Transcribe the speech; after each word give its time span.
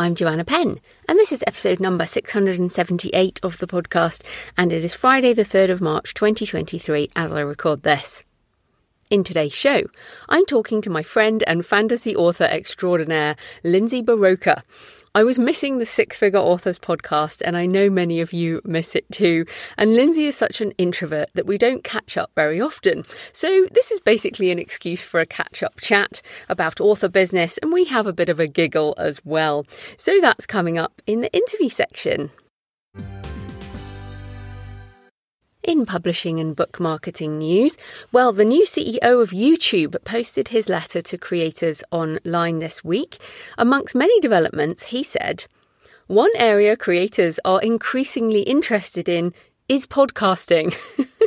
I'm 0.00 0.14
Joanna 0.14 0.44
Penn, 0.44 0.78
and 1.08 1.18
this 1.18 1.32
is 1.32 1.42
episode 1.44 1.80
number 1.80 2.06
678 2.06 3.40
of 3.42 3.58
the 3.58 3.66
podcast, 3.66 4.22
and 4.56 4.72
it 4.72 4.84
is 4.84 4.94
Friday, 4.94 5.32
the 5.32 5.42
3rd 5.42 5.70
of 5.70 5.80
March 5.80 6.14
2023, 6.14 7.10
as 7.16 7.32
I 7.32 7.40
record 7.40 7.82
this. 7.82 8.22
In 9.10 9.24
today's 9.24 9.52
show, 9.52 9.82
I'm 10.28 10.46
talking 10.46 10.80
to 10.82 10.90
my 10.90 11.02
friend 11.02 11.42
and 11.48 11.66
fantasy 11.66 12.14
author 12.14 12.44
extraordinaire, 12.44 13.34
Lindsay 13.64 14.00
Buroker. 14.00 14.62
I 15.14 15.24
was 15.24 15.38
missing 15.38 15.78
the 15.78 15.86
Six 15.86 16.16
Figure 16.18 16.38
Authors 16.38 16.78
podcast, 16.78 17.40
and 17.44 17.56
I 17.56 17.64
know 17.64 17.88
many 17.88 18.20
of 18.20 18.32
you 18.32 18.60
miss 18.64 18.94
it 18.94 19.10
too. 19.10 19.46
And 19.78 19.94
Lindsay 19.94 20.26
is 20.26 20.36
such 20.36 20.60
an 20.60 20.72
introvert 20.72 21.30
that 21.34 21.46
we 21.46 21.56
don't 21.56 21.82
catch 21.82 22.16
up 22.16 22.30
very 22.34 22.60
often. 22.60 23.04
So, 23.32 23.66
this 23.72 23.90
is 23.90 24.00
basically 24.00 24.50
an 24.50 24.58
excuse 24.58 25.02
for 25.02 25.20
a 25.20 25.26
catch 25.26 25.62
up 25.62 25.80
chat 25.80 26.20
about 26.48 26.80
author 26.80 27.08
business, 27.08 27.58
and 27.58 27.72
we 27.72 27.84
have 27.84 28.06
a 28.06 28.12
bit 28.12 28.28
of 28.28 28.38
a 28.38 28.46
giggle 28.46 28.94
as 28.98 29.24
well. 29.24 29.66
So, 29.96 30.20
that's 30.20 30.46
coming 30.46 30.76
up 30.76 31.00
in 31.06 31.22
the 31.22 31.32
interview 31.32 31.70
section. 31.70 32.30
In 35.68 35.84
publishing 35.84 36.40
and 36.40 36.56
book 36.56 36.80
marketing 36.80 37.40
news, 37.40 37.76
well, 38.10 38.32
the 38.32 38.42
new 38.42 38.64
CEO 38.64 39.20
of 39.22 39.32
YouTube 39.32 40.02
posted 40.02 40.48
his 40.48 40.70
letter 40.70 41.02
to 41.02 41.18
creators 41.18 41.84
online 41.90 42.58
this 42.58 42.82
week. 42.82 43.18
Amongst 43.58 43.94
many 43.94 44.18
developments, 44.18 44.84
he 44.84 45.02
said, 45.02 45.44
one 46.06 46.30
area 46.36 46.74
creators 46.74 47.38
are 47.44 47.60
increasingly 47.60 48.44
interested 48.44 49.10
in 49.10 49.34
is 49.68 49.86
podcasting. 49.86 50.74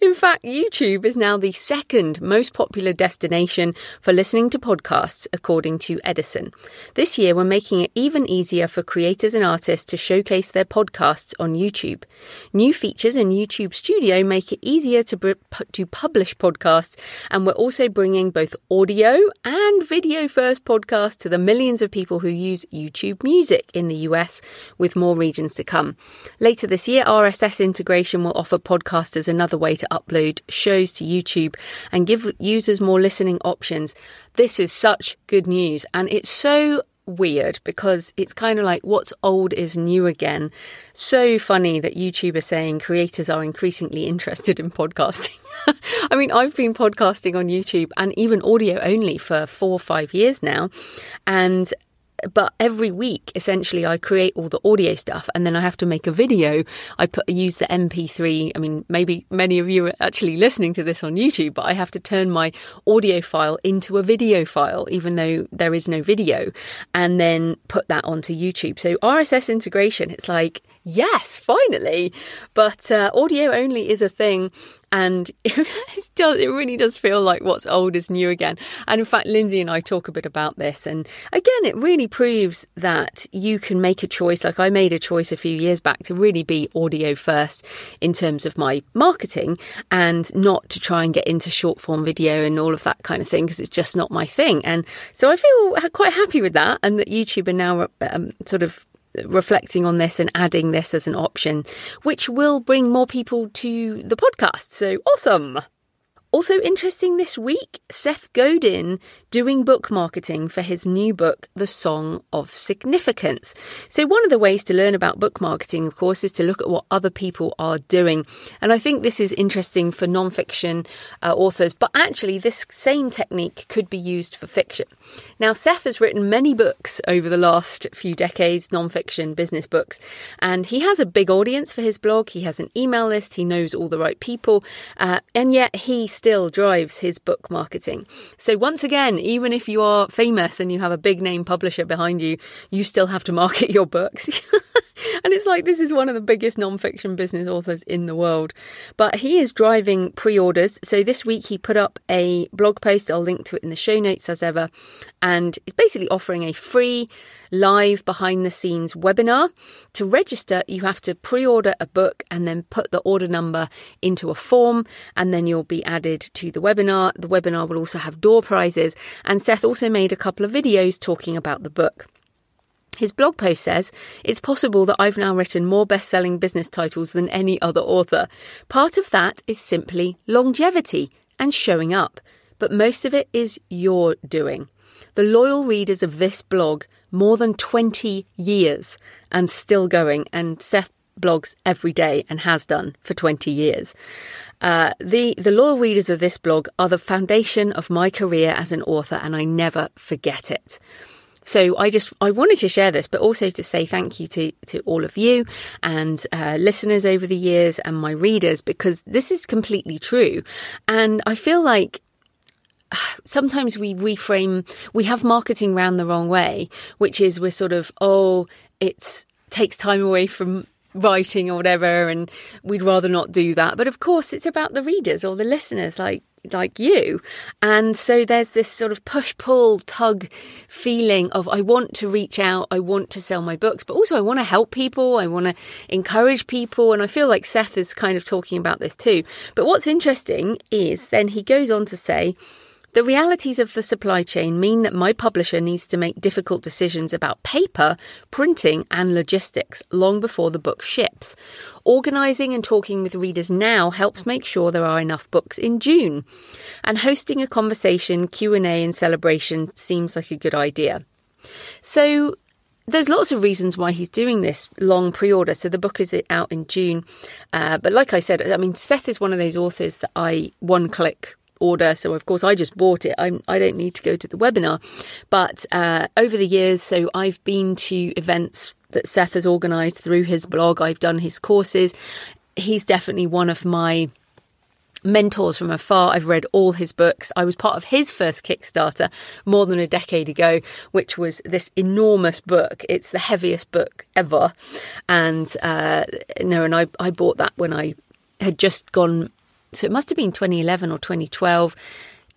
In 0.00 0.14
fact, 0.14 0.44
YouTube 0.44 1.04
is 1.04 1.16
now 1.16 1.36
the 1.36 1.52
second 1.52 2.20
most 2.20 2.52
popular 2.52 2.92
destination 2.92 3.74
for 4.00 4.12
listening 4.12 4.50
to 4.50 4.58
podcasts, 4.58 5.26
according 5.32 5.78
to 5.80 6.00
Edison. 6.04 6.52
This 6.94 7.18
year, 7.18 7.34
we're 7.34 7.44
making 7.44 7.82
it 7.82 7.92
even 7.94 8.28
easier 8.28 8.66
for 8.66 8.82
creators 8.82 9.34
and 9.34 9.44
artists 9.44 9.84
to 9.86 9.96
showcase 9.96 10.50
their 10.50 10.64
podcasts 10.64 11.34
on 11.38 11.54
YouTube. 11.54 12.04
New 12.52 12.74
features 12.74 13.16
in 13.16 13.30
YouTube 13.30 13.74
Studio 13.74 14.24
make 14.24 14.52
it 14.52 14.58
easier 14.62 15.02
to, 15.04 15.36
to 15.72 15.86
publish 15.86 16.36
podcasts, 16.36 16.98
and 17.30 17.46
we're 17.46 17.52
also 17.52 17.88
bringing 17.88 18.30
both 18.30 18.56
audio 18.70 19.18
and 19.44 19.86
video 19.86 20.26
first 20.26 20.64
podcasts 20.64 21.18
to 21.18 21.28
the 21.28 21.38
millions 21.38 21.80
of 21.80 21.90
people 21.90 22.20
who 22.20 22.28
use 22.28 22.64
YouTube 22.72 23.22
Music 23.22 23.70
in 23.72 23.88
the 23.88 23.96
US, 24.08 24.42
with 24.78 24.96
more 24.96 25.16
regions 25.16 25.54
to 25.54 25.64
come. 25.64 25.96
Later 26.40 26.66
this 26.66 26.88
year, 26.88 27.04
RSS 27.04 27.64
integration 27.64 28.24
will 28.24 28.32
offer 28.34 28.58
podcasters 28.58 29.28
another 29.28 29.59
way 29.60 29.76
to 29.76 29.86
upload 29.90 30.40
shows 30.48 30.92
to 30.94 31.04
YouTube 31.04 31.54
and 31.92 32.06
give 32.06 32.26
users 32.38 32.80
more 32.80 33.00
listening 33.00 33.38
options. 33.44 33.94
This 34.34 34.58
is 34.58 34.72
such 34.72 35.16
good 35.26 35.46
news, 35.46 35.86
and 35.94 36.08
it's 36.10 36.30
so 36.30 36.82
weird 37.06 37.60
because 37.64 38.12
it's 38.16 38.32
kind 38.32 38.58
of 38.58 38.64
like 38.64 38.82
what's 38.82 39.12
old 39.22 39.52
is 39.52 39.76
new 39.76 40.06
again. 40.06 40.50
So 40.92 41.38
funny 41.38 41.80
that 41.80 41.96
YouTube 41.96 42.36
are 42.36 42.40
saying 42.40 42.80
creators 42.80 43.28
are 43.28 43.44
increasingly 43.44 44.06
interested 44.06 44.60
in 44.60 44.70
podcasting. 44.70 45.36
I 46.10 46.16
mean, 46.16 46.30
I've 46.30 46.56
been 46.56 46.74
podcasting 46.74 47.36
on 47.36 47.48
YouTube 47.48 47.90
and 47.96 48.16
even 48.18 48.42
audio 48.42 48.78
only 48.80 49.18
for 49.18 49.46
four 49.46 49.72
or 49.72 49.80
five 49.80 50.14
years 50.14 50.42
now. 50.42 50.70
And 51.26 51.72
but 52.32 52.52
every 52.60 52.90
week 52.90 53.32
essentially 53.34 53.86
i 53.86 53.96
create 53.96 54.32
all 54.36 54.48
the 54.48 54.60
audio 54.64 54.94
stuff 54.94 55.28
and 55.34 55.46
then 55.46 55.56
i 55.56 55.60
have 55.60 55.76
to 55.76 55.86
make 55.86 56.06
a 56.06 56.12
video. 56.12 56.64
I 56.98 57.06
put 57.06 57.28
use 57.28 57.56
the 57.56 57.66
mp3 57.66 58.52
i 58.54 58.58
mean 58.58 58.84
maybe 58.88 59.26
many 59.30 59.58
of 59.58 59.68
you 59.68 59.86
are 59.86 59.94
actually 60.00 60.36
listening 60.36 60.74
to 60.74 60.82
this 60.82 61.02
on 61.02 61.14
youtube 61.14 61.54
but 61.54 61.62
i 61.62 61.72
have 61.72 61.90
to 61.92 62.00
turn 62.00 62.30
my 62.30 62.52
audio 62.86 63.20
file 63.20 63.58
into 63.64 63.98
a 63.98 64.02
video 64.02 64.44
file 64.44 64.86
even 64.90 65.16
though 65.16 65.46
there 65.52 65.74
is 65.74 65.88
no 65.88 66.02
video 66.02 66.50
and 66.94 67.20
then 67.20 67.56
put 67.68 67.88
that 67.88 68.04
onto 68.04 68.34
youtube. 68.34 68.78
So 68.78 68.96
rss 68.96 69.48
integration 69.48 70.10
it's 70.10 70.28
like 70.28 70.62
yes 70.84 71.38
finally! 71.38 72.12
But 72.54 72.90
uh, 72.90 73.10
audio 73.14 73.52
only 73.52 73.90
is 73.90 74.02
a 74.02 74.08
thing 74.08 74.50
and 74.92 75.30
it, 75.44 76.10
does, 76.14 76.38
it 76.38 76.48
really 76.48 76.76
does 76.76 76.96
feel 76.96 77.22
like 77.22 77.42
what's 77.42 77.66
old 77.66 77.96
is 77.96 78.10
new 78.10 78.28
again. 78.28 78.58
And 78.88 79.00
in 79.00 79.04
fact, 79.04 79.26
Lindsay 79.26 79.60
and 79.60 79.70
I 79.70 79.80
talk 79.80 80.08
a 80.08 80.12
bit 80.12 80.26
about 80.26 80.58
this. 80.58 80.86
And 80.86 81.08
again, 81.32 81.64
it 81.64 81.76
really 81.76 82.06
proves 82.06 82.66
that 82.76 83.26
you 83.32 83.58
can 83.58 83.80
make 83.80 84.02
a 84.02 84.06
choice. 84.06 84.44
Like 84.44 84.58
I 84.58 84.70
made 84.70 84.92
a 84.92 84.98
choice 84.98 85.32
a 85.32 85.36
few 85.36 85.56
years 85.56 85.80
back 85.80 85.98
to 86.04 86.14
really 86.14 86.42
be 86.42 86.68
audio 86.74 87.14
first 87.14 87.66
in 88.00 88.12
terms 88.12 88.46
of 88.46 88.58
my 88.58 88.82
marketing 88.94 89.58
and 89.90 90.34
not 90.34 90.68
to 90.70 90.80
try 90.80 91.04
and 91.04 91.14
get 91.14 91.26
into 91.26 91.50
short 91.50 91.80
form 91.80 92.04
video 92.04 92.44
and 92.44 92.58
all 92.58 92.74
of 92.74 92.82
that 92.84 93.02
kind 93.02 93.22
of 93.22 93.28
thing 93.28 93.46
because 93.46 93.60
it's 93.60 93.68
just 93.68 93.96
not 93.96 94.10
my 94.10 94.26
thing. 94.26 94.64
And 94.64 94.84
so 95.12 95.30
I 95.30 95.36
feel 95.36 95.76
quite 95.92 96.12
happy 96.12 96.40
with 96.40 96.52
that 96.54 96.78
and 96.82 96.98
that 96.98 97.08
YouTube 97.08 97.48
are 97.48 97.52
now 97.52 97.88
um, 98.00 98.32
sort 98.44 98.62
of 98.62 98.86
reflecting 99.24 99.84
on 99.86 99.98
this 99.98 100.20
and 100.20 100.30
adding 100.34 100.70
this 100.70 100.94
as 100.94 101.06
an 101.06 101.14
option, 101.14 101.64
which 102.02 102.28
will 102.28 102.60
bring 102.60 102.90
more 102.90 103.06
people 103.06 103.48
to 103.50 104.02
the 104.02 104.16
podcast. 104.16 104.70
So 104.70 104.98
awesome! 105.12 105.58
Also 106.32 106.60
interesting 106.60 107.16
this 107.16 107.36
week, 107.36 107.80
Seth 107.90 108.32
Godin 108.32 109.00
doing 109.32 109.64
book 109.64 109.90
marketing 109.90 110.46
for 110.46 110.62
his 110.62 110.86
new 110.86 111.12
book, 111.12 111.48
The 111.54 111.66
Song 111.66 112.22
of 112.32 112.50
Significance. 112.50 113.52
So, 113.88 114.06
one 114.06 114.22
of 114.22 114.30
the 114.30 114.38
ways 114.38 114.62
to 114.64 114.74
learn 114.74 114.94
about 114.94 115.18
book 115.18 115.40
marketing, 115.40 115.88
of 115.88 115.96
course, 115.96 116.22
is 116.22 116.30
to 116.32 116.44
look 116.44 116.60
at 116.60 116.70
what 116.70 116.84
other 116.88 117.10
people 117.10 117.56
are 117.58 117.78
doing. 117.78 118.26
And 118.60 118.72
I 118.72 118.78
think 118.78 119.02
this 119.02 119.18
is 119.18 119.32
interesting 119.32 119.90
for 119.90 120.06
nonfiction 120.06 120.86
uh, 121.20 121.34
authors, 121.34 121.74
but 121.74 121.90
actually, 121.94 122.38
this 122.38 122.64
same 122.70 123.10
technique 123.10 123.66
could 123.68 123.90
be 123.90 123.98
used 123.98 124.36
for 124.36 124.46
fiction. 124.46 124.86
Now, 125.40 125.52
Seth 125.52 125.82
has 125.82 126.00
written 126.00 126.30
many 126.30 126.54
books 126.54 127.00
over 127.08 127.28
the 127.28 127.36
last 127.36 127.88
few 127.92 128.14
decades, 128.14 128.68
nonfiction 128.68 129.34
business 129.34 129.66
books, 129.66 129.98
and 130.38 130.66
he 130.66 130.78
has 130.80 131.00
a 131.00 131.06
big 131.06 131.28
audience 131.28 131.72
for 131.72 131.82
his 131.82 131.98
blog. 131.98 132.30
He 132.30 132.42
has 132.42 132.60
an 132.60 132.70
email 132.76 133.08
list, 133.08 133.34
he 133.34 133.44
knows 133.44 133.74
all 133.74 133.88
the 133.88 133.98
right 133.98 134.20
people, 134.20 134.62
uh, 134.96 135.18
and 135.34 135.52
yet 135.52 135.74
he 135.74 136.06
still 136.20 136.50
drives 136.50 136.98
his 136.98 137.18
book 137.18 137.50
marketing. 137.50 138.06
So, 138.36 138.58
once 138.58 138.84
again, 138.84 139.18
even 139.18 139.54
if 139.54 139.70
you 139.70 139.80
are 139.80 140.06
famous 140.10 140.60
and 140.60 140.70
you 140.70 140.78
have 140.78 140.92
a 140.92 140.98
big 140.98 141.22
name 141.22 141.46
publisher 141.46 141.86
behind 141.86 142.20
you, 142.20 142.36
you 142.70 142.84
still 142.84 143.06
have 143.06 143.24
to 143.24 143.32
market 143.32 143.70
your 143.70 143.86
books. 143.86 144.28
and 145.24 145.32
it's 145.32 145.46
like 145.46 145.64
this 145.64 145.80
is 145.80 145.92
one 145.92 146.08
of 146.08 146.14
the 146.14 146.20
biggest 146.20 146.58
non-fiction 146.58 147.16
business 147.16 147.48
authors 147.48 147.82
in 147.84 148.06
the 148.06 148.14
world. 148.14 148.52
But 148.96 149.16
he 149.16 149.38
is 149.38 149.52
driving 149.52 150.12
pre-orders. 150.12 150.78
So 150.82 151.02
this 151.02 151.24
week 151.24 151.46
he 151.46 151.58
put 151.58 151.76
up 151.76 151.98
a 152.10 152.48
blog 152.52 152.80
post. 152.80 153.10
I'll 153.10 153.20
link 153.20 153.44
to 153.46 153.56
it 153.56 153.62
in 153.62 153.70
the 153.70 153.76
show 153.76 153.98
notes 153.98 154.28
as 154.28 154.42
ever. 154.42 154.70
And 155.22 155.58
it's 155.66 155.74
basically 155.74 156.08
offering 156.08 156.44
a 156.44 156.52
free 156.52 157.08
live 157.50 158.04
behind 158.04 158.44
the 158.46 158.50
scenes 158.50 158.94
webinar. 158.94 159.50
To 159.94 160.04
register, 160.04 160.62
you 160.68 160.82
have 160.82 161.00
to 161.02 161.14
pre-order 161.14 161.74
a 161.80 161.86
book 161.86 162.22
and 162.30 162.46
then 162.46 162.62
put 162.64 162.90
the 162.90 163.00
order 163.00 163.28
number 163.28 163.68
into 164.02 164.30
a 164.30 164.34
form 164.34 164.86
and 165.16 165.34
then 165.34 165.46
you'll 165.46 165.64
be 165.64 165.84
added 165.84 166.20
to 166.34 166.50
the 166.50 166.60
webinar. 166.60 167.12
The 167.16 167.28
webinar 167.28 167.68
will 167.68 167.78
also 167.78 167.98
have 167.98 168.20
door 168.20 168.42
prizes 168.42 168.94
and 169.24 169.42
Seth 169.42 169.64
also 169.64 169.88
made 169.88 170.12
a 170.12 170.16
couple 170.16 170.44
of 170.46 170.52
videos 170.52 170.98
talking 170.98 171.36
about 171.36 171.62
the 171.62 171.70
book. 171.70 172.06
His 172.98 173.12
blog 173.12 173.36
post 173.36 173.62
says, 173.62 173.92
It's 174.24 174.40
possible 174.40 174.84
that 174.84 174.96
I've 174.98 175.16
now 175.16 175.34
written 175.34 175.64
more 175.64 175.86
best 175.86 176.08
selling 176.08 176.38
business 176.38 176.68
titles 176.68 177.12
than 177.12 177.28
any 177.30 177.60
other 177.62 177.80
author. 177.80 178.28
Part 178.68 178.98
of 178.98 179.10
that 179.10 179.42
is 179.46 179.58
simply 179.58 180.18
longevity 180.26 181.10
and 181.38 181.54
showing 181.54 181.94
up, 181.94 182.20
but 182.58 182.72
most 182.72 183.04
of 183.04 183.14
it 183.14 183.28
is 183.32 183.58
your 183.70 184.16
doing. 184.28 184.68
The 185.14 185.22
loyal 185.22 185.64
readers 185.64 186.02
of 186.02 186.18
this 186.18 186.42
blog, 186.42 186.84
more 187.10 187.36
than 187.36 187.54
20 187.54 188.26
years 188.36 188.98
and 189.32 189.48
still 189.48 189.88
going, 189.88 190.26
and 190.32 190.60
Seth 190.60 190.92
blogs 191.18 191.54
every 191.64 191.92
day 191.92 192.24
and 192.28 192.40
has 192.40 192.66
done 192.66 192.96
for 193.00 193.14
20 193.14 193.50
years. 193.50 193.94
Uh, 194.60 194.92
the 195.00 195.34
the 195.38 195.50
loyal 195.50 195.78
readers 195.78 196.10
of 196.10 196.20
this 196.20 196.36
blog 196.36 196.68
are 196.78 196.88
the 196.88 196.98
foundation 196.98 197.72
of 197.72 197.88
my 197.88 198.10
career 198.10 198.54
as 198.56 198.72
an 198.72 198.82
author, 198.82 199.18
and 199.22 199.34
I 199.34 199.44
never 199.44 199.88
forget 199.96 200.50
it. 200.50 200.78
So 201.50 201.76
I 201.76 201.90
just 201.90 202.12
I 202.20 202.30
wanted 202.30 202.58
to 202.60 202.68
share 202.68 202.92
this, 202.92 203.08
but 203.08 203.20
also 203.20 203.50
to 203.50 203.62
say 203.64 203.84
thank 203.84 204.20
you 204.20 204.28
to 204.28 204.52
to 204.66 204.78
all 204.86 205.04
of 205.04 205.16
you 205.16 205.44
and 205.82 206.24
uh, 206.30 206.56
listeners 206.60 207.04
over 207.04 207.26
the 207.26 207.42
years 207.50 207.80
and 207.80 207.96
my 207.96 208.12
readers 208.12 208.62
because 208.62 209.02
this 209.02 209.32
is 209.32 209.46
completely 209.46 209.98
true, 209.98 210.44
and 210.86 211.20
I 211.26 211.34
feel 211.34 211.60
like 211.60 212.02
sometimes 213.24 213.76
we 213.76 213.94
reframe, 213.94 214.64
we 214.92 215.02
have 215.04 215.24
marketing 215.24 215.74
round 215.74 215.98
the 215.98 216.06
wrong 216.06 216.28
way, 216.28 216.68
which 216.98 217.20
is 217.20 217.40
we're 217.40 217.50
sort 217.50 217.72
of, 217.72 217.90
oh, 218.00 218.46
it 218.78 219.24
takes 219.50 219.76
time 219.76 220.02
away 220.02 220.28
from 220.28 220.68
writing 220.94 221.50
or 221.50 221.56
whatever 221.56 222.08
and 222.08 222.30
we'd 222.62 222.82
rather 222.82 223.08
not 223.08 223.32
do 223.32 223.54
that. 223.56 223.76
But 223.76 223.88
of 223.88 223.98
course 223.98 224.32
it's 224.32 224.46
about 224.46 224.72
the 224.72 224.82
readers 224.82 225.24
or 225.24 225.34
the 225.34 225.44
listeners. 225.44 225.98
Like 225.98 226.22
like 226.52 226.78
you. 226.78 227.20
And 227.62 227.96
so 227.96 228.24
there's 228.24 228.50
this 228.50 228.68
sort 228.68 228.92
of 228.92 229.04
push 229.04 229.36
pull 229.38 229.78
tug 229.80 230.28
feeling 230.68 231.30
of 231.32 231.48
I 231.48 231.60
want 231.60 231.94
to 231.94 232.08
reach 232.08 232.38
out, 232.38 232.68
I 232.70 232.78
want 232.78 233.10
to 233.10 233.22
sell 233.22 233.42
my 233.42 233.56
books, 233.56 233.84
but 233.84 233.94
also 233.94 234.16
I 234.16 234.20
want 234.20 234.38
to 234.38 234.44
help 234.44 234.70
people, 234.70 235.18
I 235.18 235.26
want 235.26 235.46
to 235.46 235.54
encourage 235.88 236.46
people. 236.46 236.92
And 236.92 237.02
I 237.02 237.06
feel 237.06 237.28
like 237.28 237.44
Seth 237.44 237.76
is 237.76 237.94
kind 237.94 238.16
of 238.16 238.24
talking 238.24 238.58
about 238.58 238.80
this 238.80 238.96
too. 238.96 239.22
But 239.54 239.66
what's 239.66 239.86
interesting 239.86 240.58
is 240.70 241.10
then 241.10 241.28
he 241.28 241.42
goes 241.42 241.70
on 241.70 241.84
to 241.86 241.96
say, 241.96 242.36
the 242.92 243.04
realities 243.04 243.58
of 243.58 243.74
the 243.74 243.82
supply 243.82 244.22
chain 244.22 244.58
mean 244.58 244.82
that 244.82 244.92
my 244.92 245.12
publisher 245.12 245.60
needs 245.60 245.86
to 245.88 245.96
make 245.96 246.20
difficult 246.20 246.62
decisions 246.62 247.12
about 247.12 247.42
paper, 247.44 247.96
printing, 248.30 248.84
and 248.90 249.14
logistics 249.14 249.82
long 249.92 250.18
before 250.18 250.50
the 250.50 250.58
book 250.58 250.82
ships. 250.82 251.36
Organising 251.84 252.52
and 252.52 252.64
talking 252.64 253.02
with 253.02 253.14
readers 253.14 253.50
now 253.50 253.90
helps 253.90 254.26
make 254.26 254.44
sure 254.44 254.72
there 254.72 254.84
are 254.84 255.00
enough 255.00 255.30
books 255.30 255.56
in 255.56 255.78
June. 255.78 256.24
And 256.82 256.98
hosting 256.98 257.40
a 257.40 257.46
conversation, 257.46 258.26
Q&A 258.26 258.82
and 258.82 258.94
celebration 258.94 259.74
seems 259.76 260.16
like 260.16 260.32
a 260.32 260.36
good 260.36 260.54
idea. 260.54 261.04
So 261.80 262.34
there's 262.88 263.08
lots 263.08 263.30
of 263.30 263.42
reasons 263.42 263.78
why 263.78 263.92
he's 263.92 264.08
doing 264.08 264.40
this 264.40 264.68
long 264.80 265.12
pre-order. 265.12 265.54
So 265.54 265.68
the 265.68 265.78
book 265.78 266.00
is 266.00 266.14
out 266.28 266.50
in 266.50 266.66
June, 266.66 267.04
uh, 267.52 267.78
but 267.78 267.92
like 267.92 268.12
I 268.12 268.20
said, 268.20 268.42
I 268.42 268.56
mean 268.56 268.74
Seth 268.74 269.08
is 269.08 269.20
one 269.20 269.32
of 269.32 269.38
those 269.38 269.56
authors 269.56 269.98
that 269.98 270.10
I 270.16 270.52
one 270.58 270.88
click 270.88 271.36
order. 271.60 271.94
So 271.94 272.14
of 272.14 272.26
course 272.26 272.42
I 272.42 272.54
just 272.54 272.76
bought 272.76 273.04
it. 273.04 273.14
I'm, 273.18 273.42
I 273.46 273.58
don't 273.58 273.76
need 273.76 273.94
to 273.94 274.02
go 274.02 274.16
to 274.16 274.26
the 274.26 274.36
webinar. 274.36 274.82
But 275.30 275.64
uh, 275.70 276.08
over 276.16 276.36
the 276.36 276.46
years, 276.46 276.82
so 276.82 277.10
I've 277.14 277.42
been 277.44 277.76
to 277.76 278.12
events 278.16 278.74
that 278.90 279.06
Seth 279.06 279.34
has 279.34 279.46
organised 279.46 280.00
through 280.00 280.24
his 280.24 280.46
blog. 280.46 280.82
I've 280.82 281.00
done 281.00 281.20
his 281.20 281.38
courses. 281.38 281.94
He's 282.56 282.84
definitely 282.84 283.26
one 283.26 283.48
of 283.48 283.64
my 283.64 284.10
mentors 285.02 285.58
from 285.58 285.70
afar. 285.70 286.12
I've 286.12 286.26
read 286.26 286.46
all 286.52 286.72
his 286.72 286.92
books. 286.92 287.32
I 287.36 287.44
was 287.44 287.56
part 287.56 287.76
of 287.76 287.84
his 287.84 288.10
first 288.10 288.44
Kickstarter 288.44 289.10
more 289.44 289.66
than 289.66 289.78
a 289.78 289.86
decade 289.86 290.28
ago, 290.28 290.60
which 290.90 291.16
was 291.16 291.40
this 291.44 291.70
enormous 291.76 292.40
book. 292.40 292.84
It's 292.88 293.10
the 293.10 293.18
heaviest 293.18 293.70
book 293.70 294.06
ever. 294.14 294.52
And 295.08 295.54
uh, 295.62 296.04
no, 296.42 296.64
and 296.64 296.74
I, 296.74 296.86
I 296.98 297.10
bought 297.10 297.38
that 297.38 297.52
when 297.56 297.72
I 297.72 297.94
had 298.40 298.58
just 298.58 298.92
gone 298.92 299.30
so 299.72 299.86
it 299.86 299.92
must 299.92 300.08
have 300.10 300.16
been 300.16 300.32
2011 300.32 300.90
or 300.90 300.98
2012 300.98 301.76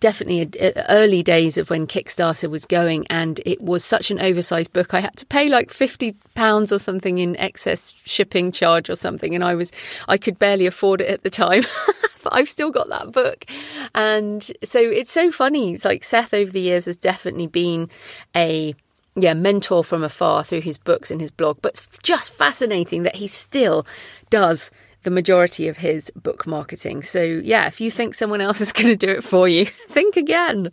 definitely 0.04 0.50
early 0.90 1.22
days 1.22 1.56
of 1.56 1.70
when 1.70 1.86
Kickstarter 1.86 2.50
was 2.50 2.66
going, 2.66 3.06
and 3.08 3.40
it 3.46 3.62
was 3.62 3.82
such 3.82 4.10
an 4.10 4.20
oversized 4.20 4.70
book. 4.74 4.92
I 4.92 5.00
had 5.00 5.16
to 5.16 5.24
pay 5.24 5.48
like 5.48 5.70
fifty 5.70 6.14
pounds 6.34 6.72
or 6.72 6.78
something 6.78 7.16
in 7.16 7.36
excess 7.36 7.94
shipping 8.04 8.52
charge 8.52 8.90
or 8.90 8.96
something, 8.96 9.34
and 9.34 9.42
I 9.42 9.54
was 9.54 9.72
I 10.06 10.18
could 10.18 10.38
barely 10.38 10.66
afford 10.66 11.00
it 11.00 11.08
at 11.08 11.22
the 11.22 11.30
time. 11.30 11.64
but 12.22 12.34
I've 12.34 12.50
still 12.50 12.70
got 12.70 12.90
that 12.90 13.12
book, 13.12 13.46
and 13.94 14.42
so 14.62 14.78
it's 14.78 15.10
so 15.10 15.32
funny. 15.32 15.72
It's 15.72 15.86
like 15.86 16.04
Seth 16.04 16.34
over 16.34 16.52
the 16.52 16.60
years 16.60 16.84
has 16.84 16.98
definitely 16.98 17.46
been 17.46 17.88
a 18.36 18.74
yeah, 19.16 19.32
mentor 19.32 19.84
from 19.84 20.02
afar 20.02 20.44
through 20.44 20.62
his 20.62 20.76
books 20.76 21.10
and 21.10 21.20
his 21.20 21.30
blog, 21.30 21.58
but 21.62 21.72
it's 21.74 21.88
just 22.02 22.32
fascinating 22.32 23.04
that 23.04 23.16
he 23.16 23.26
still 23.26 23.86
does 24.28 24.70
the 25.04 25.10
majority 25.10 25.68
of 25.68 25.78
his 25.78 26.10
book 26.10 26.46
marketing. 26.46 27.02
So, 27.02 27.22
yeah, 27.22 27.66
if 27.66 27.80
you 27.80 27.90
think 27.90 28.14
someone 28.14 28.40
else 28.40 28.60
is 28.60 28.72
going 28.78 28.88
to 28.88 28.96
do 28.96 29.08
it 29.08 29.22
for 29.22 29.46
you, 29.48 29.66
think 29.88 30.16
again. 30.16 30.72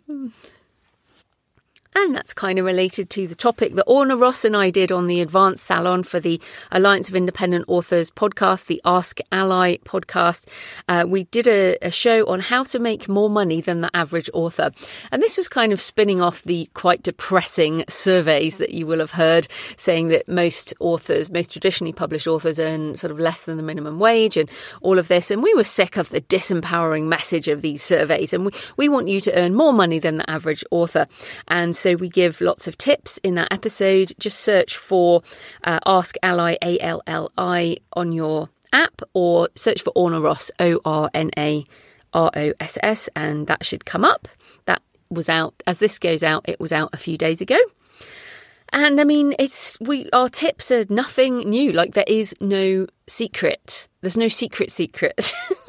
And 1.94 2.14
that's 2.14 2.32
kind 2.32 2.58
of 2.58 2.64
related 2.64 3.10
to 3.10 3.26
the 3.26 3.34
topic 3.34 3.74
that 3.74 3.84
Orna 3.86 4.16
Ross 4.16 4.46
and 4.46 4.56
I 4.56 4.70
did 4.70 4.90
on 4.90 5.08
the 5.08 5.20
Advanced 5.20 5.64
Salon 5.64 6.02
for 6.02 6.20
the 6.20 6.40
Alliance 6.70 7.10
of 7.10 7.14
Independent 7.14 7.66
Authors 7.68 8.10
podcast, 8.10 8.66
the 8.66 8.80
Ask 8.84 9.18
ALLi 9.30 9.78
podcast. 9.84 10.48
Uh, 10.88 11.04
we 11.06 11.24
did 11.24 11.46
a, 11.46 11.76
a, 11.82 11.90
show 11.90 12.26
on 12.26 12.40
how 12.40 12.64
to 12.64 12.78
make 12.78 13.10
more 13.10 13.28
money 13.28 13.60
than 13.60 13.82
the 13.82 13.94
average 13.94 14.30
author. 14.32 14.70
And 15.10 15.20
this 15.20 15.36
was 15.36 15.48
kind 15.48 15.70
of 15.70 15.82
spinning 15.82 16.22
off 16.22 16.42
the 16.42 16.70
quite 16.72 17.02
depressing 17.02 17.84
surveys 17.88 18.56
that 18.56 18.70
you 18.70 18.86
will 18.86 19.00
have 19.00 19.12
heard 19.12 19.46
saying 19.76 20.08
that 20.08 20.26
most 20.26 20.72
authors, 20.80 21.30
most 21.30 21.52
traditionally 21.52 21.92
published 21.92 22.26
authors 22.26 22.58
earn 22.58 22.96
sort 22.96 23.10
of 23.10 23.18
less 23.18 23.44
than 23.44 23.58
the 23.58 23.62
minimum 23.62 23.98
wage 23.98 24.38
and 24.38 24.50
all 24.80 24.98
of 24.98 25.08
this. 25.08 25.30
And 25.30 25.42
we 25.42 25.52
were 25.54 25.64
sick 25.64 25.98
of 25.98 26.08
the 26.08 26.22
disempowering 26.22 27.04
message 27.04 27.48
of 27.48 27.60
these 27.60 27.82
surveys. 27.82 28.32
And 28.32 28.46
we, 28.46 28.52
we 28.78 28.88
want 28.88 29.08
you 29.08 29.20
to 29.20 29.38
earn 29.38 29.54
more 29.54 29.74
money 29.74 29.98
than 29.98 30.16
the 30.16 30.30
average 30.30 30.64
author. 30.70 31.06
And 31.48 31.76
so 31.82 31.96
we 31.96 32.08
give 32.08 32.40
lots 32.40 32.68
of 32.68 32.78
tips 32.78 33.18
in 33.24 33.34
that 33.34 33.52
episode. 33.52 34.12
Just 34.20 34.38
search 34.38 34.76
for 34.76 35.22
uh, 35.64 35.80
Ask 35.84 36.14
ALLi, 36.22 36.56
A 36.62 36.78
L 36.78 37.02
L 37.08 37.28
I, 37.36 37.78
on 37.94 38.12
your 38.12 38.50
app 38.72 39.02
or 39.14 39.48
search 39.56 39.82
for 39.82 39.90
Orna 39.96 40.20
Ross, 40.20 40.52
O 40.60 40.80
R 40.84 41.10
N 41.12 41.30
A 41.36 41.66
R 42.14 42.30
O 42.34 42.52
S 42.60 42.78
S, 42.84 43.08
and 43.16 43.48
that 43.48 43.64
should 43.64 43.84
come 43.84 44.04
up. 44.04 44.28
That 44.66 44.80
was 45.10 45.28
out, 45.28 45.60
as 45.66 45.80
this 45.80 45.98
goes 45.98 46.22
out, 46.22 46.48
it 46.48 46.60
was 46.60 46.72
out 46.72 46.90
a 46.92 46.98
few 46.98 47.18
days 47.18 47.40
ago. 47.40 47.58
And 48.72 49.00
I 49.00 49.04
mean, 49.04 49.34
it's 49.40 49.78
we 49.80 50.08
our 50.12 50.28
tips 50.28 50.70
are 50.70 50.86
nothing 50.88 51.38
new. 51.38 51.72
Like 51.72 51.94
there 51.94 52.04
is 52.06 52.32
no 52.40 52.86
secret. 53.08 53.88
There's 54.02 54.16
no 54.16 54.28
secret 54.28 54.70
secret. 54.70 55.32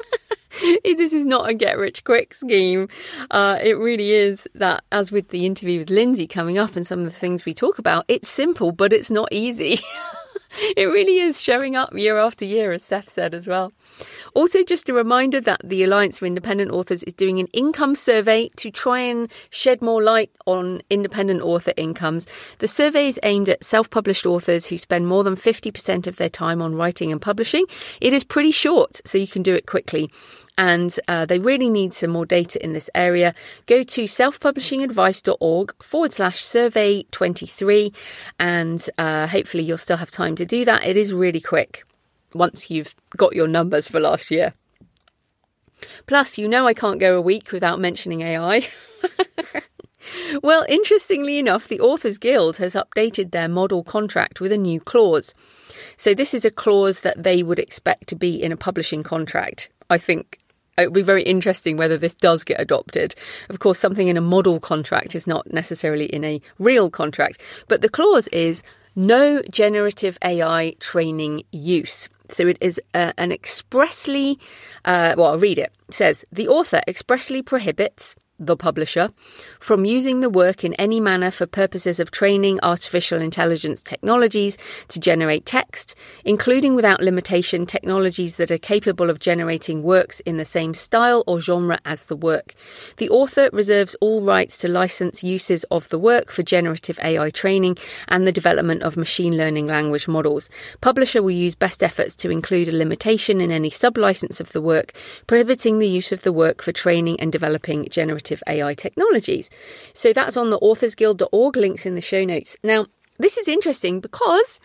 this 0.84 1.12
is 1.12 1.24
not 1.24 1.48
a 1.48 1.54
get 1.54 1.78
rich 1.78 2.04
quick 2.04 2.34
scheme. 2.34 2.88
Uh, 3.30 3.58
it 3.62 3.74
really 3.74 4.12
is 4.12 4.48
that, 4.54 4.84
as 4.92 5.10
with 5.10 5.28
the 5.28 5.46
interview 5.46 5.80
with 5.80 5.90
Lindsay 5.90 6.26
coming 6.26 6.58
up 6.58 6.76
and 6.76 6.86
some 6.86 7.00
of 7.00 7.06
the 7.06 7.10
things 7.10 7.44
we 7.44 7.54
talk 7.54 7.78
about, 7.78 8.04
it's 8.08 8.28
simple, 8.28 8.72
but 8.72 8.92
it's 8.92 9.10
not 9.10 9.28
easy. 9.32 9.80
it 10.76 10.86
really 10.86 11.18
is 11.18 11.42
showing 11.42 11.76
up 11.76 11.92
year 11.94 12.18
after 12.18 12.44
year, 12.44 12.72
as 12.72 12.82
Seth 12.82 13.10
said 13.10 13.34
as 13.34 13.46
well. 13.46 13.72
Also, 14.34 14.64
just 14.64 14.88
a 14.88 14.92
reminder 14.92 15.40
that 15.40 15.60
the 15.62 15.84
Alliance 15.84 16.18
for 16.18 16.26
Independent 16.26 16.70
Authors 16.70 17.02
is 17.04 17.14
doing 17.14 17.38
an 17.38 17.46
income 17.52 17.94
survey 17.94 18.48
to 18.56 18.70
try 18.70 18.98
and 19.00 19.30
shed 19.50 19.80
more 19.80 20.02
light 20.02 20.30
on 20.46 20.82
independent 20.90 21.40
author 21.42 21.72
incomes. 21.76 22.26
The 22.58 22.68
survey 22.68 23.08
is 23.08 23.20
aimed 23.22 23.48
at 23.48 23.64
self 23.64 23.90
published 23.90 24.26
authors 24.26 24.66
who 24.66 24.78
spend 24.78 25.06
more 25.06 25.24
than 25.24 25.36
50% 25.36 26.06
of 26.06 26.16
their 26.16 26.28
time 26.28 26.60
on 26.60 26.74
writing 26.74 27.12
and 27.12 27.20
publishing. 27.20 27.64
It 28.00 28.12
is 28.12 28.24
pretty 28.24 28.50
short, 28.50 29.00
so 29.04 29.18
you 29.18 29.28
can 29.28 29.42
do 29.42 29.54
it 29.54 29.66
quickly 29.66 30.10
and 30.56 30.98
uh, 31.08 31.26
they 31.26 31.38
really 31.38 31.68
need 31.68 31.92
some 31.92 32.10
more 32.10 32.26
data 32.26 32.62
in 32.62 32.72
this 32.72 32.88
area, 32.94 33.34
go 33.66 33.82
to 33.82 34.04
selfpublishingadvice.org 34.04 35.74
forward 35.82 36.12
slash 36.12 36.44
survey 36.44 37.02
23, 37.10 37.92
and 38.38 38.88
uh, 38.98 39.26
hopefully 39.26 39.64
you'll 39.64 39.78
still 39.78 39.96
have 39.96 40.10
time 40.10 40.36
to 40.36 40.46
do 40.46 40.64
that. 40.64 40.84
It 40.86 40.96
is 40.96 41.12
really 41.12 41.40
quick 41.40 41.84
once 42.34 42.70
you've 42.70 42.94
got 43.16 43.34
your 43.34 43.48
numbers 43.48 43.86
for 43.86 44.00
last 44.00 44.30
year. 44.30 44.54
Plus, 46.06 46.38
you 46.38 46.48
know 46.48 46.66
I 46.66 46.74
can't 46.74 47.00
go 47.00 47.16
a 47.16 47.20
week 47.20 47.52
without 47.52 47.80
mentioning 47.80 48.22
AI. 48.22 48.68
well, 50.42 50.64
interestingly 50.68 51.38
enough, 51.38 51.68
the 51.68 51.80
Authors 51.80 52.18
Guild 52.18 52.56
has 52.58 52.74
updated 52.74 53.30
their 53.30 53.48
model 53.48 53.82
contract 53.82 54.40
with 54.40 54.52
a 54.52 54.58
new 54.58 54.80
clause. 54.80 55.34
So, 55.96 56.14
this 56.14 56.34
is 56.34 56.44
a 56.44 56.50
clause 56.50 57.00
that 57.02 57.22
they 57.22 57.42
would 57.42 57.58
expect 57.58 58.08
to 58.08 58.16
be 58.16 58.42
in 58.42 58.52
a 58.52 58.56
publishing 58.56 59.02
contract. 59.02 59.70
I 59.90 59.98
think 59.98 60.38
uh, 60.78 60.82
it 60.82 60.86
would 60.86 60.94
be 60.94 61.02
very 61.02 61.22
interesting 61.22 61.76
whether 61.76 61.98
this 61.98 62.14
does 62.14 62.44
get 62.44 62.60
adopted. 62.60 63.14
Of 63.48 63.58
course, 63.58 63.78
something 63.78 64.08
in 64.08 64.16
a 64.16 64.22
model 64.22 64.60
contract 64.60 65.14
is 65.14 65.26
not 65.26 65.52
necessarily 65.52 66.06
in 66.06 66.24
a 66.24 66.40
real 66.58 66.90
contract, 66.90 67.40
but 67.68 67.80
the 67.80 67.88
clause 67.88 68.28
is 68.28 68.62
no 68.96 69.42
generative 69.50 70.18
AI 70.22 70.74
training 70.80 71.42
use. 71.50 72.08
So 72.28 72.46
it 72.46 72.58
is 72.60 72.80
uh, 72.94 73.12
an 73.18 73.32
expressly, 73.32 74.38
uh, 74.84 75.14
well, 75.16 75.28
I'll 75.28 75.38
read 75.38 75.58
it. 75.58 75.72
It 75.88 75.94
says 75.94 76.24
the 76.32 76.48
author 76.48 76.80
expressly 76.88 77.42
prohibits 77.42 78.16
the 78.46 78.56
publisher, 78.56 79.10
from 79.58 79.84
using 79.84 80.20
the 80.20 80.30
work 80.30 80.64
in 80.64 80.74
any 80.74 81.00
manner 81.00 81.30
for 81.30 81.46
purposes 81.46 82.00
of 82.00 82.10
training 82.10 82.58
artificial 82.62 83.20
intelligence 83.20 83.82
technologies 83.82 84.58
to 84.88 85.00
generate 85.00 85.46
text, 85.46 85.94
including 86.24 86.74
without 86.74 87.00
limitation 87.00 87.66
technologies 87.66 88.36
that 88.36 88.50
are 88.50 88.58
capable 88.58 89.10
of 89.10 89.18
generating 89.18 89.82
works 89.82 90.20
in 90.20 90.36
the 90.36 90.44
same 90.44 90.74
style 90.74 91.24
or 91.26 91.40
genre 91.40 91.78
as 91.84 92.04
the 92.06 92.16
work. 92.16 92.54
The 92.96 93.10
author 93.10 93.50
reserves 93.52 93.96
all 94.00 94.22
rights 94.22 94.58
to 94.58 94.68
license 94.68 95.22
uses 95.22 95.64
of 95.64 95.88
the 95.88 95.98
work 95.98 96.30
for 96.30 96.42
generative 96.42 96.98
AI 97.02 97.30
training 97.30 97.76
and 98.08 98.26
the 98.26 98.32
development 98.32 98.82
of 98.82 98.96
machine 98.96 99.36
learning 99.36 99.66
language 99.66 100.08
models. 100.08 100.50
Publisher 100.80 101.22
will 101.22 101.30
use 101.30 101.54
best 101.54 101.82
efforts 101.82 102.14
to 102.16 102.30
include 102.30 102.68
a 102.68 102.72
limitation 102.72 103.40
in 103.40 103.50
any 103.50 103.70
sublicense 103.70 104.40
of 104.40 104.52
the 104.52 104.60
work, 104.60 104.92
prohibiting 105.26 105.78
the 105.78 105.88
use 105.88 106.12
of 106.12 106.22
the 106.22 106.32
work 106.32 106.62
for 106.62 106.72
training 106.72 107.18
and 107.20 107.32
developing 107.32 107.86
generative 107.90 108.33
generative 108.34 108.42
AI 108.46 108.74
technologies. 108.74 109.50
So 109.92 110.12
that's 110.12 110.36
on 110.36 110.50
the 110.50 110.58
authorsguild.org, 110.58 111.56
links 111.56 111.86
in 111.86 111.94
the 111.94 112.00
show 112.00 112.24
notes. 112.24 112.56
Now, 112.62 112.86
this 113.18 113.38
is 113.38 113.48
interesting 113.48 114.00
because, 114.00 114.60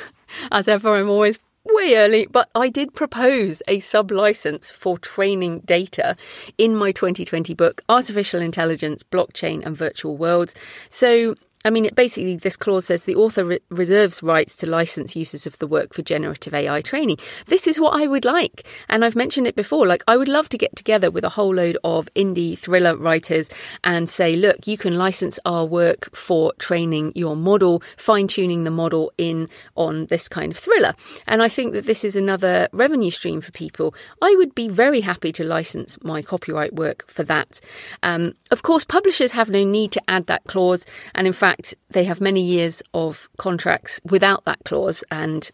as 0.52 0.68
ever, 0.68 0.96
I'm 0.96 1.08
always 1.08 1.38
way 1.64 1.94
early, 1.96 2.26
but 2.26 2.48
I 2.54 2.68
did 2.68 2.94
propose 2.94 3.62
a 3.68 3.78
sub 3.78 4.10
license 4.10 4.70
for 4.70 4.98
training 4.98 5.60
data 5.60 6.16
in 6.58 6.74
my 6.76 6.90
2020 6.90 7.54
book, 7.54 7.82
Artificial 7.88 8.42
Intelligence, 8.42 9.04
Blockchain 9.04 9.64
and 9.64 9.76
Virtual 9.76 10.16
Worlds. 10.16 10.54
So 10.90 11.36
I 11.64 11.70
mean, 11.70 11.88
basically, 11.94 12.36
this 12.36 12.56
clause 12.56 12.86
says 12.86 13.04
the 13.04 13.14
author 13.14 13.44
re- 13.44 13.60
reserves 13.68 14.22
rights 14.22 14.56
to 14.56 14.66
license 14.66 15.14
uses 15.14 15.46
of 15.46 15.58
the 15.58 15.66
work 15.66 15.94
for 15.94 16.02
generative 16.02 16.54
AI 16.54 16.80
training. 16.80 17.18
This 17.46 17.66
is 17.66 17.78
what 17.78 18.00
I 18.00 18.06
would 18.06 18.24
like. 18.24 18.66
And 18.88 19.04
I've 19.04 19.16
mentioned 19.16 19.46
it 19.46 19.54
before. 19.54 19.86
Like, 19.86 20.02
I 20.08 20.16
would 20.16 20.28
love 20.28 20.48
to 20.50 20.58
get 20.58 20.74
together 20.74 21.10
with 21.10 21.24
a 21.24 21.30
whole 21.30 21.54
load 21.54 21.78
of 21.84 22.08
indie 22.14 22.58
thriller 22.58 22.96
writers 22.96 23.48
and 23.84 24.08
say, 24.08 24.34
look, 24.34 24.66
you 24.66 24.76
can 24.76 24.96
license 24.96 25.38
our 25.44 25.64
work 25.64 26.14
for 26.14 26.52
training 26.58 27.12
your 27.14 27.36
model, 27.36 27.82
fine 27.96 28.26
tuning 28.26 28.64
the 28.64 28.70
model 28.70 29.12
in 29.18 29.48
on 29.76 30.06
this 30.06 30.28
kind 30.28 30.52
of 30.52 30.58
thriller. 30.58 30.94
And 31.26 31.42
I 31.42 31.48
think 31.48 31.72
that 31.74 31.86
this 31.86 32.04
is 32.04 32.16
another 32.16 32.68
revenue 32.72 33.10
stream 33.10 33.40
for 33.40 33.52
people. 33.52 33.94
I 34.20 34.34
would 34.36 34.54
be 34.54 34.68
very 34.68 35.00
happy 35.00 35.32
to 35.32 35.44
license 35.44 35.98
my 36.02 36.22
copyright 36.22 36.74
work 36.74 37.04
for 37.08 37.22
that. 37.24 37.60
Um, 38.02 38.34
of 38.50 38.62
course, 38.62 38.84
publishers 38.84 39.32
have 39.32 39.50
no 39.50 39.64
need 39.64 39.92
to 39.92 40.02
add 40.08 40.26
that 40.26 40.44
clause. 40.44 40.86
And 41.14 41.26
in 41.26 41.32
fact, 41.32 41.51
fact, 41.52 41.74
they 41.90 42.04
have 42.04 42.20
many 42.20 42.42
years 42.42 42.82
of 42.94 43.28
contracts 43.36 44.00
without 44.04 44.44
that 44.44 44.64
clause. 44.64 45.04
And 45.10 45.50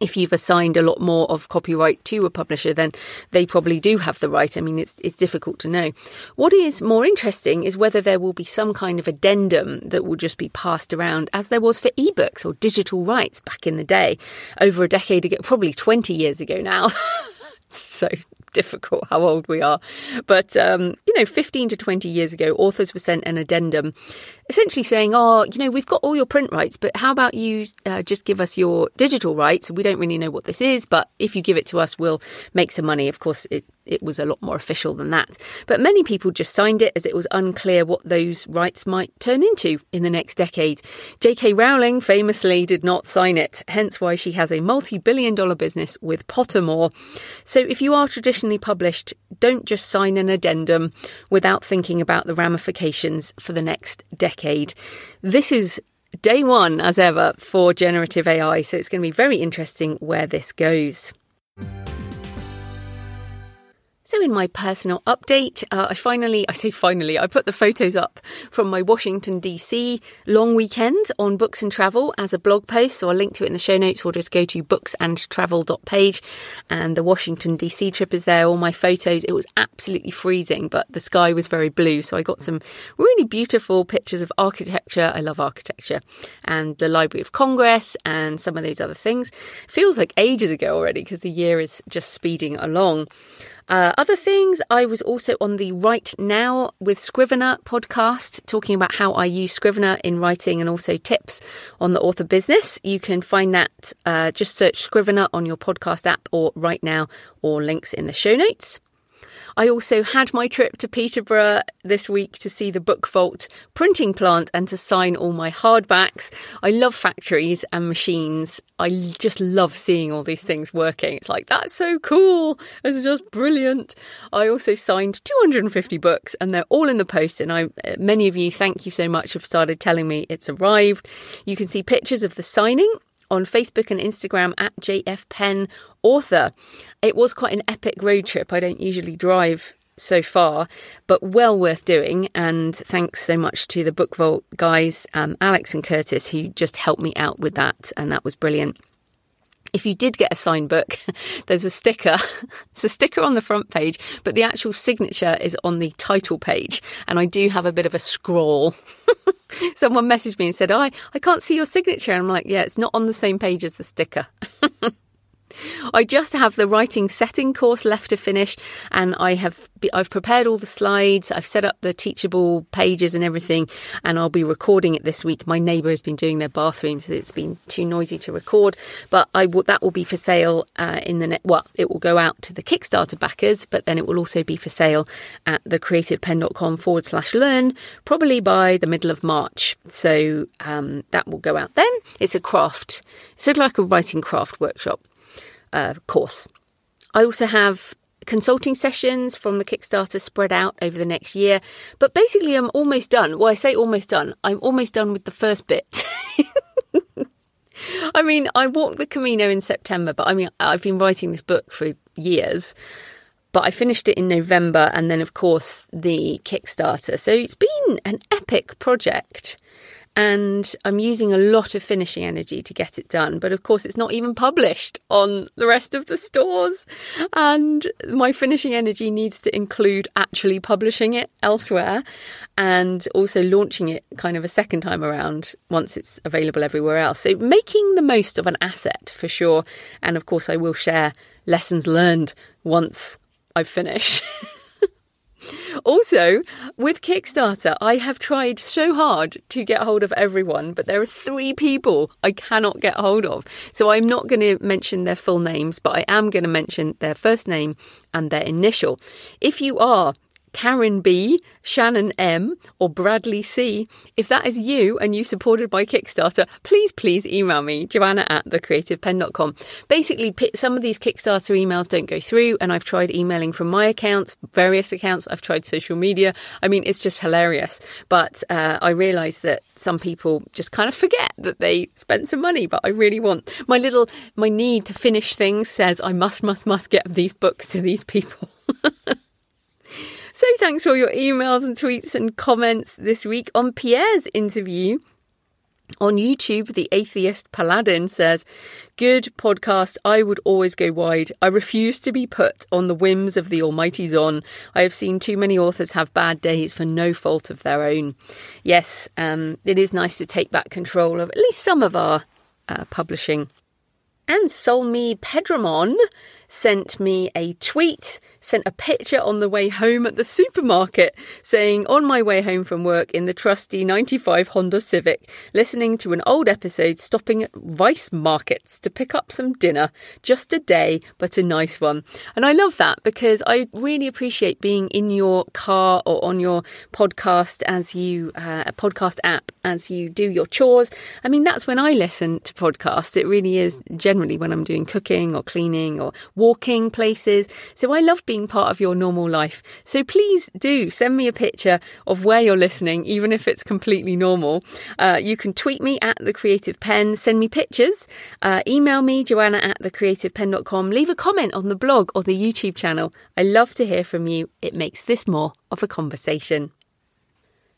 if 0.00 0.16
you've 0.16 0.32
assigned 0.32 0.76
a 0.76 0.82
lot 0.82 1.00
more 1.00 1.30
of 1.30 1.48
copyright 1.48 2.04
to 2.06 2.24
a 2.24 2.30
publisher, 2.30 2.72
then 2.72 2.92
they 3.32 3.44
probably 3.44 3.80
do 3.80 3.98
have 3.98 4.20
the 4.20 4.30
right. 4.30 4.56
I 4.56 4.60
mean, 4.60 4.78
it's 4.78 4.94
it's 5.02 5.16
difficult 5.16 5.58
to 5.60 5.68
know. 5.68 5.92
What 6.36 6.52
is 6.52 6.82
more 6.82 7.04
interesting 7.04 7.64
is 7.64 7.76
whether 7.76 8.00
there 8.00 8.20
will 8.20 8.32
be 8.32 8.44
some 8.44 8.72
kind 8.72 9.00
of 9.00 9.08
addendum 9.08 9.80
that 9.88 10.04
will 10.04 10.16
just 10.16 10.38
be 10.38 10.48
passed 10.50 10.92
around, 10.92 11.30
as 11.32 11.48
there 11.48 11.60
was 11.60 11.80
for 11.80 11.90
ebooks 11.90 12.44
or 12.44 12.54
digital 12.54 13.04
rights 13.04 13.40
back 13.40 13.66
in 13.66 13.76
the 13.76 13.84
day, 13.84 14.18
over 14.60 14.84
a 14.84 14.88
decade 14.88 15.24
ago, 15.24 15.36
probably 15.42 15.72
twenty 15.72 16.14
years 16.14 16.40
ago 16.40 16.60
now. 16.60 16.88
so 17.70 18.08
difficult 18.52 19.04
how 19.10 19.22
old 19.22 19.48
we 19.48 19.62
are. 19.62 19.80
But, 20.26 20.56
um, 20.56 20.94
you 21.06 21.14
know, 21.16 21.24
15 21.24 21.68
to 21.70 21.76
20 21.76 22.08
years 22.08 22.32
ago, 22.32 22.54
authors 22.54 22.94
were 22.94 23.00
sent 23.00 23.24
an 23.26 23.36
addendum 23.36 23.94
essentially 24.48 24.82
saying, 24.82 25.12
oh, 25.14 25.44
you 25.44 25.58
know, 25.58 25.70
we've 25.70 25.86
got 25.86 26.00
all 26.02 26.14
your 26.14 26.26
print 26.26 26.50
rights, 26.52 26.76
but 26.76 26.94
how 26.96 27.10
about 27.10 27.34
you 27.34 27.66
uh, 27.86 28.02
just 28.02 28.24
give 28.24 28.40
us 28.40 28.58
your 28.58 28.90
digital 28.96 29.34
rights? 29.34 29.70
We 29.70 29.82
don't 29.82 29.98
really 29.98 30.18
know 30.18 30.30
what 30.30 30.44
this 30.44 30.60
is, 30.60 30.84
but 30.86 31.10
if 31.18 31.34
you 31.34 31.42
give 31.42 31.56
it 31.56 31.66
to 31.66 31.80
us, 31.80 31.98
we'll 31.98 32.20
make 32.52 32.70
some 32.70 32.84
money. 32.84 33.08
Of 33.08 33.18
course, 33.18 33.46
it, 33.50 33.64
it 33.86 34.02
was 34.02 34.18
a 34.18 34.24
lot 34.24 34.40
more 34.42 34.56
official 34.56 34.94
than 34.94 35.10
that. 35.10 35.36
But 35.66 35.80
many 35.80 36.02
people 36.02 36.30
just 36.30 36.54
signed 36.54 36.82
it 36.82 36.92
as 36.96 37.06
it 37.06 37.14
was 37.14 37.26
unclear 37.30 37.84
what 37.84 38.04
those 38.04 38.46
rights 38.48 38.86
might 38.86 39.18
turn 39.20 39.42
into 39.42 39.78
in 39.92 40.02
the 40.02 40.10
next 40.10 40.36
decade. 40.36 40.82
J.K. 41.20 41.52
Rowling 41.52 42.00
famously 42.00 42.66
did 42.66 42.84
not 42.84 43.06
sign 43.06 43.36
it, 43.36 43.62
hence 43.68 44.00
why 44.00 44.14
she 44.14 44.32
has 44.32 44.52
a 44.52 44.60
multi 44.60 44.98
billion 44.98 45.34
dollar 45.34 45.54
business 45.54 45.96
with 46.00 46.26
Pottermore. 46.26 46.92
So 47.44 47.60
if 47.60 47.82
you 47.82 47.94
are 47.94 48.08
traditionally 48.08 48.58
published, 48.58 49.14
don't 49.40 49.64
just 49.64 49.88
sign 49.88 50.16
an 50.16 50.28
addendum 50.28 50.92
without 51.30 51.64
thinking 51.64 52.00
about 52.00 52.26
the 52.26 52.34
ramifications 52.34 53.34
for 53.38 53.52
the 53.52 53.62
next 53.62 54.04
decade. 54.16 54.74
This 55.22 55.52
is 55.52 55.80
day 56.20 56.44
one, 56.44 56.80
as 56.80 56.98
ever, 56.98 57.32
for 57.38 57.72
generative 57.72 58.28
AI, 58.28 58.62
so 58.62 58.76
it's 58.76 58.88
going 58.88 59.00
to 59.00 59.06
be 59.06 59.10
very 59.10 59.38
interesting 59.38 59.96
where 59.96 60.26
this 60.26 60.52
goes. 60.52 61.12
So, 64.12 64.20
in 64.20 64.34
my 64.34 64.46
personal 64.46 65.00
update, 65.06 65.64
uh, 65.70 65.86
I 65.88 65.94
finally, 65.94 66.46
I 66.46 66.52
say 66.52 66.70
finally, 66.70 67.18
I 67.18 67.26
put 67.26 67.46
the 67.46 67.52
photos 67.52 67.96
up 67.96 68.20
from 68.50 68.68
my 68.68 68.82
Washington 68.82 69.40
DC 69.40 70.02
long 70.26 70.54
weekend 70.54 71.06
on 71.18 71.38
Books 71.38 71.62
and 71.62 71.72
Travel 71.72 72.12
as 72.18 72.34
a 72.34 72.38
blog 72.38 72.66
post. 72.66 72.98
So, 72.98 73.08
I'll 73.08 73.16
link 73.16 73.32
to 73.36 73.44
it 73.44 73.46
in 73.46 73.54
the 73.54 73.58
show 73.58 73.78
notes 73.78 74.04
or 74.04 74.12
just 74.12 74.30
go 74.30 74.44
to 74.44 74.62
booksandtravel.page. 74.62 76.22
And 76.68 76.94
the 76.94 77.02
Washington 77.02 77.56
DC 77.56 77.90
trip 77.94 78.12
is 78.12 78.26
there, 78.26 78.44
all 78.44 78.58
my 78.58 78.70
photos. 78.70 79.24
It 79.24 79.32
was 79.32 79.46
absolutely 79.56 80.10
freezing, 80.10 80.68
but 80.68 80.92
the 80.92 81.00
sky 81.00 81.32
was 81.32 81.46
very 81.46 81.70
blue. 81.70 82.02
So, 82.02 82.18
I 82.18 82.22
got 82.22 82.42
some 82.42 82.60
really 82.98 83.24
beautiful 83.24 83.86
pictures 83.86 84.20
of 84.20 84.30
architecture. 84.36 85.10
I 85.14 85.22
love 85.22 85.40
architecture 85.40 86.02
and 86.44 86.76
the 86.76 86.88
Library 86.88 87.22
of 87.22 87.32
Congress 87.32 87.96
and 88.04 88.38
some 88.38 88.58
of 88.58 88.62
those 88.62 88.78
other 88.78 88.92
things. 88.92 89.30
Feels 89.68 89.96
like 89.96 90.12
ages 90.18 90.50
ago 90.50 90.76
already 90.76 91.00
because 91.00 91.20
the 91.20 91.30
year 91.30 91.60
is 91.60 91.82
just 91.88 92.12
speeding 92.12 92.56
along. 92.56 93.08
Uh, 93.72 93.94
other 93.96 94.16
things, 94.16 94.60
I 94.68 94.84
was 94.84 95.00
also 95.00 95.34
on 95.40 95.56
the 95.56 95.72
Right 95.72 96.14
Now 96.18 96.72
with 96.78 96.98
Scrivener 96.98 97.56
podcast, 97.64 98.44
talking 98.44 98.74
about 98.74 98.96
how 98.96 99.14
I 99.14 99.24
use 99.24 99.54
Scrivener 99.54 99.96
in 100.04 100.20
writing 100.20 100.60
and 100.60 100.68
also 100.68 100.98
tips 100.98 101.40
on 101.80 101.94
the 101.94 102.00
author 102.02 102.22
business. 102.22 102.78
You 102.82 103.00
can 103.00 103.22
find 103.22 103.54
that, 103.54 103.94
uh, 104.04 104.30
just 104.32 104.56
search 104.56 104.82
Scrivener 104.82 105.26
on 105.32 105.46
your 105.46 105.56
podcast 105.56 106.04
app 106.04 106.28
or 106.32 106.52
Right 106.54 106.82
Now 106.82 107.08
or 107.40 107.62
links 107.62 107.94
in 107.94 108.06
the 108.06 108.12
show 108.12 108.36
notes. 108.36 108.78
I 109.56 109.68
also 109.68 110.02
had 110.02 110.32
my 110.32 110.48
trip 110.48 110.76
to 110.78 110.88
Peterborough 110.88 111.60
this 111.84 112.08
week 112.08 112.38
to 112.38 112.50
see 112.50 112.70
the 112.70 112.80
Book 112.80 113.06
Vault 113.08 113.48
printing 113.74 114.14
plant 114.14 114.50
and 114.54 114.66
to 114.68 114.76
sign 114.76 115.16
all 115.16 115.32
my 115.32 115.50
hardbacks. 115.50 116.32
I 116.62 116.70
love 116.70 116.94
factories 116.94 117.64
and 117.72 117.88
machines. 117.88 118.60
I 118.78 118.88
just 119.18 119.40
love 119.40 119.76
seeing 119.76 120.12
all 120.12 120.22
these 120.22 120.44
things 120.44 120.72
working. 120.72 121.16
It's 121.16 121.28
like, 121.28 121.46
that's 121.46 121.74
so 121.74 121.98
cool. 121.98 122.58
It's 122.84 123.02
just 123.02 123.30
brilliant. 123.30 123.94
I 124.32 124.48
also 124.48 124.74
signed 124.74 125.24
250 125.24 125.98
books 125.98 126.34
and 126.40 126.54
they're 126.54 126.64
all 126.68 126.88
in 126.88 126.96
the 126.96 127.04
post. 127.04 127.40
And 127.40 127.52
I, 127.52 127.68
many 127.98 128.28
of 128.28 128.36
you, 128.36 128.50
thank 128.50 128.86
you 128.86 128.90
so 128.90 129.08
much, 129.08 129.34
have 129.34 129.44
started 129.44 129.80
telling 129.80 130.08
me 130.08 130.26
it's 130.28 130.48
arrived. 130.48 131.08
You 131.44 131.56
can 131.56 131.66
see 131.66 131.82
pictures 131.82 132.22
of 132.22 132.34
the 132.36 132.42
signing 132.42 132.92
on 133.32 133.46
Facebook 133.46 133.90
and 133.90 133.98
Instagram 133.98 134.52
at 134.58 134.76
JF 134.76 135.28
Penn 135.30 135.66
Author. 136.02 136.52
It 137.00 137.16
was 137.16 137.32
quite 137.32 137.54
an 137.54 137.62
epic 137.66 137.94
road 138.02 138.26
trip. 138.26 138.52
I 138.52 138.60
don't 138.60 138.80
usually 138.80 139.16
drive 139.16 139.72
so 139.96 140.22
far, 140.22 140.68
but 141.06 141.22
well 141.22 141.58
worth 141.58 141.84
doing. 141.84 142.28
And 142.34 142.76
thanks 142.76 143.24
so 143.24 143.38
much 143.38 143.66
to 143.68 143.82
the 143.82 143.90
Book 143.90 144.16
Vault 144.16 144.44
guys, 144.56 145.06
um, 145.14 145.36
Alex 145.40 145.74
and 145.74 145.82
Curtis, 145.82 146.28
who 146.28 146.48
just 146.48 146.76
helped 146.76 147.02
me 147.02 147.14
out 147.16 147.40
with 147.40 147.54
that. 147.54 147.90
And 147.96 148.12
that 148.12 148.22
was 148.22 148.36
brilliant. 148.36 148.78
If 149.72 149.86
you 149.86 149.94
did 149.94 150.18
get 150.18 150.32
a 150.32 150.36
signed 150.36 150.68
book, 150.68 150.98
there's 151.46 151.64
a 151.64 151.70
sticker. 151.70 152.16
It's 152.72 152.84
a 152.84 152.88
sticker 152.88 153.20
on 153.20 153.34
the 153.34 153.42
front 153.42 153.70
page, 153.70 153.98
but 154.24 154.34
the 154.34 154.42
actual 154.42 154.72
signature 154.72 155.36
is 155.40 155.56
on 155.62 155.78
the 155.78 155.92
title 155.98 156.38
page. 156.38 156.82
And 157.06 157.18
I 157.18 157.26
do 157.26 157.50
have 157.50 157.66
a 157.66 157.72
bit 157.72 157.84
of 157.84 157.94
a 157.94 157.98
scrawl. 157.98 158.74
Someone 159.74 160.08
messaged 160.08 160.38
me 160.38 160.46
and 160.46 160.54
said, 160.54 160.70
I, 160.70 160.90
I 161.14 161.18
can't 161.18 161.42
see 161.42 161.56
your 161.56 161.66
signature. 161.66 162.12
And 162.12 162.20
I'm 162.20 162.28
like, 162.28 162.46
yeah, 162.46 162.62
it's 162.62 162.78
not 162.78 162.90
on 162.94 163.06
the 163.06 163.12
same 163.12 163.38
page 163.38 163.64
as 163.64 163.74
the 163.74 163.84
sticker. 163.84 164.26
I 165.94 166.04
just 166.04 166.32
have 166.32 166.56
the 166.56 166.68
writing 166.68 167.08
setting 167.08 167.52
course 167.54 167.84
left 167.84 168.10
to 168.10 168.16
finish, 168.16 168.56
and 168.90 169.14
I 169.18 169.34
have 169.34 169.68
I've 169.92 170.10
prepared 170.10 170.46
all 170.46 170.58
the 170.58 170.66
slides. 170.66 171.30
I've 171.30 171.46
set 171.46 171.64
up 171.64 171.76
the 171.80 171.92
teachable 171.92 172.66
pages 172.72 173.14
and 173.14 173.24
everything, 173.24 173.68
and 174.04 174.18
I'll 174.18 174.28
be 174.28 174.44
recording 174.44 174.94
it 174.94 175.04
this 175.04 175.24
week. 175.24 175.46
My 175.46 175.58
neighbour 175.58 175.90
has 175.90 176.02
been 176.02 176.16
doing 176.16 176.38
their 176.38 176.48
bathroom, 176.48 177.00
so 177.00 177.12
it's 177.12 177.32
been 177.32 177.56
too 177.68 177.84
noisy 177.84 178.18
to 178.18 178.32
record. 178.32 178.76
But 179.10 179.28
I 179.34 179.46
will, 179.46 179.62
that 179.64 179.82
will 179.82 179.90
be 179.90 180.04
for 180.04 180.16
sale 180.16 180.66
uh, 180.76 181.00
in 181.04 181.18
the 181.18 181.26
net. 181.26 181.40
Well, 181.44 181.66
it 181.74 181.90
will 181.90 181.98
go 181.98 182.18
out 182.18 182.40
to 182.42 182.52
the 182.52 182.62
Kickstarter 182.62 183.18
backers, 183.18 183.64
but 183.66 183.86
then 183.86 183.98
it 183.98 184.06
will 184.06 184.18
also 184.18 184.42
be 184.42 184.56
for 184.56 184.70
sale 184.70 185.08
at 185.46 185.62
thecreativepenn.com 185.64 186.76
forward 186.76 187.06
slash 187.06 187.34
learn, 187.34 187.74
probably 188.04 188.40
by 188.40 188.76
the 188.76 188.86
middle 188.86 189.10
of 189.10 189.22
March. 189.22 189.76
So 189.88 190.46
um, 190.60 191.04
that 191.10 191.26
will 191.26 191.38
go 191.38 191.56
out 191.56 191.74
then. 191.74 191.90
It's 192.20 192.34
a 192.34 192.40
craft. 192.40 193.02
It's 193.34 193.44
sort 193.44 193.56
of 193.56 193.62
like 193.62 193.78
a 193.78 193.82
writing 193.82 194.20
craft 194.20 194.60
workshop 194.60 195.00
uh, 195.72 195.94
course. 196.06 196.48
I 197.14 197.24
also 197.24 197.46
have 197.46 197.94
consulting 198.26 198.74
sessions 198.74 199.36
from 199.36 199.58
the 199.58 199.64
Kickstarter 199.64 200.20
spread 200.20 200.52
out 200.52 200.76
over 200.80 200.98
the 200.98 201.04
next 201.04 201.34
year. 201.34 201.60
But 201.98 202.14
basically, 202.14 202.54
I'm 202.54 202.70
almost 202.74 203.10
done. 203.10 203.38
Well, 203.38 203.48
I 203.48 203.54
say 203.54 203.74
almost 203.74 204.08
done. 204.10 204.34
I'm 204.44 204.58
almost 204.62 204.94
done 204.94 205.12
with 205.12 205.24
the 205.24 205.30
first 205.30 205.66
bit. 205.66 206.04
I 208.14 208.22
mean, 208.22 208.48
I 208.54 208.66
walked 208.66 208.98
the 208.98 209.06
Camino 209.06 209.48
in 209.48 209.60
September, 209.60 210.12
but 210.12 210.28
I 210.28 210.34
mean, 210.34 210.50
I've 210.60 210.82
been 210.82 210.98
writing 210.98 211.32
this 211.32 211.42
book 211.42 211.72
for 211.72 211.94
years. 212.16 212.74
But 213.52 213.64
I 213.64 213.70
finished 213.70 214.08
it 214.08 214.16
in 214.16 214.28
November, 214.28 214.90
and 214.94 215.10
then, 215.10 215.20
of 215.20 215.34
course, 215.34 215.86
the 215.92 216.40
Kickstarter. 216.44 217.18
So 217.18 217.32
it's 217.32 217.54
been 217.54 218.00
an 218.04 218.20
epic 218.30 218.78
project 218.78 219.58
and 220.14 220.74
I'm 220.84 220.98
using 220.98 221.32
a 221.32 221.38
lot 221.38 221.74
of 221.74 221.82
finishing 221.82 222.24
energy 222.24 222.62
to 222.62 222.74
get 222.74 222.98
it 222.98 223.08
done. 223.08 223.38
But 223.38 223.52
of 223.52 223.62
course, 223.62 223.84
it's 223.84 223.96
not 223.96 224.12
even 224.12 224.34
published 224.34 224.98
on 225.08 225.48
the 225.56 225.66
rest 225.66 225.94
of 225.94 226.06
the 226.06 226.16
stores, 226.16 226.86
and 227.32 227.86
my 228.08 228.32
finishing 228.32 228.74
energy 228.74 229.10
needs 229.10 229.40
to 229.42 229.56
include 229.56 230.08
actually 230.16 230.60
publishing 230.60 231.14
it 231.14 231.30
elsewhere 231.42 232.02
and 232.58 233.08
also 233.14 233.42
launching 233.42 233.88
it 233.88 234.04
kind 234.16 234.36
of 234.36 234.44
a 234.44 234.48
second 234.48 234.82
time 234.82 235.02
around 235.02 235.54
once 235.70 235.96
it's 235.96 236.20
available 236.24 236.62
everywhere 236.62 236.98
else. 236.98 237.20
So, 237.20 237.34
making 237.36 237.94
the 237.94 238.02
most 238.02 238.38
of 238.38 238.46
an 238.46 238.58
asset 238.60 239.10
for 239.14 239.28
sure. 239.28 239.64
And 240.02 240.16
of 240.16 240.26
course, 240.26 240.48
I 240.48 240.56
will 240.56 240.74
share 240.74 241.12
lessons 241.46 241.86
learned 241.86 242.34
once 242.64 243.18
I 243.56 243.64
finish. 243.64 244.22
Also, 245.84 246.42
with 246.76 247.00
Kickstarter, 247.00 247.76
I 247.80 247.96
have 247.96 248.18
tried 248.18 248.58
so 248.58 248.94
hard 248.94 249.38
to 249.50 249.64
get 249.64 249.82
hold 249.82 250.02
of 250.02 250.12
everyone, 250.12 250.72
but 250.72 250.86
there 250.86 251.00
are 251.00 251.06
three 251.06 251.54
people 251.54 252.10
I 252.22 252.32
cannot 252.32 252.80
get 252.80 252.94
hold 252.94 253.26
of. 253.26 253.44
So 253.72 253.90
I'm 253.90 254.06
not 254.06 254.26
going 254.26 254.40
to 254.40 254.58
mention 254.60 255.04
their 255.04 255.16
full 255.16 255.38
names, 255.38 255.78
but 255.78 255.96
I 255.96 256.04
am 256.08 256.30
going 256.30 256.44
to 256.44 256.48
mention 256.48 256.96
their 257.00 257.14
first 257.14 257.48
name 257.48 257.76
and 258.14 258.30
their 258.30 258.42
initial. 258.42 259.00
If 259.40 259.60
you 259.60 259.78
are 259.78 260.14
Karen 260.52 261.00
B, 261.00 261.40
Shannon 261.62 262.12
M, 262.18 262.56
or 262.78 262.88
Bradley 262.88 263.42
C. 263.42 263.88
If 264.16 264.28
that 264.28 264.46
is 264.46 264.58
you 264.58 264.98
and 264.98 265.14
you 265.14 265.24
supported 265.24 265.70
by 265.70 265.84
Kickstarter, 265.84 266.46
please, 266.62 266.92
please 266.92 267.26
email 267.26 267.62
me, 267.62 267.86
joanna 267.86 268.26
at 268.28 268.44
thecreativepenn.com. 268.46 269.56
Basically, 269.88 270.34
some 270.54 270.76
of 270.76 270.82
these 270.82 270.98
Kickstarter 270.98 271.56
emails 271.56 271.88
don't 271.88 272.06
go 272.06 272.20
through, 272.20 272.56
and 272.60 272.72
I've 272.72 272.84
tried 272.84 273.14
emailing 273.14 273.52
from 273.52 273.70
my 273.70 273.86
accounts, 273.86 274.36
various 274.52 274.92
accounts, 274.92 275.26
I've 275.28 275.40
tried 275.40 275.64
social 275.64 275.96
media. 275.96 276.34
I 276.62 276.68
mean, 276.68 276.82
it's 276.86 276.98
just 276.98 277.20
hilarious. 277.20 277.80
But 278.08 278.42
uh, 278.50 278.78
I 278.82 278.90
realise 278.90 279.38
that 279.40 279.62
some 279.76 279.98
people 279.98 280.42
just 280.52 280.72
kind 280.72 280.88
of 280.88 280.94
forget 280.94 281.32
that 281.38 281.60
they 281.60 281.88
spent 281.94 282.28
some 282.28 282.40
money, 282.40 282.66
but 282.66 282.80
I 282.84 282.88
really 282.88 283.20
want 283.20 283.52
my 283.66 283.78
little, 283.78 284.08
my 284.36 284.48
need 284.48 284.84
to 284.86 284.94
finish 284.94 285.34
things 285.34 285.68
says 285.68 286.00
I 286.02 286.12
must, 286.12 286.42
must, 286.42 286.66
must 286.66 286.90
get 286.90 287.04
these 287.06 287.32
books 287.32 287.68
to 287.68 287.80
these 287.80 288.04
people. 288.04 288.48
So 290.34 290.46
thanks 290.56 290.84
for 290.84 290.90
all 290.90 290.96
your 290.96 291.10
emails 291.10 291.62
and 291.62 291.76
tweets 291.76 292.14
and 292.14 292.34
comments 292.34 292.96
this 292.96 293.26
week 293.26 293.50
on 293.54 293.72
Pierre's 293.74 294.26
interview. 294.32 294.98
On 296.00 296.16
YouTube, 296.16 296.72
the 296.72 296.88
atheist 296.90 297.52
Paladin 297.52 298.08
says, 298.08 298.46
Good 298.96 299.24
podcast. 299.36 299.98
I 300.06 300.22
would 300.22 300.40
always 300.44 300.74
go 300.74 300.90
wide. 300.90 301.32
I 301.42 301.48
refuse 301.48 301.98
to 302.00 302.12
be 302.12 302.26
put 302.26 302.64
on 302.72 302.86
the 302.86 302.94
whims 302.94 303.36
of 303.36 303.50
the 303.50 303.62
Almighty 303.62 304.08
Zon. 304.08 304.42
I 304.74 304.80
have 304.80 304.94
seen 304.94 305.18
too 305.18 305.36
many 305.36 305.58
authors 305.58 305.92
have 305.92 306.14
bad 306.14 306.40
days 306.40 306.72
for 306.72 306.86
no 306.86 307.12
fault 307.12 307.50
of 307.50 307.62
their 307.62 307.82
own. 307.82 308.14
Yes, 308.62 309.10
um, 309.18 309.58
it 309.66 309.78
is 309.78 309.92
nice 309.92 310.16
to 310.16 310.24
take 310.24 310.50
back 310.50 310.70
control 310.70 311.20
of 311.20 311.28
at 311.28 311.36
least 311.36 311.58
some 311.58 311.82
of 311.82 311.94
our 311.94 312.24
uh, 312.70 312.86
publishing. 312.88 313.50
And 314.32 314.48
Solmi 314.48 315.20
Pedramon 315.20 315.94
sent 316.48 316.98
me 316.98 317.30
a 317.34 317.52
tweet 317.52 318.18
sent 318.42 318.64
a 318.66 318.72
picture 318.72 319.20
on 319.20 319.40
the 319.40 319.48
way 319.48 319.68
home 319.68 320.06
at 320.06 320.16
the 320.16 320.24
supermarket 320.24 321.14
saying, 321.42 321.86
On 321.86 322.04
my 322.04 322.20
way 322.20 322.42
home 322.42 322.64
from 322.64 322.84
work 322.84 323.10
in 323.12 323.24
the 323.24 323.32
trusty 323.32 323.84
95 323.84 324.48
Honda 324.48 324.80
Civic, 324.80 325.30
listening 325.54 325.96
to 325.98 326.12
an 326.12 326.20
old 326.26 326.48
episode, 326.48 327.00
stopping 327.00 327.44
at 327.44 327.50
Rice 327.54 328.12
Markets 328.12 328.78
to 328.80 328.90
pick 328.90 329.14
up 329.14 329.32
some 329.32 329.54
dinner. 329.54 329.90
Just 330.22 330.52
a 330.52 330.58
day, 330.58 331.00
but 331.18 331.38
a 331.38 331.42
nice 331.42 331.80
one. 331.80 332.04
And 332.36 332.44
I 332.44 332.52
love 332.52 332.76
that 332.76 333.02
because 333.02 333.42
I 333.46 333.68
really 333.72 334.08
appreciate 334.08 334.60
being 334.60 334.88
in 334.88 335.10
your 335.10 335.44
car 335.52 336.02
or 336.04 336.22
on 336.24 336.40
your 336.40 336.62
podcast 336.92 337.62
as 337.66 337.94
you, 337.94 338.32
uh, 338.34 338.64
a 338.66 338.72
podcast 338.72 339.18
app, 339.22 339.52
as 339.64 339.90
you 339.90 340.08
do 340.08 340.28
your 340.28 340.46
chores. 340.46 340.90
I 341.22 341.28
mean, 341.28 341.44
that's 341.44 341.66
when 341.66 341.78
I 341.78 341.92
listen 341.92 342.40
to 342.40 342.54
podcasts. 342.54 343.16
It 343.16 343.26
really 343.26 343.58
is 343.58 343.80
generally 343.96 344.21
when 344.22 344.52
I'm 344.52 344.64
doing 344.64 344.84
cooking 344.84 345.34
or 345.34 345.42
cleaning 345.42 346.00
or 346.00 346.12
walking 346.34 346.90
places. 346.90 347.48
So 347.74 347.92
I 347.92 348.00
love 348.00 348.24
being 348.26 348.46
part 348.46 348.70
of 348.70 348.80
your 348.80 348.94
normal 348.94 349.28
life. 349.28 349.62
So 349.84 350.04
please 350.04 350.50
do 350.58 350.90
send 350.90 351.16
me 351.16 351.28
a 351.28 351.32
picture 351.32 351.80
of 352.06 352.24
where 352.24 352.40
you're 352.40 352.56
listening, 352.56 353.04
even 353.04 353.32
if 353.32 353.48
it's 353.48 353.62
completely 353.62 354.16
normal. 354.16 354.62
Uh, 354.98 355.18
you 355.20 355.36
can 355.36 355.52
tweet 355.52 355.82
me 355.82 355.98
at 356.00 356.16
The 356.20 356.32
Creative 356.32 356.78
Penn, 356.78 357.16
send 357.16 357.38
me 357.38 357.48
pictures, 357.48 358.06
uh, 358.42 358.62
email 358.66 359.02
me, 359.02 359.24
joanna 359.24 359.58
at 359.58 359.80
thecreativepenn.com, 359.80 360.90
leave 360.90 361.08
a 361.08 361.14
comment 361.14 361.54
on 361.54 361.68
the 361.68 361.76
blog 361.76 362.10
or 362.14 362.22
the 362.22 362.40
YouTube 362.40 362.76
channel. 362.76 363.12
I 363.36 363.42
love 363.42 363.74
to 363.74 363.86
hear 363.86 364.04
from 364.04 364.26
you. 364.26 364.50
It 364.60 364.74
makes 364.74 365.02
this 365.02 365.26
more 365.26 365.52
of 365.70 365.82
a 365.82 365.88
conversation. 365.88 366.72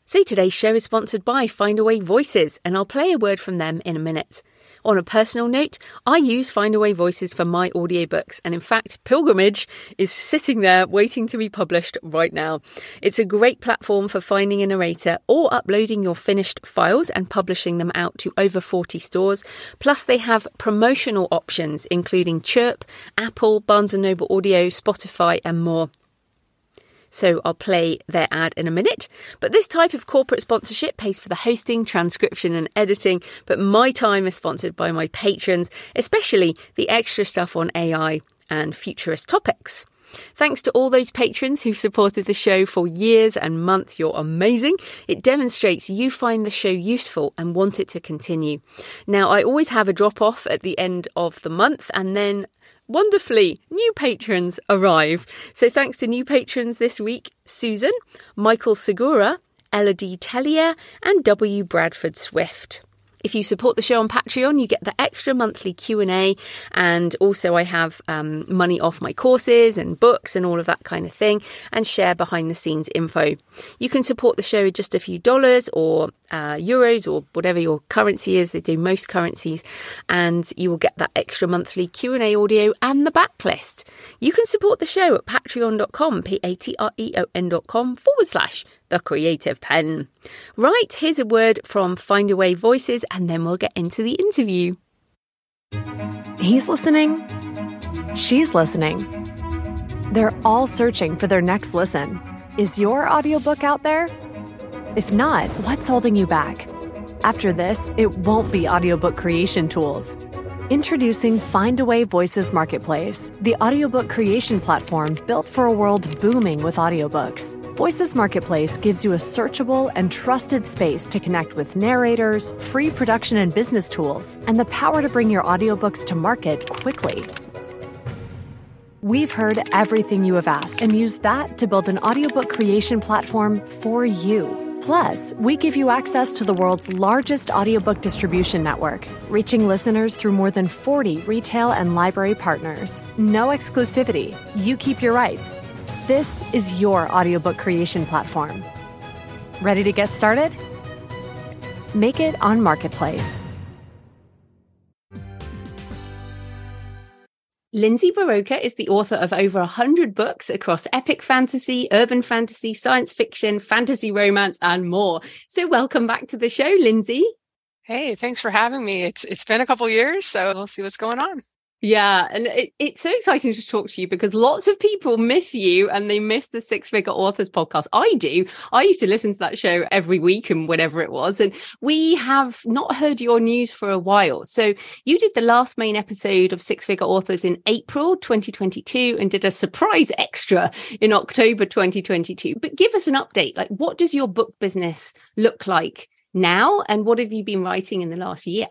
So 0.07 0.21
today's 0.21 0.53
show 0.53 0.75
is 0.75 0.83
sponsored 0.83 1.25
by 1.25 1.47
Findaway 1.47 2.03
Voices, 2.03 2.59
and 2.63 2.77
I'll 2.77 2.85
play 2.85 3.11
a 3.11 3.17
word 3.17 3.39
from 3.39 3.57
them 3.57 3.81
in 3.85 3.95
a 3.95 3.99
minute. 3.99 4.43
On 4.85 4.99
a 4.99 5.03
personal 5.03 5.47
note, 5.47 5.79
I 6.05 6.17
use 6.17 6.53
Findaway 6.53 6.93
Voices 6.93 7.33
for 7.33 7.43
my 7.43 7.71
audiobooks, 7.71 8.39
and 8.45 8.53
in 8.53 8.59
fact, 8.59 9.03
Pilgrimage 9.03 9.67
is 9.97 10.11
sitting 10.11 10.61
there 10.61 10.85
waiting 10.85 11.25
to 11.25 11.39
be 11.39 11.49
published 11.49 11.97
right 12.03 12.31
now. 12.31 12.61
It's 13.01 13.17
a 13.17 13.25
great 13.25 13.61
platform 13.61 14.07
for 14.07 14.21
finding 14.21 14.61
a 14.61 14.67
narrator 14.67 15.17
or 15.25 15.51
uploading 15.51 16.03
your 16.03 16.13
finished 16.13 16.59
files 16.67 17.09
and 17.09 17.31
publishing 17.31 17.79
them 17.79 17.91
out 17.95 18.15
to 18.19 18.31
over 18.37 18.61
40 18.61 18.99
stores. 18.99 19.43
Plus, 19.79 20.05
they 20.05 20.19
have 20.19 20.47
promotional 20.59 21.27
options 21.31 21.87
including 21.87 22.41
Chirp, 22.41 22.85
Apple, 23.17 23.61
Barnes 23.61 23.93
& 23.93 23.95
Noble 23.95 24.27
Audio, 24.29 24.67
Spotify, 24.67 25.39
and 25.43 25.63
more. 25.63 25.89
So 27.15 27.39
I'll 27.45 27.53
play 27.53 27.99
their 28.07 28.27
ad 28.29 28.53
in 28.57 28.67
a 28.67 28.71
minute. 28.71 29.07
But 29.39 29.53
this 29.53 29.69
type 29.69 29.93
of 29.93 30.05
corporate 30.05 30.41
sponsorship 30.41 30.97
pays 30.97 31.17
for 31.17 31.29
the 31.29 31.35
hosting, 31.35 31.85
transcription, 31.85 32.53
and 32.53 32.69
editing. 32.75 33.21
But 33.45 33.57
my 33.57 33.91
time 33.91 34.27
is 34.27 34.35
sponsored 34.35 34.75
by 34.75 34.91
my 34.91 35.07
patrons, 35.07 35.71
especially 35.95 36.57
the 36.75 36.89
extra 36.89 37.23
stuff 37.23 37.55
on 37.55 37.71
AI 37.73 38.19
and 38.49 38.75
futurist 38.75 39.29
topics. 39.29 39.85
Thanks 40.35 40.61
to 40.63 40.71
all 40.71 40.89
those 40.89 41.11
patrons 41.11 41.63
who've 41.63 41.77
supported 41.77 42.25
the 42.25 42.33
show 42.33 42.65
for 42.65 42.85
years 42.85 43.37
and 43.37 43.63
months. 43.63 43.97
You're 43.97 44.15
amazing. 44.15 44.75
It 45.07 45.23
demonstrates 45.23 45.89
you 45.89 46.11
find 46.11 46.45
the 46.45 46.51
show 46.51 46.69
useful 46.69 47.33
and 47.37 47.55
want 47.55 47.79
it 47.79 47.87
to 47.89 47.99
continue. 47.99 48.59
Now, 49.07 49.29
I 49.29 49.41
always 49.41 49.69
have 49.69 49.89
a 49.89 49.93
drop 49.93 50.21
off 50.21 50.45
at 50.49 50.61
the 50.61 50.77
end 50.77 51.07
of 51.15 51.41
the 51.41 51.49
month, 51.49 51.89
and 51.93 52.15
then 52.15 52.47
Wonderfully, 52.87 53.59
new 53.71 53.91
patrons 53.95 54.59
arrive. 54.69 55.25
So 55.53 55.71
thanks 55.71 55.97
to 55.97 56.07
new 56.07 56.23
patrons 56.23 56.77
this 56.77 56.99
week 56.99 57.31
Susan, 57.43 57.91
Michael 58.35 58.75
Segura, 58.75 59.39
Ella 59.73 59.95
D. 59.95 60.17
Tellier, 60.17 60.75
and 61.01 61.23
W. 61.23 61.63
Bradford 61.63 62.15
Swift. 62.15 62.83
If 63.23 63.33
you 63.33 63.41
support 63.41 63.75
the 63.75 63.81
show 63.81 63.99
on 63.99 64.07
Patreon, 64.07 64.61
you 64.61 64.67
get 64.67 64.83
the 64.83 64.93
extra 65.01 65.33
monthly 65.33 65.73
Q&A 65.73 66.35
and 66.73 67.15
also 67.19 67.55
I 67.55 67.63
have 67.63 67.99
um, 68.07 68.45
money 68.47 68.79
off 68.79 69.01
my 69.01 69.13
courses 69.13 69.79
and 69.79 69.99
books 69.99 70.35
and 70.35 70.45
all 70.45 70.59
of 70.59 70.67
that 70.67 70.83
kind 70.83 71.07
of 71.07 71.11
thing 71.11 71.41
and 71.73 71.87
share 71.87 72.13
behind 72.13 72.51
the 72.51 72.55
scenes 72.55 72.87
info. 72.93 73.35
You 73.79 73.89
can 73.89 74.03
support 74.03 74.37
the 74.37 74.43
show 74.43 74.65
with 74.65 74.75
just 74.75 74.93
a 74.93 74.99
few 74.99 75.17
dollars 75.17 75.71
or 75.73 76.11
uh, 76.31 76.55
euros 76.55 77.11
or 77.11 77.25
whatever 77.33 77.59
your 77.59 77.79
currency 77.89 78.37
is. 78.37 78.51
They 78.51 78.61
do 78.61 78.77
most 78.77 79.07
currencies 79.07 79.63
and 80.09 80.51
you 80.57 80.69
will 80.69 80.77
get 80.77 80.97
that 80.97 81.11
extra 81.15 81.47
monthly 81.47 81.87
Q&A 81.87 82.35
audio 82.35 82.73
and 82.81 83.05
the 83.05 83.11
backlist. 83.11 83.83
You 84.19 84.31
can 84.31 84.45
support 84.45 84.79
the 84.79 84.85
show 84.85 85.15
at 85.15 85.25
patreon.com, 85.25 86.23
P-A-T-R-E-O-N.com 86.23 87.95
forward 87.95 88.27
slash 88.27 88.65
the 88.89 88.99
creative 88.99 89.61
penn. 89.61 90.07
Right, 90.55 90.93
here's 90.97 91.19
a 91.19 91.25
word 91.25 91.59
from 91.63 91.95
Findaway 91.95 92.55
Voices, 92.55 93.03
and 93.11 93.29
then 93.29 93.45
we'll 93.45 93.57
get 93.57 93.73
into 93.75 94.03
the 94.03 94.13
interview. 94.13 94.75
He's 96.39 96.67
listening. 96.67 97.23
She's 98.15 98.53
listening. 98.53 99.11
They're 100.13 100.33
all 100.45 100.67
searching 100.67 101.15
for 101.15 101.27
their 101.27 101.41
next 101.41 101.73
listen. 101.73 102.21
Is 102.57 102.79
your 102.79 103.09
audiobook 103.09 103.63
out 103.63 103.83
there? 103.83 104.09
If 104.95 105.11
not, 105.11 105.49
what's 105.65 105.89
holding 105.89 106.15
you 106.15 106.25
back? 106.25 106.69
After 107.25 107.51
this, 107.51 107.91
it 107.97 108.17
won't 108.19 108.49
be 108.49 108.65
audiobook 108.65 109.17
creation 109.17 109.67
tools. 109.67 110.15
Introducing 110.69 111.37
Findaway 111.37 112.07
Voices 112.07 112.53
Marketplace, 112.53 113.29
the 113.41 113.57
audiobook 113.61 114.07
creation 114.07 114.61
platform 114.61 115.19
built 115.27 115.49
for 115.49 115.65
a 115.65 115.71
world 115.71 116.21
booming 116.21 116.63
with 116.63 116.77
audiobooks. 116.77 117.53
Voices 117.75 118.15
Marketplace 118.15 118.77
gives 118.77 119.03
you 119.03 119.11
a 119.11 119.17
searchable 119.17 119.91
and 119.95 120.13
trusted 120.13 120.65
space 120.65 121.09
to 121.09 121.19
connect 121.19 121.57
with 121.57 121.75
narrators, 121.75 122.53
free 122.59 122.89
production 122.89 123.37
and 123.37 123.53
business 123.53 123.89
tools, 123.89 124.39
and 124.47 124.57
the 124.57 124.65
power 124.65 125.01
to 125.01 125.09
bring 125.09 125.29
your 125.29 125.43
audiobooks 125.43 126.05
to 126.05 126.15
market 126.15 126.69
quickly. 126.69 127.27
We've 129.01 129.31
heard 129.31 129.61
everything 129.73 130.23
you 130.23 130.35
have 130.35 130.47
asked 130.47 130.81
and 130.81 130.97
used 130.97 131.21
that 131.23 131.57
to 131.57 131.67
build 131.67 131.89
an 131.89 131.97
audiobook 131.97 132.47
creation 132.47 133.01
platform 133.01 133.59
for 133.65 134.05
you. 134.05 134.64
Plus, 134.85 135.33
we 135.39 135.57
give 135.57 135.75
you 135.75 135.89
access 135.89 136.31
to 136.31 136.43
the 136.43 136.53
world's 136.53 136.93
largest 136.93 137.49
audiobook 137.49 138.01
distribution 138.01 138.61
network, 138.61 139.07
reaching 139.29 139.67
listeners 139.67 140.15
through 140.15 140.33
more 140.33 140.51
than 140.51 140.67
40 140.67 141.21
retail 141.21 141.71
and 141.71 141.95
library 141.95 142.35
partners. 142.35 143.01
No 143.17 143.47
exclusivity. 143.47 144.37
You 144.55 144.77
keep 144.77 145.01
your 145.01 145.11
rights. 145.11 145.59
This 146.05 146.43
is 146.53 146.79
your 146.79 147.11
audiobook 147.11 147.57
creation 147.57 148.05
platform. 148.05 148.63
Ready 149.59 149.81
to 149.81 149.91
get 149.91 150.11
started? 150.11 150.55
Make 151.95 152.19
it 152.19 152.39
on 152.39 152.61
Marketplace. 152.61 153.41
Lindsay 157.75 158.09
Buroker 158.09 158.57
is 158.57 158.75
the 158.75 158.87
author 158.87 159.15
of 159.15 159.33
over 159.33 159.59
100 159.59 160.15
books 160.15 160.49
across 160.49 160.87
epic 160.93 161.21
fantasy, 161.21 161.89
urban 161.91 162.21
fantasy, 162.21 162.73
science 162.73 163.11
fiction, 163.11 163.59
fantasy 163.59 164.13
romance, 164.13 164.57
and 164.61 164.89
more. 164.89 165.19
So, 165.49 165.67
welcome 165.67 166.07
back 166.07 166.29
to 166.29 166.37
the 166.37 166.47
show, 166.47 166.73
Lindsay. 166.79 167.25
Hey, 167.83 168.15
thanks 168.15 168.39
for 168.39 168.49
having 168.49 168.85
me. 168.85 169.03
It's 169.03 169.25
it's 169.25 169.43
been 169.43 169.59
a 169.59 169.65
couple 169.65 169.89
years, 169.89 170.25
so 170.25 170.53
we'll 170.53 170.67
see 170.67 170.83
what's 170.83 170.95
going 170.95 171.19
on. 171.19 171.41
Yeah, 171.85 172.27
and 172.31 172.47
it, 172.47 172.73
it's 172.79 172.99
so 172.99 173.15
exciting 173.15 173.53
to 173.53 173.67
talk 173.67 173.89
to 173.89 174.01
you 174.01 174.07
because 174.07 174.33
lots 174.33 174.67
of 174.67 174.79
people 174.79 175.17
miss 175.17 175.53
you 175.53 175.87
and 175.91 176.09
they 176.09 176.19
miss 176.19 176.47
the 176.47 176.59
Six 176.59 176.89
Figure 176.89 177.13
Authors 177.13 177.47
podcast. 177.47 177.85
I 177.93 178.11
do. 178.17 178.43
I 178.73 178.81
used 178.81 179.01
to 179.01 179.07
listen 179.07 179.33
to 179.33 179.37
that 179.37 179.59
show 179.59 179.85
every 179.91 180.17
week 180.17 180.49
and 180.49 180.67
whatever 180.67 180.99
it 181.01 181.11
was. 181.11 181.39
And 181.39 181.53
we 181.81 182.15
have 182.15 182.59
not 182.65 182.95
heard 182.95 183.21
your 183.21 183.39
news 183.39 183.71
for 183.71 183.91
a 183.91 183.99
while. 183.99 184.45
So 184.45 184.73
you 185.05 185.19
did 185.19 185.33
the 185.35 185.43
last 185.43 185.77
main 185.77 185.95
episode 185.95 186.53
of 186.53 186.59
Six 186.59 186.87
Figure 186.87 187.05
Authors 187.05 187.45
in 187.45 187.61
April 187.67 188.17
2022 188.17 189.17
and 189.19 189.29
did 189.29 189.45
a 189.45 189.51
surprise 189.51 190.11
extra 190.17 190.71
in 191.01 191.13
October 191.13 191.67
2022. 191.67 192.55
But 192.59 192.75
give 192.75 192.95
us 192.95 193.05
an 193.05 193.13
update. 193.13 193.55
Like, 193.55 193.69
what 193.69 193.99
does 193.99 194.11
your 194.11 194.27
book 194.27 194.55
business 194.57 195.13
look 195.37 195.67
like 195.67 196.09
now? 196.33 196.81
And 196.89 197.05
what 197.05 197.19
have 197.19 197.31
you 197.31 197.43
been 197.43 197.61
writing 197.61 198.01
in 198.01 198.09
the 198.09 198.17
last 198.17 198.47
year? 198.47 198.69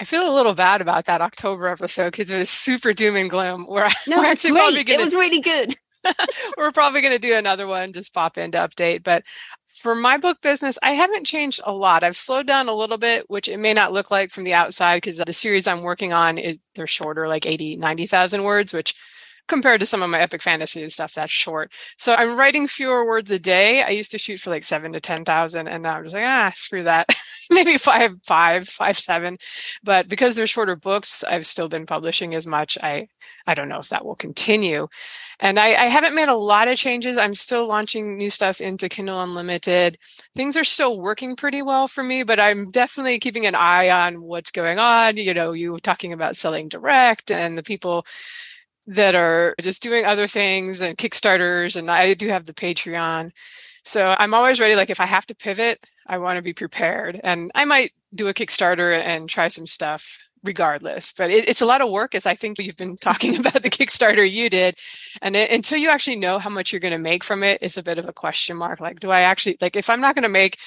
I 0.00 0.04
feel 0.04 0.28
a 0.28 0.34
little 0.34 0.54
bad 0.54 0.80
about 0.80 1.04
that 1.04 1.20
October 1.20 1.68
episode 1.68 2.12
because 2.12 2.30
it 2.30 2.38
was 2.38 2.48
super 2.48 2.94
doom 2.94 3.16
and 3.16 3.28
gloom. 3.28 3.66
Where 3.66 3.88
no, 4.08 4.18
we're 4.18 4.24
actually 4.24 4.52
great. 4.52 4.60
probably 4.60 4.84
gonna, 4.84 5.00
it 5.00 5.04
was 5.04 5.14
really 5.14 5.40
good. 5.40 5.76
we're 6.56 6.72
probably 6.72 7.02
going 7.02 7.14
to 7.14 7.20
do 7.20 7.34
another 7.34 7.66
one, 7.66 7.92
just 7.92 8.14
pop 8.14 8.38
in 8.38 8.50
to 8.52 8.58
update. 8.58 9.02
But 9.02 9.24
for 9.68 9.94
my 9.94 10.16
book 10.16 10.40
business, 10.40 10.78
I 10.82 10.92
haven't 10.92 11.26
changed 11.26 11.60
a 11.64 11.74
lot. 11.74 12.04
I've 12.04 12.16
slowed 12.16 12.46
down 12.46 12.68
a 12.68 12.74
little 12.74 12.96
bit, 12.96 13.28
which 13.28 13.48
it 13.48 13.58
may 13.58 13.74
not 13.74 13.92
look 13.92 14.10
like 14.10 14.30
from 14.30 14.44
the 14.44 14.54
outside 14.54 14.96
because 14.96 15.18
the 15.18 15.32
series 15.32 15.66
I'm 15.66 15.82
working 15.82 16.12
on 16.12 16.38
is 16.38 16.58
they're 16.74 16.86
shorter, 16.86 17.28
like 17.28 17.46
80, 17.46 17.76
90,000 17.76 18.44
words, 18.44 18.72
which 18.72 18.94
compared 19.50 19.80
to 19.80 19.86
some 19.86 20.02
of 20.02 20.08
my 20.08 20.20
epic 20.20 20.40
fantasy 20.40 20.88
stuff 20.88 21.12
that's 21.12 21.32
short. 21.32 21.72
So 21.98 22.14
I'm 22.14 22.38
writing 22.38 22.66
fewer 22.66 23.04
words 23.04 23.30
a 23.30 23.38
day. 23.38 23.82
I 23.82 23.90
used 23.90 24.12
to 24.12 24.18
shoot 24.18 24.40
for 24.40 24.48
like 24.48 24.64
seven 24.64 24.92
to 24.92 25.00
10,000 25.00 25.68
and 25.68 25.82
now 25.82 25.96
I'm 25.96 26.04
just 26.04 26.14
like, 26.14 26.24
ah, 26.24 26.52
screw 26.54 26.84
that. 26.84 27.06
Maybe 27.50 27.76
five, 27.76 28.12
five, 28.24 28.68
five, 28.68 28.96
seven. 28.96 29.36
But 29.82 30.08
because 30.08 30.36
they're 30.36 30.46
shorter 30.46 30.76
books, 30.76 31.24
I've 31.24 31.46
still 31.46 31.68
been 31.68 31.84
publishing 31.84 32.34
as 32.34 32.46
much. 32.46 32.78
I, 32.80 33.08
I 33.46 33.54
don't 33.54 33.68
know 33.68 33.80
if 33.80 33.88
that 33.88 34.04
will 34.04 34.14
continue. 34.14 34.86
And 35.40 35.58
I, 35.58 35.68
I 35.68 35.86
haven't 35.86 36.14
made 36.14 36.28
a 36.28 36.34
lot 36.34 36.68
of 36.68 36.78
changes. 36.78 37.18
I'm 37.18 37.34
still 37.34 37.66
launching 37.66 38.16
new 38.16 38.30
stuff 38.30 38.60
into 38.60 38.88
Kindle 38.88 39.20
Unlimited. 39.20 39.98
Things 40.36 40.56
are 40.56 40.64
still 40.64 41.00
working 41.00 41.34
pretty 41.34 41.62
well 41.62 41.88
for 41.88 42.04
me, 42.04 42.22
but 42.22 42.38
I'm 42.38 42.70
definitely 42.70 43.18
keeping 43.18 43.46
an 43.46 43.54
eye 43.54 43.90
on 43.90 44.22
what's 44.22 44.50
going 44.52 44.78
on. 44.78 45.16
You 45.16 45.34
know, 45.34 45.52
you 45.52 45.72
were 45.72 45.80
talking 45.80 46.12
about 46.12 46.36
selling 46.36 46.68
direct 46.68 47.30
and 47.30 47.58
the 47.58 47.62
people 47.62 48.06
that 48.90 49.14
are 49.14 49.54
just 49.60 49.82
doing 49.82 50.04
other 50.04 50.26
things 50.26 50.80
and 50.80 50.98
Kickstarters. 50.98 51.76
And 51.76 51.88
I 51.88 52.12
do 52.14 52.28
have 52.28 52.46
the 52.46 52.52
Patreon. 52.52 53.30
So 53.84 54.16
I'm 54.18 54.34
always 54.34 54.58
ready. 54.58 54.74
Like 54.74 54.90
if 54.90 55.00
I 55.00 55.06
have 55.06 55.26
to 55.26 55.34
pivot, 55.34 55.86
I 56.08 56.18
want 56.18 56.36
to 56.36 56.42
be 56.42 56.52
prepared. 56.52 57.20
And 57.22 57.52
I 57.54 57.64
might 57.64 57.92
do 58.12 58.26
a 58.26 58.34
Kickstarter 58.34 58.98
and 58.98 59.28
try 59.28 59.46
some 59.46 59.68
stuff 59.68 60.18
regardless. 60.42 61.12
But 61.12 61.30
it, 61.30 61.48
it's 61.48 61.60
a 61.60 61.66
lot 61.66 61.82
of 61.82 61.90
work, 61.90 62.16
as 62.16 62.26
I 62.26 62.34
think 62.34 62.58
you've 62.58 62.76
been 62.76 62.96
talking 63.00 63.36
about 63.36 63.62
the 63.62 63.70
Kickstarter 63.70 64.28
you 64.28 64.50
did. 64.50 64.76
And 65.22 65.36
it, 65.36 65.52
until 65.52 65.78
you 65.78 65.88
actually 65.88 66.18
know 66.18 66.40
how 66.40 66.50
much 66.50 66.72
you're 66.72 66.80
going 66.80 66.90
to 66.90 66.98
make 66.98 67.22
from 67.22 67.44
it, 67.44 67.60
it's 67.62 67.76
a 67.76 67.84
bit 67.84 67.98
of 67.98 68.08
a 68.08 68.12
question 68.12 68.56
mark. 68.56 68.80
Like, 68.80 68.98
do 68.98 69.10
I 69.10 69.20
actually, 69.20 69.56
like, 69.60 69.76
if 69.76 69.88
I'm 69.88 70.00
not 70.00 70.16
going 70.16 70.24
to 70.24 70.28
make 70.28 70.58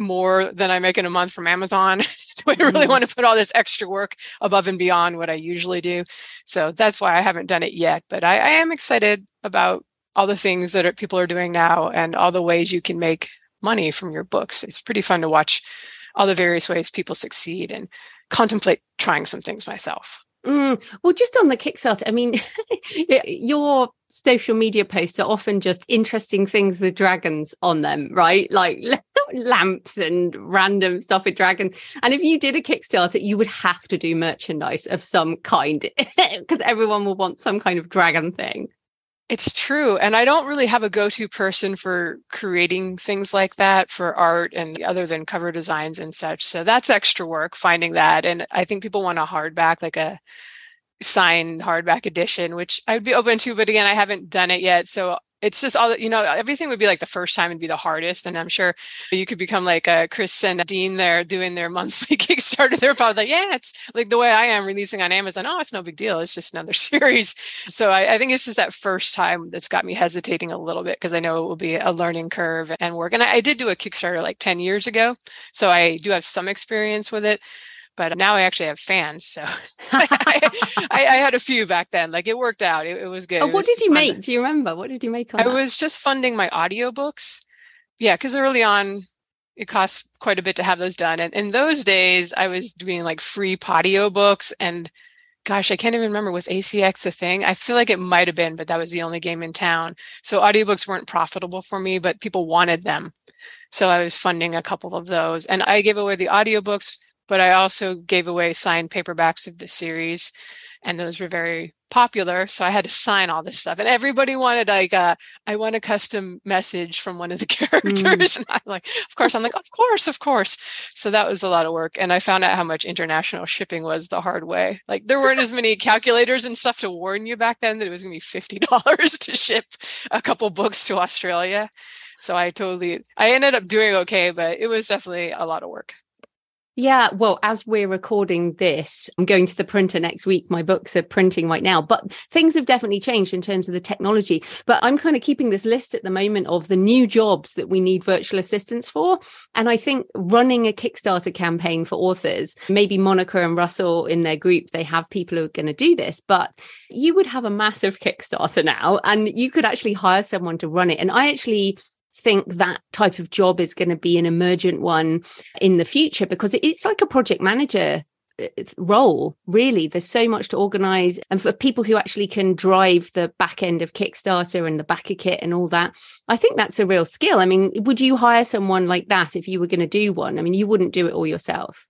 more 0.00 0.50
than 0.52 0.72
I 0.72 0.80
make 0.80 0.98
in 0.98 1.06
a 1.06 1.10
month 1.10 1.32
from 1.32 1.46
Amazon, 1.46 2.00
do 2.46 2.52
I 2.52 2.66
really 2.66 2.86
mm. 2.86 2.90
want 2.90 3.08
to 3.08 3.14
put 3.14 3.24
all 3.24 3.34
this 3.34 3.52
extra 3.54 3.88
work 3.88 4.14
above 4.40 4.68
and 4.68 4.78
beyond 4.78 5.16
what 5.16 5.30
I 5.30 5.34
usually 5.34 5.80
do? 5.80 6.04
So 6.44 6.72
that's 6.72 7.00
why 7.00 7.16
I 7.16 7.20
haven't 7.20 7.46
done 7.46 7.62
it 7.62 7.74
yet. 7.74 8.04
But 8.08 8.24
I, 8.24 8.38
I 8.38 8.48
am 8.48 8.72
excited 8.72 9.26
about 9.42 9.84
all 10.14 10.26
the 10.26 10.36
things 10.36 10.72
that 10.72 10.84
are, 10.86 10.92
people 10.92 11.18
are 11.18 11.26
doing 11.26 11.52
now 11.52 11.88
and 11.88 12.14
all 12.14 12.32
the 12.32 12.42
ways 12.42 12.72
you 12.72 12.82
can 12.82 12.98
make 12.98 13.28
money 13.62 13.90
from 13.90 14.12
your 14.12 14.24
books. 14.24 14.62
It's 14.62 14.82
pretty 14.82 15.02
fun 15.02 15.20
to 15.22 15.28
watch 15.28 15.62
all 16.14 16.26
the 16.26 16.34
various 16.34 16.68
ways 16.68 16.90
people 16.90 17.14
succeed 17.14 17.72
and 17.72 17.88
contemplate 18.28 18.80
trying 18.98 19.26
some 19.26 19.40
things 19.40 19.66
myself. 19.66 20.22
Mm, 20.44 20.82
well, 21.02 21.12
just 21.12 21.36
on 21.40 21.48
the 21.48 21.56
Kickstarter, 21.56 22.02
I 22.06 22.10
mean, 22.10 22.34
your 23.26 23.90
social 24.08 24.54
media 24.54 24.84
posts 24.84 25.18
are 25.20 25.28
often 25.28 25.60
just 25.60 25.84
interesting 25.88 26.46
things 26.46 26.80
with 26.80 26.94
dragons 26.94 27.54
on 27.62 27.82
them, 27.82 28.10
right? 28.12 28.50
Like 28.52 28.82
lamps 29.32 29.96
and 29.98 30.34
random 30.36 31.00
stuff 31.00 31.24
with 31.24 31.36
dragons. 31.36 31.76
And 32.02 32.12
if 32.12 32.22
you 32.22 32.38
did 32.38 32.56
a 32.56 32.62
Kickstarter, 32.62 33.22
you 33.22 33.38
would 33.38 33.46
have 33.46 33.82
to 33.82 33.96
do 33.96 34.16
merchandise 34.16 34.86
of 34.86 35.02
some 35.02 35.36
kind 35.36 35.88
because 36.38 36.60
everyone 36.60 37.04
will 37.04 37.16
want 37.16 37.38
some 37.38 37.60
kind 37.60 37.78
of 37.78 37.88
dragon 37.88 38.32
thing. 38.32 38.68
It's 39.32 39.50
true. 39.50 39.96
And 39.96 40.14
I 40.14 40.26
don't 40.26 40.46
really 40.46 40.66
have 40.66 40.82
a 40.82 40.90
go 40.90 41.08
to 41.08 41.26
person 41.26 41.74
for 41.74 42.18
creating 42.30 42.98
things 42.98 43.32
like 43.32 43.56
that 43.56 43.90
for 43.90 44.14
art 44.14 44.52
and 44.54 44.82
other 44.82 45.06
than 45.06 45.24
cover 45.24 45.50
designs 45.50 45.98
and 45.98 46.14
such. 46.14 46.44
So 46.44 46.64
that's 46.64 46.90
extra 46.90 47.26
work 47.26 47.56
finding 47.56 47.94
that. 47.94 48.26
And 48.26 48.46
I 48.50 48.66
think 48.66 48.82
people 48.82 49.02
want 49.02 49.18
a 49.18 49.24
hardback, 49.24 49.76
like 49.80 49.96
a 49.96 50.20
signed 51.00 51.62
hardback 51.62 52.04
edition, 52.04 52.56
which 52.56 52.82
I'd 52.86 53.04
be 53.04 53.14
open 53.14 53.38
to. 53.38 53.54
But 53.54 53.70
again, 53.70 53.86
I 53.86 53.94
haven't 53.94 54.28
done 54.28 54.50
it 54.50 54.60
yet. 54.60 54.86
So 54.86 55.16
it's 55.42 55.60
just 55.60 55.76
all 55.76 55.94
you 55.96 56.08
know 56.08 56.22
everything 56.22 56.68
would 56.68 56.78
be 56.78 56.86
like 56.86 57.00
the 57.00 57.06
first 57.06 57.34
time 57.36 57.50
would 57.50 57.60
be 57.60 57.66
the 57.66 57.76
hardest 57.76 58.26
and 58.26 58.38
i'm 58.38 58.48
sure 58.48 58.74
you 59.10 59.26
could 59.26 59.38
become 59.38 59.64
like 59.64 59.86
a 59.88 60.08
kris 60.08 60.42
and 60.44 60.64
dean 60.66 60.96
there 60.96 61.24
doing 61.24 61.54
their 61.54 61.68
monthly 61.82 62.16
kickstarter. 62.16 62.78
They're 62.78 62.94
probably 62.94 63.24
like 63.24 63.30
yeah 63.30 63.54
it's 63.54 63.90
like 63.94 64.08
the 64.08 64.18
way 64.18 64.30
i 64.30 64.46
am 64.46 64.64
releasing 64.64 65.02
on 65.02 65.12
amazon 65.12 65.46
oh 65.46 65.58
it's 65.60 65.72
no 65.72 65.82
big 65.82 65.96
deal 65.96 66.20
it's 66.20 66.34
just 66.34 66.54
another 66.54 66.72
series. 66.72 67.34
So 67.68 67.90
I, 67.90 68.14
I 68.14 68.18
think 68.18 68.32
it's 68.32 68.44
just 68.44 68.56
that 68.56 68.72
first 68.72 69.14
time 69.14 69.50
that's 69.50 69.68
got 69.68 69.84
me 69.84 69.94
hesitating 69.94 70.52
a 70.52 70.58
little 70.58 70.84
bit 70.84 70.96
because 70.96 71.12
i 71.12 71.20
know 71.20 71.44
it 71.44 71.48
will 71.48 71.56
be 71.56 71.76
a 71.76 71.90
learning 71.90 72.30
curve 72.30 72.72
and 72.80 72.96
work 72.96 73.12
and 73.12 73.22
I, 73.22 73.34
I 73.34 73.40
did 73.40 73.58
do 73.58 73.68
a 73.68 73.76
kickstarter 73.76 74.22
like 74.22 74.38
10 74.38 74.60
years 74.60 74.86
ago 74.86 75.16
so 75.52 75.70
i 75.70 75.96
do 75.96 76.10
have 76.10 76.24
some 76.24 76.48
experience 76.48 77.10
with 77.10 77.24
it 77.24 77.42
but 77.96 78.16
now 78.16 78.34
I 78.34 78.42
actually 78.42 78.66
have 78.66 78.78
fans. 78.78 79.26
So 79.26 79.42
I, 79.92 80.50
I, 80.90 81.16
had 81.16 81.34
a 81.34 81.40
few 81.40 81.66
back 81.66 81.88
then. 81.90 82.10
Like 82.10 82.26
it 82.26 82.38
worked 82.38 82.62
out. 82.62 82.86
It, 82.86 83.02
it 83.02 83.06
was 83.06 83.26
good. 83.26 83.42
Oh, 83.42 83.46
what 83.46 83.54
was 83.54 83.66
did 83.66 83.80
you 83.80 83.88
fun. 83.88 83.94
make? 83.94 84.20
Do 84.20 84.32
you 84.32 84.38
remember? 84.38 84.74
What 84.74 84.88
did 84.88 85.04
you 85.04 85.10
make? 85.10 85.34
I 85.34 85.44
that? 85.44 85.52
was 85.52 85.76
just 85.76 86.00
funding 86.00 86.36
my 86.36 86.48
audiobooks. 86.50 87.44
Yeah, 87.98 88.14
because 88.14 88.34
early 88.34 88.62
on, 88.62 89.02
it 89.56 89.68
costs 89.68 90.08
quite 90.18 90.38
a 90.38 90.42
bit 90.42 90.56
to 90.56 90.62
have 90.62 90.78
those 90.78 90.96
done. 90.96 91.20
And 91.20 91.32
in 91.34 91.48
those 91.48 91.84
days, 91.84 92.32
I 92.36 92.48
was 92.48 92.72
doing 92.72 93.02
like 93.02 93.20
free 93.20 93.58
audio 93.66 94.10
books 94.10 94.52
and 94.58 94.90
gosh, 95.44 95.70
I 95.70 95.76
can't 95.76 95.94
even 95.94 96.06
remember 96.06 96.30
was 96.30 96.46
ACX 96.46 97.04
a 97.04 97.10
thing? 97.10 97.44
I 97.44 97.54
feel 97.54 97.74
like 97.74 97.90
it 97.90 97.98
might 97.98 98.28
have 98.28 98.36
been, 98.36 98.56
but 98.56 98.68
that 98.68 98.78
was 98.78 98.92
the 98.92 99.02
only 99.02 99.20
game 99.20 99.42
in 99.42 99.52
town. 99.52 99.96
So 100.22 100.40
audiobooks 100.40 100.86
weren't 100.86 101.08
profitable 101.08 101.62
for 101.62 101.80
me, 101.80 101.98
but 101.98 102.20
people 102.20 102.46
wanted 102.46 102.84
them. 102.84 103.12
So 103.70 103.88
I 103.88 104.04
was 104.04 104.16
funding 104.16 104.54
a 104.54 104.62
couple 104.62 104.94
of 104.94 105.06
those. 105.06 105.46
And 105.46 105.62
I 105.62 105.82
gave 105.82 105.96
away 105.96 106.16
the 106.16 106.28
audiobooks 106.28 106.96
but 107.32 107.40
I 107.40 107.52
also 107.52 107.94
gave 107.94 108.28
away 108.28 108.52
signed 108.52 108.90
paperbacks 108.90 109.46
of 109.46 109.56
the 109.56 109.66
series, 109.66 110.32
and 110.84 110.98
those 110.98 111.18
were 111.18 111.28
very 111.28 111.74
popular. 111.90 112.46
So 112.46 112.62
I 112.62 112.68
had 112.68 112.84
to 112.84 112.90
sign 112.90 113.30
all 113.30 113.42
this 113.42 113.58
stuff, 113.58 113.78
and 113.78 113.88
everybody 113.88 114.36
wanted 114.36 114.68
like, 114.68 114.92
uh, 114.92 115.14
I 115.46 115.56
want 115.56 115.74
a 115.74 115.80
custom 115.80 116.42
message 116.44 117.00
from 117.00 117.16
one 117.16 117.32
of 117.32 117.38
the 117.38 117.46
characters, 117.58 118.02
mm. 118.02 118.36
and 118.36 118.46
I'm 118.50 118.60
like, 118.66 118.86
of 119.08 119.16
course, 119.16 119.34
I'm 119.34 119.42
like, 119.42 119.56
of 119.56 119.64
course, 119.74 120.08
of 120.08 120.18
course. 120.18 120.58
So 120.94 121.10
that 121.10 121.26
was 121.26 121.42
a 121.42 121.48
lot 121.48 121.64
of 121.64 121.72
work, 121.72 121.94
and 121.98 122.12
I 122.12 122.18
found 122.18 122.44
out 122.44 122.54
how 122.54 122.64
much 122.64 122.84
international 122.84 123.46
shipping 123.46 123.82
was 123.82 124.08
the 124.08 124.20
hard 124.20 124.44
way. 124.44 124.82
Like 124.86 125.06
there 125.06 125.18
weren't 125.18 125.40
as 125.46 125.54
many 125.54 125.74
calculators 125.74 126.44
and 126.44 126.58
stuff 126.58 126.80
to 126.80 126.90
warn 126.90 127.24
you 127.24 127.38
back 127.38 127.60
then 127.62 127.78
that 127.78 127.88
it 127.88 127.90
was 127.90 128.02
going 128.02 128.12
to 128.12 128.16
be 128.16 128.20
fifty 128.20 128.58
dollars 128.70 129.16
to 129.20 129.34
ship 129.34 129.64
a 130.10 130.20
couple 130.20 130.50
books 130.50 130.86
to 130.88 130.98
Australia. 130.98 131.70
So 132.20 132.36
I 132.36 132.50
totally, 132.50 133.06
I 133.16 133.32
ended 133.32 133.54
up 133.54 133.66
doing 133.66 133.94
okay, 133.94 134.32
but 134.32 134.58
it 134.58 134.66
was 134.66 134.86
definitely 134.86 135.30
a 135.32 135.46
lot 135.46 135.62
of 135.62 135.70
work. 135.70 135.94
Yeah, 136.74 137.10
well, 137.12 137.38
as 137.42 137.66
we're 137.66 137.86
recording 137.86 138.54
this, 138.54 139.10
I'm 139.18 139.26
going 139.26 139.44
to 139.46 139.54
the 139.54 139.64
printer 139.64 140.00
next 140.00 140.24
week. 140.24 140.46
My 140.48 140.62
books 140.62 140.96
are 140.96 141.02
printing 141.02 141.46
right 141.46 141.62
now, 141.62 141.82
but 141.82 142.10
things 142.30 142.54
have 142.54 142.64
definitely 142.64 142.98
changed 142.98 143.34
in 143.34 143.42
terms 143.42 143.68
of 143.68 143.74
the 143.74 143.80
technology. 143.80 144.42
But 144.64 144.82
I'm 144.82 144.96
kind 144.96 145.14
of 145.14 145.20
keeping 145.20 145.50
this 145.50 145.66
list 145.66 145.94
at 145.94 146.02
the 146.02 146.08
moment 146.08 146.46
of 146.46 146.68
the 146.68 146.76
new 146.76 147.06
jobs 147.06 147.54
that 147.54 147.68
we 147.68 147.78
need 147.78 148.04
virtual 148.04 148.38
assistants 148.38 148.88
for. 148.88 149.18
And 149.54 149.68
I 149.68 149.76
think 149.76 150.06
running 150.14 150.66
a 150.66 150.72
Kickstarter 150.72 151.34
campaign 151.34 151.84
for 151.84 151.96
authors, 151.96 152.54
maybe 152.70 152.96
Monica 152.96 153.44
and 153.44 153.54
Russell 153.54 154.06
in 154.06 154.22
their 154.22 154.38
group, 154.38 154.70
they 154.70 154.82
have 154.82 155.10
people 155.10 155.36
who 155.36 155.44
are 155.44 155.48
going 155.48 155.66
to 155.66 155.74
do 155.74 155.94
this, 155.94 156.20
but 156.20 156.54
you 156.88 157.14
would 157.14 157.26
have 157.26 157.44
a 157.44 157.50
massive 157.50 157.98
Kickstarter 158.00 158.64
now 158.64 158.98
and 159.04 159.28
you 159.38 159.50
could 159.50 159.66
actually 159.66 159.92
hire 159.92 160.22
someone 160.22 160.56
to 160.56 160.68
run 160.68 160.88
it. 160.88 160.98
And 160.98 161.10
I 161.10 161.28
actually 161.28 161.76
think 162.14 162.46
that 162.54 162.80
type 162.92 163.18
of 163.18 163.30
job 163.30 163.60
is 163.60 163.74
going 163.74 163.88
to 163.88 163.96
be 163.96 164.18
an 164.18 164.26
emergent 164.26 164.80
one 164.80 165.22
in 165.60 165.78
the 165.78 165.84
future 165.84 166.26
because 166.26 166.54
it's 166.54 166.84
like 166.84 167.00
a 167.00 167.06
project 167.06 167.40
manager 167.40 168.04
uh, 168.40 168.46
role 168.76 169.36
really. 169.46 169.86
There's 169.86 170.08
so 170.08 170.28
much 170.28 170.48
to 170.48 170.56
organize 170.56 171.18
and 171.30 171.40
for 171.40 171.52
people 171.52 171.84
who 171.84 171.96
actually 171.96 172.26
can 172.26 172.54
drive 172.54 173.10
the 173.14 173.32
back 173.38 173.62
end 173.62 173.82
of 173.82 173.92
kickstarter 173.92 174.66
and 174.66 174.78
the 174.78 174.84
backer 174.84 175.14
kit 175.14 175.40
and 175.42 175.52
all 175.52 175.68
that 175.68 175.94
i 176.28 176.36
think 176.36 176.56
that's 176.56 176.80
a 176.80 176.86
real 176.86 177.04
skill. 177.04 177.40
I 177.40 177.46
mean 177.46 177.72
would 177.76 178.00
you 178.00 178.16
hire 178.16 178.44
someone 178.44 178.88
like 178.88 179.08
that 179.08 179.36
if 179.36 179.48
you 179.48 179.60
were 179.60 179.66
going 179.66 179.80
to 179.80 179.86
do 179.86 180.12
one? 180.12 180.38
I 180.38 180.42
mean 180.42 180.54
you 180.54 180.66
wouldn't 180.66 180.92
do 180.92 181.06
it 181.06 181.14
all 181.14 181.26
yourself 181.26 181.86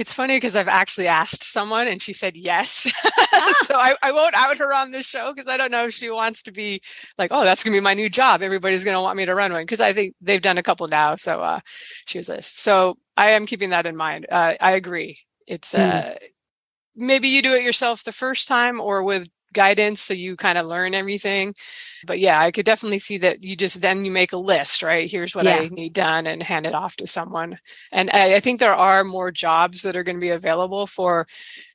it's 0.00 0.12
funny 0.12 0.36
because 0.36 0.56
I've 0.56 0.68
actually 0.68 1.08
asked 1.08 1.44
someone 1.44 1.88
and 1.88 2.00
she 2.00 2.12
said 2.12 2.36
yes. 2.36 2.90
Ah. 3.30 3.54
so 3.60 3.76
I, 3.76 3.94
I 4.02 4.10
won't 4.10 4.34
out 4.34 4.56
her 4.56 4.74
on 4.74 4.90
the 4.90 5.02
show 5.02 5.32
because 5.32 5.46
I 5.48 5.56
don't 5.56 5.70
know 5.70 5.86
if 5.86 5.94
she 5.94 6.10
wants 6.10 6.42
to 6.44 6.52
be 6.52 6.80
like, 7.18 7.30
oh, 7.30 7.44
that's 7.44 7.62
going 7.62 7.72
to 7.72 7.76
be 7.76 7.84
my 7.84 7.94
new 7.94 8.08
job. 8.08 8.42
Everybody's 8.42 8.84
going 8.84 8.96
to 8.96 9.00
want 9.00 9.16
me 9.16 9.26
to 9.26 9.34
run 9.34 9.52
one 9.52 9.62
because 9.62 9.80
I 9.80 9.92
think 9.92 10.14
they've 10.20 10.42
done 10.42 10.58
a 10.58 10.62
couple 10.62 10.88
now. 10.88 11.14
So 11.14 11.40
uh, 11.40 11.60
she 12.06 12.18
was 12.18 12.26
this. 12.26 12.46
So 12.46 12.96
I 13.16 13.30
am 13.30 13.46
keeping 13.46 13.70
that 13.70 13.86
in 13.86 13.96
mind. 13.96 14.26
Uh, 14.30 14.54
I 14.60 14.72
agree. 14.72 15.18
It's 15.46 15.74
mm. 15.74 15.80
uh, 15.80 16.14
maybe 16.96 17.28
you 17.28 17.42
do 17.42 17.54
it 17.54 17.62
yourself 17.62 18.02
the 18.02 18.12
first 18.12 18.48
time 18.48 18.80
or 18.80 19.04
with 19.04 19.28
guidance 19.52 20.00
so 20.00 20.14
you 20.14 20.36
kind 20.36 20.58
of 20.58 20.66
learn 20.66 20.94
everything. 20.94 21.54
But 22.06 22.18
yeah 22.18 22.40
i 22.40 22.50
could 22.50 22.66
definitely 22.66 23.00
see 23.00 23.18
that 23.18 23.42
you 23.42 23.56
just 23.56 23.80
then 23.80 24.04
you 24.04 24.10
make 24.10 24.32
a 24.32 24.36
list 24.36 24.82
right? 24.82 25.10
Here's 25.10 25.34
what 25.34 25.44
yeah. 25.44 25.56
i 25.56 25.68
need 25.68 25.92
done 25.92 26.26
and 26.26 26.42
hand 26.42 26.66
it 26.66 26.74
off 26.74 26.96
to 26.96 27.06
someone. 27.06 27.58
And 27.92 28.10
I, 28.12 28.36
I 28.36 28.40
think 28.40 28.60
there 28.60 28.74
are 28.74 29.04
more 29.04 29.30
jobs 29.30 29.82
that 29.82 29.96
are 29.96 30.04
going 30.04 30.16
to 30.16 30.20
be 30.20 30.30
available 30.30 30.86
for 30.86 31.26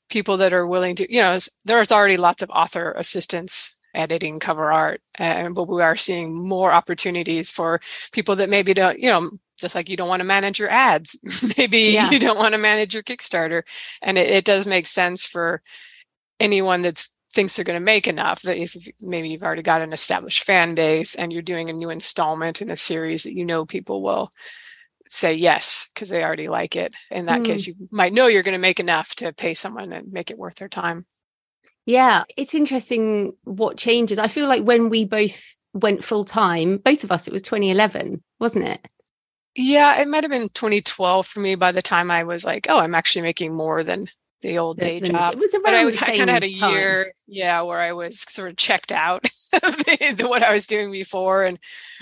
people 0.10 0.38
that 0.38 0.54
are 0.54 0.68
willing 0.68 0.96
to 0.98 1.14
you 1.14 1.22
know 1.22 1.38
there's 1.66 1.92
already 1.92 2.18
lots 2.18 2.44
of 2.44 2.50
author 2.50 2.92
assistants 2.94 3.76
editing 3.96 4.40
cover 4.40 4.72
art 4.72 5.02
and 5.16 5.54
but 5.56 5.68
we 5.68 5.82
are 5.82 5.96
seeing 5.96 6.36
more 6.36 6.72
opportunities 6.72 7.52
for 7.52 7.80
people 8.12 8.36
that 8.36 8.50
maybe 8.50 8.74
don't 8.74 9.00
you 9.00 9.10
know 9.10 9.30
just 9.58 9.76
like 9.76 9.90
you 9.90 9.98
don't 9.98 10.10
want 10.10 10.20
to 10.20 10.26
manage 10.26 10.60
your 10.60 10.70
ads. 10.70 11.18
Maybe 11.58 11.94
yeah. 11.94 12.10
you 12.10 12.20
don't 12.20 12.38
want 12.38 12.54
to 12.54 12.58
manage 12.58 12.94
your 12.94 13.04
kickstarter. 13.04 13.64
And 14.02 14.18
it, 14.18 14.30
it 14.30 14.46
does 14.46 14.68
make 14.68 14.88
sense 14.88 15.26
for 15.26 15.62
anyone 16.40 16.82
that's 16.82 17.16
thinks 17.34 17.56
they're 17.56 17.66
going 17.66 17.80
to 17.80 17.86
make 17.86 18.08
enough 18.08 18.42
that 18.44 18.58
if 18.58 18.76
maybe 19.02 19.30
you've 19.30 19.44
already 19.44 19.62
got 19.62 19.82
an 19.82 19.94
established 19.94 20.44
fan 20.44 20.76
base 20.76 21.16
and 21.16 21.34
you're 21.34 21.42
doing 21.42 21.70
a 21.70 21.74
new 21.74 21.90
installment 21.90 22.62
in 22.62 22.70
a 22.70 22.78
series 22.78 23.24
that 23.24 23.36
you 23.36 23.46
know 23.46 23.66
people 23.66 24.02
will 24.02 24.32
say 25.10 25.34
yes 25.34 25.90
because 25.94 26.10
they 26.10 26.24
already 26.24 26.48
like 26.48 26.76
it. 26.76 26.96
In 27.12 27.26
that 27.26 27.42
mm. 27.42 27.46
case 27.46 27.68
you 27.68 27.76
might 27.92 28.14
know 28.14 28.28
you're 28.28 28.44
going 28.44 28.54
to 28.54 28.60
make 28.60 28.80
enough 28.80 29.16
to 29.16 29.34
pay 29.34 29.54
someone 29.54 29.92
and 29.92 30.12
make 30.12 30.32
it 30.32 30.38
worth 30.38 30.56
their 30.56 30.70
time. 30.70 31.06
Yeah 31.86 32.24
it's 32.38 32.56
interesting 32.56 33.34
what 33.44 33.78
changes. 33.78 34.20
I 34.20 34.28
feel 34.28 34.48
like 34.48 34.64
when 34.64 34.90
we 34.90 35.06
both 35.06 35.56
went 35.74 36.04
full 36.04 36.24
time 36.24 36.78
both 36.78 37.04
of 37.04 37.12
us 37.12 37.28
it 37.28 37.34
was 37.34 37.42
2011 37.42 38.24
wasn't 38.40 38.66
it? 38.66 38.88
Yeah 39.56 40.00
it 40.00 40.08
might 40.08 40.24
have 40.24 40.32
been 40.32 40.50
2012 40.50 41.26
for 41.26 41.40
me 41.40 41.56
by 41.56 41.72
the 41.72 41.82
time 41.82 42.12
i 42.12 42.24
was 42.24 42.46
like 42.46 42.68
oh 42.70 42.78
i'm 42.78 42.94
actually 42.94 43.24
making 43.24 43.56
more 43.56 43.84
than 43.84 44.08
the 44.44 44.60
old 44.60 44.78
day 44.78 45.00
the, 45.00 45.08
job. 45.08 45.34
It 45.34 45.40
was 45.40 45.56
around 45.56 45.76
I, 45.76 45.88
I 45.88 46.18
kind 46.18 46.30
of 46.30 46.30
had 46.30 46.44
a 46.44 46.54
time. 46.54 46.74
year, 46.74 47.14
yeah, 47.26 47.62
where 47.62 47.80
I 47.80 47.94
was 47.94 48.20
sort 48.20 48.52
of 48.52 48.58
checked 48.58 48.92
out 48.92 49.24
the, 49.52 50.28
what 50.30 50.44
I 50.44 50.54
was 50.54 50.68
doing 50.68 50.92
before 50.92 51.44
and 51.44 51.58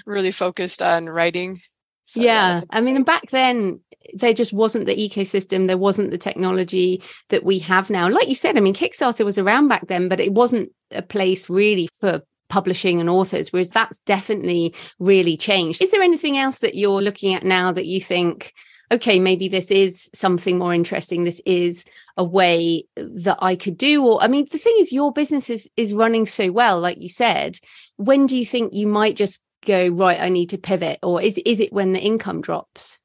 really 0.05 0.31
focused 0.31 0.81
on 0.81 1.07
writing. 1.07 1.61
So, 2.03 2.19
yeah, 2.19 2.55
yeah 2.55 2.61
I 2.71 2.81
mean, 2.81 2.97
and 2.97 3.05
back 3.05 3.29
then 3.29 3.79
there 4.13 4.33
just 4.33 4.51
wasn't 4.51 4.87
the 4.87 4.95
ecosystem, 4.95 5.67
there 5.67 5.77
wasn't 5.77 6.11
the 6.11 6.17
technology 6.17 7.01
that 7.29 7.45
we 7.45 7.59
have 7.59 7.89
now. 7.89 8.09
Like 8.09 8.27
you 8.27 8.35
said, 8.35 8.57
I 8.57 8.59
mean, 8.59 8.73
Kickstarter 8.73 9.23
was 9.23 9.37
around 9.37 9.69
back 9.69 9.87
then, 9.87 10.09
but 10.09 10.19
it 10.19 10.33
wasn't 10.33 10.71
a 10.89 11.01
place 11.01 11.49
really 11.49 11.87
for 11.93 12.21
publishing 12.49 12.99
and 12.99 13.09
authors, 13.09 13.53
whereas 13.53 13.69
that's 13.69 13.99
definitely 13.99 14.75
really 14.99 15.37
changed. 15.37 15.81
Is 15.81 15.91
there 15.91 16.01
anything 16.01 16.37
else 16.37 16.59
that 16.59 16.75
you're 16.75 17.01
looking 17.01 17.33
at 17.33 17.45
now 17.45 17.71
that 17.71 17.85
you 17.85 18.01
think? 18.01 18.53
Okay, 18.91 19.19
maybe 19.19 19.47
this 19.47 19.71
is 19.71 20.09
something 20.13 20.57
more 20.57 20.73
interesting. 20.73 21.23
This 21.23 21.41
is 21.45 21.85
a 22.17 22.23
way 22.23 22.85
that 22.95 23.37
I 23.41 23.55
could 23.55 23.77
do. 23.77 24.05
Or, 24.05 24.21
I 24.21 24.27
mean, 24.27 24.47
the 24.51 24.57
thing 24.57 24.75
is, 24.79 24.93
your 24.93 25.11
business 25.11 25.49
is, 25.49 25.69
is 25.77 25.93
running 25.93 26.25
so 26.25 26.51
well, 26.51 26.79
like 26.79 26.99
you 26.99 27.09
said. 27.09 27.57
When 27.97 28.25
do 28.27 28.37
you 28.37 28.45
think 28.45 28.73
you 28.73 28.87
might 28.87 29.15
just 29.15 29.41
go, 29.65 29.87
right, 29.89 30.19
I 30.19 30.29
need 30.29 30.51
to 30.51 30.57
pivot? 30.57 30.99
Or 31.03 31.21
is, 31.21 31.37
is 31.45 31.59
it 31.59 31.73
when 31.73 31.93
the 31.93 31.99
income 31.99 32.41
drops? 32.41 33.00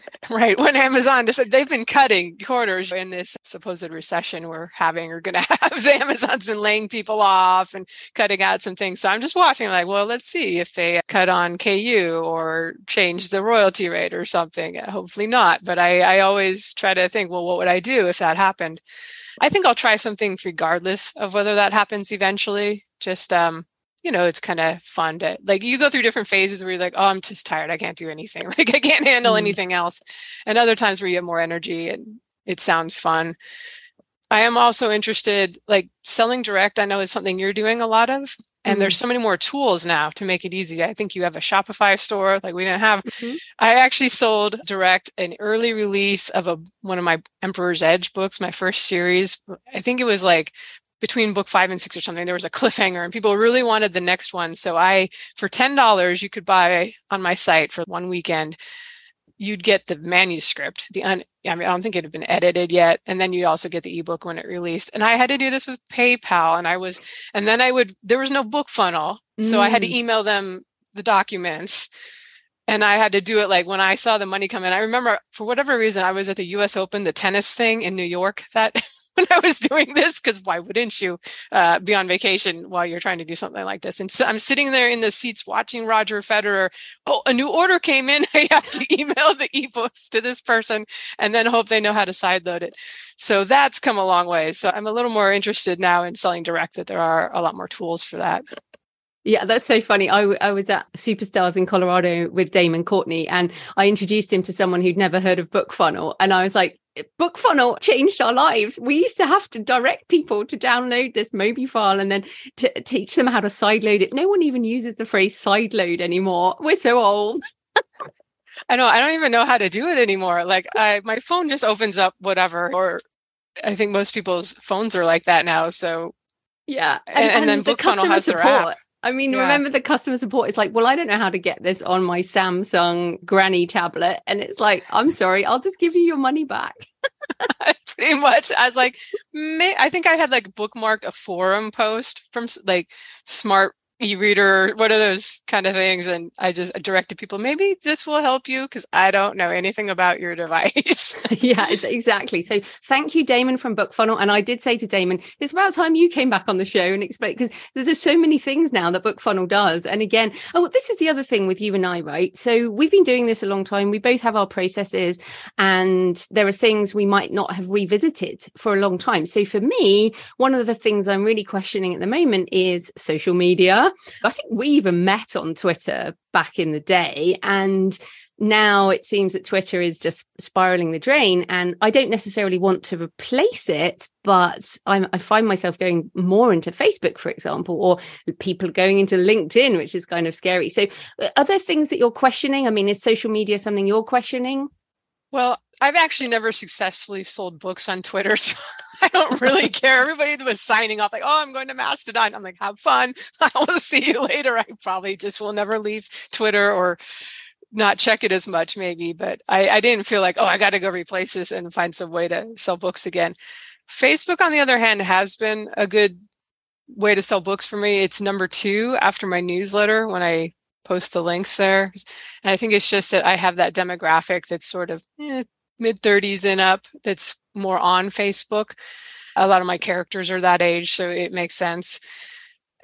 Right. 0.30 0.58
When 0.58 0.74
Amazon 0.74 1.24
decided 1.24 1.52
they've 1.52 1.68
been 1.68 1.84
cutting 1.84 2.36
quarters 2.38 2.92
in 2.92 3.10
this 3.10 3.36
supposed 3.44 3.88
recession 3.88 4.48
we're 4.48 4.70
having 4.74 5.12
or 5.12 5.20
going 5.20 5.34
to 5.40 5.56
have, 5.60 5.86
Amazon's 5.86 6.46
been 6.46 6.58
laying 6.58 6.88
people 6.88 7.20
off 7.20 7.74
and 7.74 7.88
cutting 8.14 8.42
out 8.42 8.62
some 8.62 8.74
things. 8.74 9.00
So 9.00 9.08
I'm 9.08 9.20
just 9.20 9.36
watching, 9.36 9.68
like, 9.68 9.86
well, 9.86 10.04
let's 10.04 10.26
see 10.26 10.58
if 10.58 10.72
they 10.74 11.00
cut 11.06 11.28
on 11.28 11.58
KU 11.58 12.20
or 12.24 12.74
change 12.86 13.30
the 13.30 13.42
royalty 13.42 13.88
rate 13.88 14.14
or 14.14 14.24
something. 14.24 14.74
Hopefully 14.76 15.26
not. 15.28 15.64
But 15.64 15.78
I, 15.78 16.00
I 16.00 16.20
always 16.20 16.74
try 16.74 16.92
to 16.94 17.08
think, 17.08 17.30
well, 17.30 17.44
what 17.44 17.58
would 17.58 17.68
I 17.68 17.80
do 17.80 18.08
if 18.08 18.18
that 18.18 18.36
happened? 18.36 18.80
I 19.40 19.48
think 19.48 19.66
I'll 19.66 19.74
try 19.74 19.96
something 19.96 20.36
regardless 20.44 21.12
of 21.16 21.34
whether 21.34 21.54
that 21.54 21.72
happens 21.72 22.10
eventually. 22.10 22.84
Just 22.98 23.32
um, 23.32 23.66
you 24.06 24.12
know, 24.12 24.24
it's 24.24 24.38
kind 24.38 24.60
of 24.60 24.80
fun 24.84 25.18
to 25.18 25.36
like 25.44 25.64
you 25.64 25.80
go 25.80 25.90
through 25.90 26.02
different 26.02 26.28
phases 26.28 26.62
where 26.62 26.70
you're 26.70 26.80
like, 26.80 26.94
oh, 26.96 27.06
I'm 27.06 27.20
just 27.20 27.44
tired. 27.44 27.72
I 27.72 27.76
can't 27.76 27.98
do 27.98 28.08
anything. 28.08 28.44
Like 28.56 28.72
I 28.72 28.78
can't 28.78 29.04
handle 29.04 29.34
mm. 29.34 29.38
anything 29.38 29.72
else. 29.72 30.00
And 30.46 30.56
other 30.56 30.76
times 30.76 31.02
where 31.02 31.08
you 31.08 31.16
have 31.16 31.24
more 31.24 31.40
energy 31.40 31.88
and 31.88 32.20
it 32.46 32.60
sounds 32.60 32.94
fun. 32.94 33.34
I 34.30 34.42
am 34.42 34.56
also 34.56 34.92
interested, 34.92 35.58
like 35.66 35.88
selling 36.04 36.42
direct, 36.42 36.78
I 36.78 36.84
know 36.84 37.00
is 37.00 37.10
something 37.10 37.38
you're 37.38 37.52
doing 37.52 37.80
a 37.80 37.86
lot 37.88 38.08
of. 38.08 38.36
And 38.64 38.76
mm. 38.76 38.80
there's 38.80 38.96
so 38.96 39.08
many 39.08 39.18
more 39.18 39.36
tools 39.36 39.84
now 39.84 40.10
to 40.10 40.24
make 40.24 40.44
it 40.44 40.54
easy. 40.54 40.84
I 40.84 40.94
think 40.94 41.16
you 41.16 41.24
have 41.24 41.36
a 41.36 41.40
Shopify 41.40 41.98
store, 41.98 42.38
like 42.44 42.54
we 42.54 42.64
didn't 42.64 42.80
have. 42.80 43.02
Mm-hmm. 43.02 43.36
I 43.58 43.74
actually 43.74 44.10
sold 44.10 44.60
direct 44.64 45.10
an 45.18 45.34
early 45.40 45.72
release 45.72 46.28
of 46.28 46.46
a 46.46 46.58
one 46.82 46.98
of 46.98 47.04
my 47.04 47.20
Emperor's 47.42 47.82
Edge 47.82 48.12
books, 48.12 48.40
my 48.40 48.52
first 48.52 48.84
series. 48.84 49.42
I 49.74 49.80
think 49.80 50.00
it 50.00 50.04
was 50.04 50.22
like 50.22 50.52
between 51.00 51.34
book 51.34 51.48
five 51.48 51.70
and 51.70 51.80
six 51.80 51.96
or 51.96 52.00
something, 52.00 52.26
there 52.26 52.34
was 52.34 52.44
a 52.44 52.50
cliffhanger 52.50 53.04
and 53.04 53.12
people 53.12 53.36
really 53.36 53.62
wanted 53.62 53.92
the 53.92 54.00
next 54.00 54.32
one. 54.32 54.54
So 54.54 54.76
I, 54.76 55.08
for 55.36 55.48
$10, 55.48 56.22
you 56.22 56.30
could 56.30 56.44
buy 56.44 56.92
on 57.10 57.22
my 57.22 57.34
site 57.34 57.72
for 57.72 57.84
one 57.86 58.08
weekend, 58.08 58.56
you'd 59.38 59.62
get 59.62 59.86
the 59.86 59.96
manuscript, 59.96 60.86
the 60.92 61.04
un, 61.04 61.22
I 61.46 61.54
mean, 61.54 61.68
I 61.68 61.70
don't 61.70 61.82
think 61.82 61.94
it 61.94 62.04
had 62.04 62.12
been 62.12 62.28
edited 62.28 62.72
yet. 62.72 63.00
And 63.06 63.20
then 63.20 63.32
you'd 63.32 63.44
also 63.44 63.68
get 63.68 63.82
the 63.82 63.98
ebook 63.98 64.24
when 64.24 64.38
it 64.38 64.46
released. 64.46 64.90
And 64.94 65.04
I 65.04 65.12
had 65.12 65.28
to 65.28 65.38
do 65.38 65.50
this 65.50 65.66
with 65.66 65.78
PayPal 65.92 66.58
and 66.58 66.66
I 66.66 66.78
was, 66.78 67.00
and 67.34 67.46
then 67.46 67.60
I 67.60 67.70
would, 67.70 67.94
there 68.02 68.18
was 68.18 68.30
no 68.30 68.42
book 68.42 68.68
funnel. 68.68 69.18
So 69.38 69.60
I 69.60 69.68
had 69.68 69.82
to 69.82 69.88
mm. 69.88 69.92
email 69.92 70.22
them 70.22 70.62
the 70.94 71.02
documents 71.02 71.90
and 72.66 72.84
I 72.84 72.96
had 72.96 73.12
to 73.12 73.20
do 73.20 73.40
it 73.40 73.48
like 73.48 73.66
when 73.66 73.80
I 73.80 73.94
saw 73.94 74.18
the 74.18 74.26
money 74.26 74.48
come 74.48 74.64
in. 74.64 74.72
I 74.72 74.78
remember 74.78 75.18
for 75.30 75.46
whatever 75.46 75.78
reason, 75.78 76.02
I 76.02 76.12
was 76.12 76.28
at 76.28 76.36
the 76.36 76.46
US 76.56 76.76
Open, 76.76 77.04
the 77.04 77.12
tennis 77.12 77.54
thing 77.54 77.82
in 77.82 77.94
New 77.94 78.02
York 78.02 78.44
that 78.54 78.74
when 79.26 79.26
I 79.30 79.40
was 79.40 79.58
doing 79.58 79.94
this 79.94 80.20
because 80.20 80.42
why 80.42 80.58
wouldn't 80.58 81.00
you 81.00 81.18
uh, 81.50 81.78
be 81.80 81.94
on 81.94 82.06
vacation 82.06 82.68
while 82.68 82.84
you're 82.84 83.00
trying 83.00 83.18
to 83.18 83.24
do 83.24 83.34
something 83.34 83.64
like 83.64 83.82
this? 83.82 83.98
And 84.00 84.10
so 84.10 84.26
I'm 84.26 84.38
sitting 84.38 84.72
there 84.72 84.90
in 84.90 85.00
the 85.00 85.10
seats 85.10 85.46
watching 85.46 85.86
Roger 85.86 86.20
Federer. 86.20 86.68
Oh, 87.06 87.22
a 87.26 87.32
new 87.32 87.50
order 87.50 87.78
came 87.78 88.08
in. 88.08 88.24
I 88.34 88.48
have 88.50 88.68
to 88.70 88.86
email 88.92 89.34
the 89.34 89.48
ebooks 89.54 90.08
to 90.10 90.20
this 90.20 90.40
person 90.40 90.84
and 91.18 91.34
then 91.34 91.46
hope 91.46 91.68
they 91.68 91.80
know 91.80 91.92
how 91.92 92.04
to 92.04 92.12
sideload 92.12 92.62
it. 92.62 92.76
So 93.18 93.44
that's 93.44 93.80
come 93.80 93.96
a 93.96 94.04
long 94.04 94.26
way. 94.26 94.52
So 94.52 94.70
I'm 94.70 94.86
a 94.86 94.92
little 94.92 95.10
more 95.10 95.32
interested 95.32 95.80
now 95.80 96.04
in 96.04 96.14
selling 96.14 96.42
direct 96.42 96.76
that 96.76 96.86
there 96.86 97.00
are 97.00 97.34
a 97.34 97.40
lot 97.40 97.54
more 97.54 97.68
tools 97.68 98.04
for 98.04 98.18
that. 98.18 98.44
Yeah, 99.26 99.44
that's 99.44 99.64
so 99.64 99.80
funny. 99.80 100.08
I, 100.08 100.22
I 100.40 100.52
was 100.52 100.70
at 100.70 100.86
Superstars 100.96 101.56
in 101.56 101.66
Colorado 101.66 102.30
with 102.30 102.52
Damon 102.52 102.84
Courtney, 102.84 103.26
and 103.26 103.50
I 103.76 103.88
introduced 103.88 104.32
him 104.32 104.44
to 104.44 104.52
someone 104.52 104.82
who'd 104.82 104.96
never 104.96 105.18
heard 105.18 105.40
of 105.40 105.50
BookFunnel. 105.50 106.14
And 106.20 106.32
I 106.32 106.44
was 106.44 106.54
like, 106.54 106.78
BookFunnel 107.18 107.80
changed 107.80 108.20
our 108.20 108.32
lives. 108.32 108.78
We 108.80 108.94
used 108.94 109.16
to 109.16 109.26
have 109.26 109.50
to 109.50 109.58
direct 109.58 110.06
people 110.06 110.46
to 110.46 110.56
download 110.56 111.14
this 111.14 111.30
Mobi 111.32 111.68
file 111.68 111.98
and 111.98 112.10
then 112.10 112.24
to 112.58 112.68
teach 112.82 113.16
them 113.16 113.26
how 113.26 113.40
to 113.40 113.48
sideload 113.48 114.00
it. 114.00 114.12
No 114.12 114.28
one 114.28 114.44
even 114.44 114.62
uses 114.62 114.94
the 114.94 115.04
phrase 115.04 115.36
sideload 115.36 116.00
anymore. 116.00 116.54
We're 116.60 116.76
so 116.76 117.00
old. 117.00 117.42
I 118.68 118.76
know. 118.76 118.86
I 118.86 119.00
don't 119.00 119.14
even 119.14 119.32
know 119.32 119.44
how 119.44 119.58
to 119.58 119.68
do 119.68 119.88
it 119.88 119.98
anymore. 119.98 120.44
Like, 120.44 120.68
I 120.76 121.00
my 121.04 121.18
phone 121.18 121.48
just 121.48 121.64
opens 121.64 121.98
up 121.98 122.14
whatever, 122.20 122.72
or 122.72 123.00
I 123.64 123.74
think 123.74 123.90
most 123.90 124.14
people's 124.14 124.52
phones 124.52 124.94
are 124.94 125.04
like 125.04 125.24
that 125.24 125.44
now. 125.44 125.70
So 125.70 126.14
yeah, 126.68 127.00
and, 127.08 127.18
and, 127.18 127.32
and 127.32 127.48
then 127.48 127.62
the 127.64 127.72
BookFunnel 127.72 128.06
has 128.06 128.24
support. 128.24 128.44
their 128.44 128.68
app. 128.68 128.76
I 129.02 129.12
mean, 129.12 129.32
yeah. 129.32 129.40
remember 129.40 129.68
the 129.68 129.80
customer 129.80 130.18
support 130.18 130.48
is 130.48 130.56
like, 130.56 130.74
well, 130.74 130.86
I 130.86 130.96
don't 130.96 131.06
know 131.06 131.18
how 131.18 131.30
to 131.30 131.38
get 131.38 131.62
this 131.62 131.82
on 131.82 132.02
my 132.02 132.20
Samsung 132.20 133.24
granny 133.24 133.66
tablet. 133.66 134.20
And 134.26 134.40
it's 134.40 134.58
like, 134.58 134.84
I'm 134.90 135.10
sorry, 135.10 135.44
I'll 135.44 135.60
just 135.60 135.78
give 135.78 135.94
you 135.94 136.02
your 136.02 136.16
money 136.16 136.44
back. 136.44 136.74
Pretty 137.96 138.18
much. 138.18 138.52
I 138.52 138.66
was 138.66 138.76
like, 138.76 138.98
may- 139.32 139.76
I 139.78 139.90
think 139.90 140.06
I 140.06 140.14
had 140.14 140.30
like 140.30 140.54
bookmarked 140.54 141.04
a 141.04 141.12
forum 141.12 141.70
post 141.70 142.28
from 142.32 142.46
like 142.64 142.90
smart 143.24 143.74
e-reader 144.00 144.74
what 144.76 144.92
are 144.92 144.98
those 144.98 145.42
kind 145.46 145.66
of 145.66 145.74
things 145.74 146.06
and 146.06 146.30
i 146.38 146.52
just 146.52 146.72
directed 146.82 147.16
people 147.18 147.38
maybe 147.38 147.76
this 147.82 148.06
will 148.06 148.20
help 148.20 148.48
you 148.48 148.62
because 148.62 148.86
i 148.92 149.10
don't 149.10 149.36
know 149.36 149.48
anything 149.48 149.88
about 149.90 150.20
your 150.20 150.34
device. 150.34 151.14
Yeah 151.40 151.66
exactly. 151.68 152.40
So 152.40 152.60
thank 152.60 153.14
you 153.14 153.24
damon 153.24 153.56
from 153.56 153.74
bookfunnel 153.74 154.20
and 154.20 154.30
i 154.30 154.40
did 154.40 154.60
say 154.60 154.76
to 154.78 154.86
damon 154.86 155.20
it's 155.40 155.52
about 155.52 155.74
time 155.74 155.94
you 155.94 156.08
came 156.08 156.30
back 156.30 156.44
on 156.46 156.56
the 156.56 156.64
show 156.64 156.80
and 156.80 157.02
explain 157.02 157.32
because 157.32 157.50
there's 157.74 158.00
so 158.00 158.16
many 158.16 158.38
things 158.38 158.72
now 158.72 158.90
that 158.90 159.02
bookfunnel 159.02 159.48
does 159.48 159.86
and 159.86 160.02
again 160.02 160.32
oh 160.54 160.68
this 160.68 160.88
is 160.88 160.98
the 160.98 161.08
other 161.08 161.22
thing 161.22 161.46
with 161.46 161.60
you 161.60 161.74
and 161.74 161.84
i 161.86 162.00
right? 162.00 162.36
So 162.36 162.70
we've 162.70 162.90
been 162.90 163.02
doing 163.02 163.26
this 163.26 163.42
a 163.42 163.46
long 163.46 163.64
time. 163.64 163.90
We 163.90 163.98
both 163.98 164.20
have 164.20 164.36
our 164.36 164.46
processes 164.46 165.18
and 165.58 166.26
there 166.30 166.46
are 166.46 166.52
things 166.52 166.94
we 166.94 167.06
might 167.06 167.32
not 167.32 167.52
have 167.52 167.70
revisited 167.70 168.44
for 168.56 168.72
a 168.72 168.76
long 168.76 168.98
time. 168.98 169.26
So 169.26 169.44
for 169.44 169.60
me 169.60 170.12
one 170.36 170.54
of 170.54 170.66
the 170.66 170.74
things 170.74 171.08
i'm 171.08 171.24
really 171.24 171.44
questioning 171.44 171.94
at 171.94 172.00
the 172.00 172.06
moment 172.06 172.48
is 172.52 172.92
social 172.96 173.34
media 173.34 173.85
I 174.24 174.30
think 174.30 174.48
we 174.50 174.68
even 174.68 175.04
met 175.04 175.36
on 175.36 175.54
Twitter 175.54 176.14
back 176.32 176.58
in 176.58 176.72
the 176.72 176.80
day. 176.80 177.38
And 177.42 177.98
now 178.38 178.90
it 178.90 179.04
seems 179.04 179.32
that 179.32 179.44
Twitter 179.44 179.80
is 179.80 179.98
just 179.98 180.26
spiraling 180.38 180.92
the 180.92 180.98
drain. 180.98 181.46
And 181.48 181.76
I 181.80 181.90
don't 181.90 182.10
necessarily 182.10 182.58
want 182.58 182.82
to 182.84 183.02
replace 183.02 183.68
it, 183.68 184.08
but 184.24 184.76
I'm, 184.84 185.06
i 185.12 185.18
find 185.18 185.46
myself 185.46 185.78
going 185.78 186.10
more 186.14 186.52
into 186.52 186.70
Facebook, 186.70 187.18
for 187.18 187.30
example, 187.30 187.80
or 187.80 187.98
people 188.38 188.70
going 188.70 188.98
into 188.98 189.16
LinkedIn, 189.16 189.76
which 189.76 189.94
is 189.94 190.04
kind 190.04 190.26
of 190.26 190.34
scary. 190.34 190.68
So, 190.68 190.86
uh, 191.22 191.28
are 191.36 191.44
there 191.44 191.58
things 191.58 191.88
that 191.88 191.98
you're 191.98 192.10
questioning? 192.10 192.66
I 192.66 192.70
mean, 192.70 192.88
is 192.88 193.02
social 193.02 193.30
media 193.30 193.58
something 193.58 193.86
you're 193.86 194.02
questioning? 194.02 194.68
Well, 195.32 195.58
I've 195.80 195.96
actually 195.96 196.28
never 196.28 196.52
successfully 196.52 197.22
sold 197.22 197.58
books 197.58 197.88
on 197.88 198.02
Twitter. 198.02 198.36
So 198.98 199.06
I 199.06 199.08
don't 199.08 199.42
really 199.42 199.68
care. 199.68 200.00
Everybody 200.00 200.42
was 200.42 200.58
signing 200.58 201.00
up 201.00 201.12
like, 201.12 201.20
oh, 201.22 201.42
I'm 201.42 201.52
going 201.52 201.68
to 201.68 201.74
Mastodon. 201.74 202.34
I'm 202.34 202.42
like, 202.42 202.56
have 202.62 202.80
fun. 202.80 203.12
I 203.42 203.50
will 203.54 203.78
see 203.78 204.02
you 204.06 204.24
later. 204.24 204.56
I 204.56 204.64
probably 204.82 205.18
just 205.18 205.38
will 205.38 205.52
never 205.52 205.78
leave 205.78 206.08
Twitter 206.32 206.72
or 206.72 206.96
not 207.70 207.98
check 207.98 208.24
it 208.24 208.32
as 208.32 208.48
much, 208.48 208.74
maybe. 208.74 209.12
But 209.12 209.42
I, 209.48 209.68
I 209.68 209.80
didn't 209.80 210.06
feel 210.06 210.22
like, 210.22 210.36
oh, 210.38 210.46
I 210.46 210.56
got 210.56 210.70
to 210.70 210.78
go 210.78 210.88
replace 210.88 211.34
this 211.34 211.52
and 211.52 211.74
find 211.74 211.94
some 211.94 212.10
way 212.10 212.26
to 212.28 212.54
sell 212.56 212.78
books 212.78 213.04
again. 213.04 213.34
Facebook, 213.90 214.40
on 214.40 214.50
the 214.50 214.60
other 214.60 214.78
hand, 214.78 215.02
has 215.02 215.36
been 215.36 215.68
a 215.76 215.86
good 215.86 216.18
way 216.88 217.14
to 217.14 217.20
sell 217.20 217.42
books 217.42 217.66
for 217.66 217.76
me. 217.76 218.02
It's 218.02 218.20
number 218.20 218.48
two 218.48 218.96
after 219.00 219.26
my 219.26 219.42
newsletter 219.42 220.06
when 220.06 220.22
I 220.22 220.54
post 220.86 221.12
the 221.12 221.22
links 221.22 221.56
there. 221.56 221.92
And 222.42 222.50
I 222.50 222.56
think 222.56 222.72
it's 222.72 222.88
just 222.88 223.10
that 223.10 223.26
I 223.26 223.36
have 223.36 223.56
that 223.56 223.74
demographic 223.74 224.46
that's 224.46 224.66
sort 224.66 224.90
of 224.90 225.02
eh, 225.20 225.44
mid 225.78 226.00
30s 226.00 226.44
and 226.44 226.60
up 226.60 226.86
that's 227.04 227.36
more 227.54 227.78
on 227.78 228.08
Facebook. 228.10 228.72
A 229.36 229.46
lot 229.46 229.60
of 229.60 229.66
my 229.66 229.76
characters 229.76 230.30
are 230.30 230.40
that 230.40 230.62
age, 230.62 230.92
so 230.92 231.08
it 231.10 231.32
makes 231.32 231.54
sense. 231.54 232.00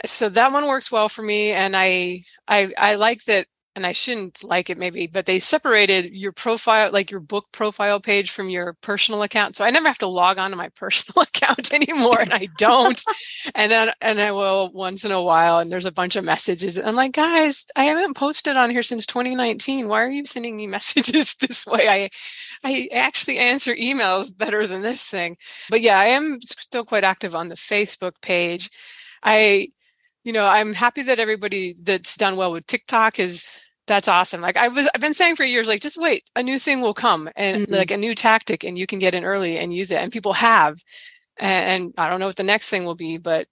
So 0.04 0.28
that 0.30 0.52
one 0.52 0.66
works 0.66 0.90
well 0.90 1.08
for 1.08 1.22
me, 1.22 1.52
and 1.52 1.74
I 1.76 2.24
I 2.48 2.72
I 2.76 2.94
like 2.96 3.24
that 3.24 3.46
and 3.74 3.86
I 3.86 3.92
shouldn't 3.92 4.44
like 4.44 4.68
it 4.68 4.76
maybe, 4.76 5.06
but 5.06 5.24
they 5.24 5.38
separated 5.38 6.12
your 6.12 6.32
profile, 6.32 6.92
like 6.92 7.10
your 7.10 7.20
book 7.20 7.46
profile 7.52 8.00
page 8.00 8.30
from 8.30 8.50
your 8.50 8.74
personal 8.82 9.22
account. 9.22 9.56
So 9.56 9.64
I 9.64 9.70
never 9.70 9.88
have 9.88 9.98
to 9.98 10.06
log 10.06 10.38
on 10.38 10.50
to 10.50 10.56
my 10.56 10.68
personal 10.74 11.22
account 11.22 11.72
anymore. 11.72 12.20
And 12.20 12.32
I 12.32 12.48
don't. 12.58 13.02
and 13.54 13.72
then, 13.72 13.92
and 14.00 14.20
I 14.20 14.32
will 14.32 14.70
once 14.72 15.04
in 15.04 15.12
a 15.12 15.22
while. 15.22 15.58
And 15.58 15.72
there's 15.72 15.86
a 15.86 15.92
bunch 15.92 16.16
of 16.16 16.24
messages. 16.24 16.78
I'm 16.78 16.94
like, 16.94 17.12
guys, 17.12 17.64
I 17.74 17.84
haven't 17.84 18.14
posted 18.14 18.56
on 18.56 18.70
here 18.70 18.82
since 18.82 19.06
2019. 19.06 19.88
Why 19.88 20.02
are 20.02 20.10
you 20.10 20.26
sending 20.26 20.56
me 20.56 20.66
messages 20.68 21.34
this 21.36 21.66
way? 21.66 21.88
I, 21.88 22.10
I 22.64 22.88
actually 22.92 23.38
answer 23.38 23.74
emails 23.74 24.36
better 24.36 24.66
than 24.66 24.82
this 24.82 25.06
thing. 25.06 25.36
But 25.70 25.80
yeah, 25.80 25.98
I 25.98 26.06
am 26.06 26.40
still 26.42 26.84
quite 26.84 27.04
active 27.04 27.34
on 27.34 27.48
the 27.48 27.54
Facebook 27.54 28.20
page. 28.20 28.70
I, 29.22 29.68
you 30.24 30.32
know, 30.32 30.44
I'm 30.44 30.74
happy 30.74 31.02
that 31.02 31.18
everybody 31.18 31.74
that's 31.80 32.16
done 32.16 32.36
well 32.36 32.52
with 32.52 32.66
TikTok 32.66 33.18
is 33.18 33.46
that's 33.86 34.08
awesome. 34.08 34.40
Like 34.40 34.56
I 34.56 34.68
was 34.68 34.88
I've 34.94 35.00
been 35.00 35.14
saying 35.14 35.36
for 35.36 35.44
years, 35.44 35.68
like 35.68 35.80
just 35.80 36.00
wait, 36.00 36.24
a 36.36 36.42
new 36.42 36.58
thing 36.58 36.80
will 36.80 36.94
come 36.94 37.28
and 37.36 37.64
mm-hmm. 37.64 37.74
like 37.74 37.90
a 37.90 37.96
new 37.96 38.14
tactic 38.14 38.64
and 38.64 38.78
you 38.78 38.86
can 38.86 38.98
get 38.98 39.14
in 39.14 39.24
early 39.24 39.58
and 39.58 39.74
use 39.74 39.90
it. 39.90 39.96
And 39.96 40.12
people 40.12 40.34
have. 40.34 40.82
And 41.38 41.94
I 41.96 42.08
don't 42.08 42.20
know 42.20 42.26
what 42.26 42.36
the 42.36 42.42
next 42.42 42.68
thing 42.68 42.84
will 42.84 42.94
be, 42.94 43.16
but 43.16 43.48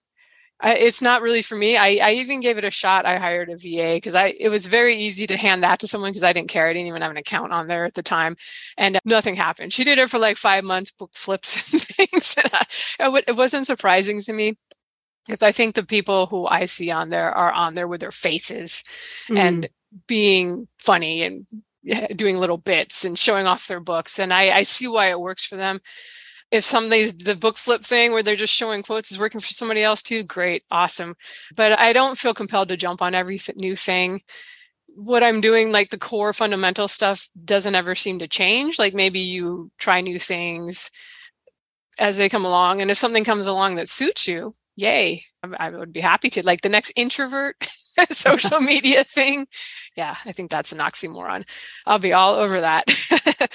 I, 0.60 0.74
it's 0.74 1.00
not 1.00 1.22
really 1.22 1.42
for 1.42 1.56
me. 1.56 1.76
I, 1.76 1.98
I 2.02 2.12
even 2.12 2.40
gave 2.40 2.58
it 2.58 2.64
a 2.64 2.70
shot. 2.70 3.06
I 3.06 3.16
hired 3.16 3.48
a 3.48 3.56
VA 3.56 3.94
because 3.94 4.14
I 4.14 4.34
it 4.38 4.50
was 4.50 4.66
very 4.66 4.96
easy 4.96 5.26
to 5.26 5.36
hand 5.36 5.62
that 5.62 5.80
to 5.80 5.86
someone 5.86 6.10
because 6.10 6.24
I 6.24 6.32
didn't 6.32 6.50
care. 6.50 6.68
I 6.68 6.74
didn't 6.74 6.88
even 6.88 7.02
have 7.02 7.10
an 7.10 7.16
account 7.16 7.52
on 7.52 7.66
there 7.66 7.86
at 7.86 7.94
the 7.94 8.02
time, 8.02 8.36
and 8.76 8.98
nothing 9.04 9.36
happened. 9.36 9.72
She 9.72 9.84
did 9.84 9.98
it 9.98 10.10
for 10.10 10.18
like 10.18 10.36
five 10.36 10.64
months, 10.64 10.92
book 10.92 11.12
flips 11.14 11.72
and 11.72 11.82
things. 11.82 12.36
it 12.98 13.36
wasn't 13.36 13.66
surprising 13.66 14.20
to 14.20 14.32
me 14.34 14.58
because 15.26 15.42
I 15.42 15.52
think 15.52 15.74
the 15.74 15.86
people 15.86 16.26
who 16.26 16.46
I 16.46 16.66
see 16.66 16.90
on 16.90 17.08
there 17.08 17.32
are 17.32 17.52
on 17.52 17.74
there 17.74 17.88
with 17.88 18.00
their 18.00 18.10
faces 18.10 18.84
mm. 19.28 19.38
and 19.38 19.68
being 20.06 20.68
funny 20.78 21.22
and 21.22 21.46
doing 22.14 22.36
little 22.36 22.58
bits 22.58 23.04
and 23.04 23.18
showing 23.18 23.46
off 23.46 23.66
their 23.66 23.80
books. 23.80 24.18
And 24.18 24.32
I, 24.32 24.50
I 24.58 24.62
see 24.62 24.86
why 24.86 25.10
it 25.10 25.20
works 25.20 25.44
for 25.44 25.56
them. 25.56 25.80
If 26.50 26.64
somebody's 26.64 27.16
the 27.16 27.36
book 27.36 27.56
flip 27.56 27.82
thing 27.82 28.12
where 28.12 28.22
they're 28.22 28.36
just 28.36 28.54
showing 28.54 28.82
quotes 28.82 29.12
is 29.12 29.20
working 29.20 29.40
for 29.40 29.52
somebody 29.52 29.82
else 29.82 30.02
too, 30.02 30.22
great, 30.24 30.64
awesome. 30.70 31.14
But 31.54 31.78
I 31.78 31.92
don't 31.92 32.18
feel 32.18 32.34
compelled 32.34 32.68
to 32.70 32.76
jump 32.76 33.00
on 33.02 33.14
every 33.14 33.40
new 33.56 33.76
thing. 33.76 34.20
What 34.88 35.22
I'm 35.22 35.40
doing, 35.40 35.70
like 35.70 35.90
the 35.90 35.98
core 35.98 36.32
fundamental 36.32 36.88
stuff, 36.88 37.28
doesn't 37.44 37.76
ever 37.76 37.94
seem 37.94 38.18
to 38.18 38.26
change. 38.26 38.78
Like 38.78 38.94
maybe 38.94 39.20
you 39.20 39.70
try 39.78 40.00
new 40.00 40.18
things 40.18 40.90
as 41.98 42.18
they 42.18 42.28
come 42.28 42.44
along. 42.44 42.80
And 42.80 42.90
if 42.90 42.98
something 42.98 43.24
comes 43.24 43.46
along 43.46 43.76
that 43.76 43.88
suits 43.88 44.26
you, 44.26 44.52
yay 44.80 45.22
i 45.58 45.70
would 45.70 45.92
be 45.92 46.00
happy 46.00 46.30
to 46.30 46.44
like 46.44 46.62
the 46.62 46.68
next 46.68 46.92
introvert 46.96 47.56
social 48.10 48.60
media 48.72 49.04
thing. 49.04 49.46
Yeah 49.96 50.14
i 50.24 50.32
think 50.32 50.50
that's 50.50 50.72
an 50.72 50.78
oxymoron. 50.78 51.44
I'll 51.86 51.98
be 51.98 52.12
all 52.12 52.34
over 52.34 52.60
that. 52.60 52.84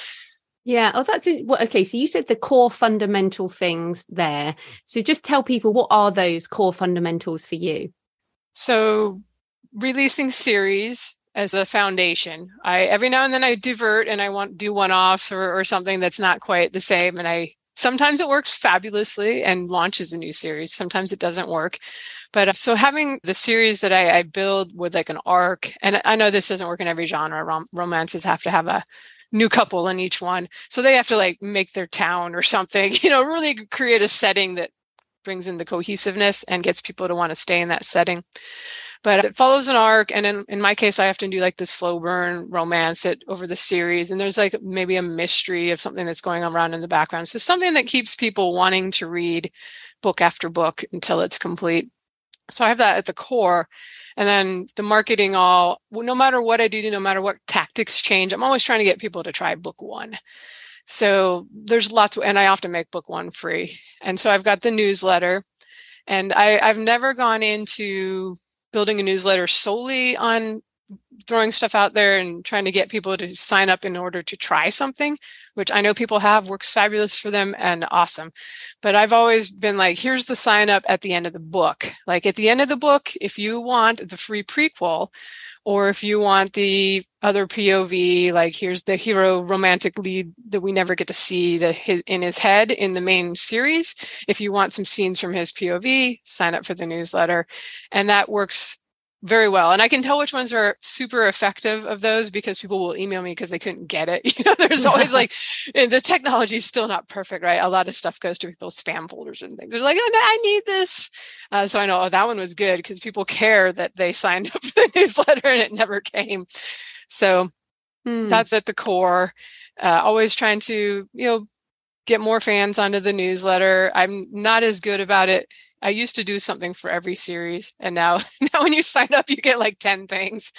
Yeah 0.68 0.92
oh 0.96 1.04
that's 1.04 1.28
it 1.28 1.48
okay 1.48 1.84
so 1.84 1.96
you 1.96 2.08
said 2.08 2.26
the 2.26 2.36
core 2.36 2.72
fundamental 2.72 3.50
things 3.50 4.04
there. 4.10 4.56
So 4.84 5.04
just 5.04 5.24
tell 5.24 5.44
people 5.44 5.74
what 5.74 5.90
are 5.92 6.12
those 6.12 6.48
core 6.48 6.74
fundamentals 6.74 7.46
for 7.46 7.54
you? 7.54 7.94
So 8.54 9.22
releasing 9.76 10.32
series 10.32 11.16
as 11.36 11.54
a 11.54 11.66
foundation. 11.66 12.50
I 12.64 12.86
every 12.86 13.10
now 13.10 13.26
and 13.26 13.34
then 13.34 13.44
I 13.44 13.56
divert 13.56 14.08
and 14.08 14.22
I 14.22 14.30
want 14.30 14.58
do 14.58 14.74
one 14.74 14.92
offs 14.92 15.32
or, 15.32 15.56
or 15.56 15.64
something 15.64 16.00
that's 16.00 16.20
not 16.20 16.40
quite 16.40 16.74
the 16.74 16.82
same, 16.82 17.20
and 17.20 17.28
I 17.28 17.52
Sometimes 17.76 18.20
it 18.20 18.30
works 18.30 18.56
fabulously 18.56 19.44
and 19.44 19.70
launches 19.70 20.14
a 20.14 20.18
new 20.18 20.32
series. 20.32 20.74
Sometimes 20.74 21.12
it 21.12 21.20
doesn't 21.20 21.50
work. 21.50 21.78
But 22.32 22.50
uh, 22.50 22.54
so 22.54 22.76
having 22.76 23.20
the 23.24 23.34
series 23.34 23.82
that 23.82 23.92
I, 23.92 24.20
I 24.20 24.24
build 24.24 24.78
with 24.78 24.96
like 24.96 25.10
an 25.10 25.20
arc, 25.26 25.72
and 25.82 26.02
I 26.06 26.16
know 26.16 26.32
this 26.32 26.48
doesn't 26.48 26.68
work 26.68 26.80
in 26.80 26.88
every 26.88 27.06
genre. 27.06 27.44
Rom- 27.44 27.68
romances 27.74 28.24
have 28.24 28.42
to 28.44 28.52
have 28.52 28.68
a 28.68 28.84
new 29.32 29.50
couple 29.50 29.88
in 29.88 30.00
each 30.00 30.22
one. 30.22 30.48
So 30.70 30.82
they 30.82 30.96
have 30.96 31.08
to 31.10 31.18
like 31.18 31.42
make 31.42 31.74
their 31.74 31.88
town 31.88 32.36
or 32.36 32.42
something, 32.42 32.94
you 33.02 33.10
know, 33.10 33.24
really 33.24 33.56
create 33.68 34.02
a 34.02 34.08
setting 34.08 34.56
that 34.56 34.72
brings 35.24 35.48
in 35.48 35.58
the 35.58 35.66
cohesiveness 35.66 36.44
and 36.44 36.64
gets 36.64 36.82
people 36.82 37.08
to 37.08 37.16
want 37.16 37.32
to 37.32 37.36
stay 37.36 37.60
in 37.60 37.70
that 37.70 37.86
setting 37.86 38.24
but 39.06 39.24
it 39.24 39.36
follows 39.36 39.68
an 39.68 39.76
arc 39.76 40.12
and 40.12 40.26
in, 40.26 40.44
in 40.50 40.60
my 40.60 40.74
case 40.74 40.98
i 41.00 41.08
often 41.08 41.30
do 41.30 41.40
like 41.40 41.58
the 41.58 41.66
slow 41.66 42.00
burn 42.00 42.50
romance 42.50 43.06
it 43.06 43.24
over 43.28 43.46
the 43.46 43.56
series 43.56 44.10
and 44.10 44.20
there's 44.20 44.38
like 44.38 44.60
maybe 44.64 44.96
a 44.96 45.02
mystery 45.02 45.70
of 45.70 45.80
something 45.80 46.08
that's 46.08 46.22
going 46.22 46.44
on 46.44 46.56
around 46.56 46.74
in 46.74 46.82
the 46.82 46.88
background. 46.88 47.28
So 47.28 47.38
something 47.38 47.74
that 47.76 47.86
keeps 47.86 48.16
people 48.16 48.56
wanting 48.56 48.92
to 48.92 49.08
read 49.08 49.52
book 50.02 50.22
after 50.22 50.50
book 50.50 50.84
until 50.92 51.22
it's 51.22 51.38
complete. 51.38 51.90
So 52.50 52.66
i 52.66 52.70
have 52.70 52.80
that 52.80 52.98
at 52.98 53.06
the 53.06 53.14
core 53.14 53.68
and 54.18 54.28
then 54.28 54.68
the 54.76 54.84
marketing 54.84 55.36
all 55.36 55.82
no 55.92 56.16
matter 56.16 56.42
what 56.42 56.62
i 56.62 56.68
do 56.68 56.90
no 56.90 57.00
matter 57.00 57.22
what 57.22 57.38
tactics 57.48 58.02
change 58.02 58.34
i'm 58.34 58.44
always 58.44 58.64
trying 58.64 58.80
to 58.80 58.86
get 58.86 59.00
people 59.00 59.24
to 59.24 59.32
try 59.32 59.56
book 59.56 59.82
one. 59.82 60.18
So 60.88 61.48
there's 61.54 61.92
lots 61.92 62.18
of, 62.18 62.24
and 62.24 62.40
i 62.40 62.48
often 62.48 62.72
make 62.72 62.92
book 62.92 63.08
one 63.08 63.30
free. 63.32 63.78
And 64.02 64.20
so 64.20 64.32
i've 64.32 64.44
got 64.44 64.62
the 64.62 64.72
newsletter 64.72 65.44
and 66.08 66.34
I, 66.34 66.60
I've 66.60 66.78
never 66.78 67.14
gone 67.14 67.44
into 67.44 68.36
building 68.76 69.00
a 69.00 69.04
newsletter 69.04 69.48
solely 69.48 70.18
on 70.18 70.62
throwing 71.28 71.54
stuff 71.54 71.74
out 71.74 71.94
there 71.94 72.18
and 72.18 72.44
trying 72.44 72.66
to 72.66 72.74
get 72.74 72.90
people 72.90 73.16
to 73.16 73.34
sign 73.34 73.70
up 73.70 73.86
in 73.86 73.96
order 73.96 74.22
to 74.22 74.36
try 74.36 74.68
something, 74.68 75.18
which 75.54 75.72
I 75.72 75.80
know 75.80 75.94
people 75.94 76.20
have, 76.20 76.50
works 76.50 76.74
fabulous 76.74 77.18
for 77.18 77.32
them 77.32 77.56
and 77.58 77.88
awesome. 77.90 78.32
But 78.82 78.94
I've 78.94 79.14
always 79.14 79.50
been 79.50 79.78
like, 79.78 79.98
here's 79.98 80.26
the 80.26 80.36
sign 80.36 80.70
up 80.70 80.84
at 80.90 81.00
the 81.04 81.14
end 81.14 81.26
of 81.26 81.32
the 81.32 81.40
book. 81.40 81.90
Like 82.06 82.26
at 82.26 82.36
the 82.36 82.50
end 82.50 82.60
of 82.60 82.68
the 82.68 82.76
book, 82.76 83.12
if 83.22 83.40
you 83.40 83.62
want 83.62 84.10
the 84.10 84.18
free 84.18 84.44
prequel, 84.44 85.08
or 85.66 85.90
if 85.90 86.04
you 86.04 86.20
want 86.20 86.54
the 86.54 87.04
other 87.24 87.48
POV, 87.48 88.32
like 88.32 88.56
here's 88.56 88.84
the 88.84 88.96
hero 88.96 89.42
romantic 89.42 89.98
lead 89.98 90.32
that 90.50 90.62
we 90.62 90.72
never 90.72 90.94
get 90.94 91.08
to 91.08 91.14
see 91.14 91.58
the, 91.58 91.72
his, 91.72 92.04
in 92.06 92.22
his 92.22 92.38
head 92.38 92.72
in 92.72 92.94
the 92.94 93.02
main 93.02 93.36
series. 93.36 93.96
If 94.28 94.40
you 94.40 94.52
want 94.52 94.74
some 94.74 94.86
scenes 94.86 95.20
from 95.20 95.34
his 95.34 95.52
POV, 95.52 96.20
sign 96.24 96.54
up 96.54 96.66
for 96.66 96.76
the 96.76 96.86
newsletter. 96.86 97.48
And 97.92 98.10
that 98.10 98.30
works 98.30 98.78
very 99.26 99.50
well. 99.50 99.72
And 99.72 99.82
I 99.82 99.88
can 99.88 100.04
tell 100.04 100.20
which 100.20 100.34
ones 100.34 100.54
are 100.54 100.78
super 100.82 101.28
effective 101.28 101.84
of 101.86 102.02
those 102.02 102.30
because 102.30 102.60
people 102.60 102.80
will 102.80 102.96
email 102.96 103.24
me 103.24 103.32
because 103.32 103.50
they 103.50 103.58
couldn't 103.58 103.88
get 103.88 104.08
it. 104.08 104.22
You 104.38 104.44
know, 104.44 104.56
there's 104.58 104.86
always 104.86 105.14
like 105.14 105.32
the 105.74 106.02
technology 106.04 106.58
is 106.58 106.66
still 106.66 106.88
not 106.88 107.08
perfect, 107.08 107.44
right? 107.44 107.56
A 107.56 107.70
lot 107.70 107.88
of 107.88 107.96
stuff 107.96 108.20
goes 108.20 108.38
to 108.40 108.48
people's 108.48 108.80
spam 108.80 109.10
folders 109.10 109.42
and 109.42 109.58
things. 109.58 109.72
They're 109.72 109.82
like, 109.82 109.98
oh, 110.00 110.12
I 110.14 110.38
need 110.44 110.64
this. 110.66 111.10
Uh, 111.52 111.66
so 111.66 111.80
I 111.80 111.86
know 111.86 112.04
oh, 112.04 112.10
that 112.10 112.28
one 112.28 112.38
was 112.38 112.54
good 112.54 112.78
because 112.78 113.00
people 113.00 113.26
care 113.26 113.74
that 113.74 113.96
they 113.96 114.14
signed 114.14 114.48
up 114.56 114.64
for 114.64 114.72
the 114.72 114.92
newsletter 114.96 115.48
and 115.48 115.62
it 115.62 115.74
never 115.74 116.02
came. 116.02 116.46
So 117.10 117.50
hmm. 118.06 118.28
that's 118.28 118.54
at 118.54 118.66
the 118.66 118.74
core. 118.76 119.32
Uh, 119.82 120.02
always 120.04 120.36
trying 120.36 120.60
to, 120.62 121.10
you 121.14 121.26
know, 121.26 121.48
get 122.06 122.22
more 122.22 122.40
fans 122.40 122.78
onto 122.78 123.00
the 123.00 123.14
newsletter. 123.14 123.92
I'm 123.96 124.28
not 124.32 124.64
as 124.64 124.80
good 124.80 125.00
about 125.00 125.30
it 125.30 125.48
I 125.86 125.90
used 125.90 126.16
to 126.16 126.24
do 126.24 126.40
something 126.40 126.74
for 126.74 126.90
every 126.90 127.16
series, 127.16 127.72
and 127.80 127.94
now 127.96 128.18
now 128.54 128.64
when 128.64 128.74
you 128.74 128.84
sign 128.84 129.14
up, 129.14 129.30
you 129.30 129.38
get 129.38 129.60
like 129.60 129.80
ten 129.80 130.08
things. 130.08 130.52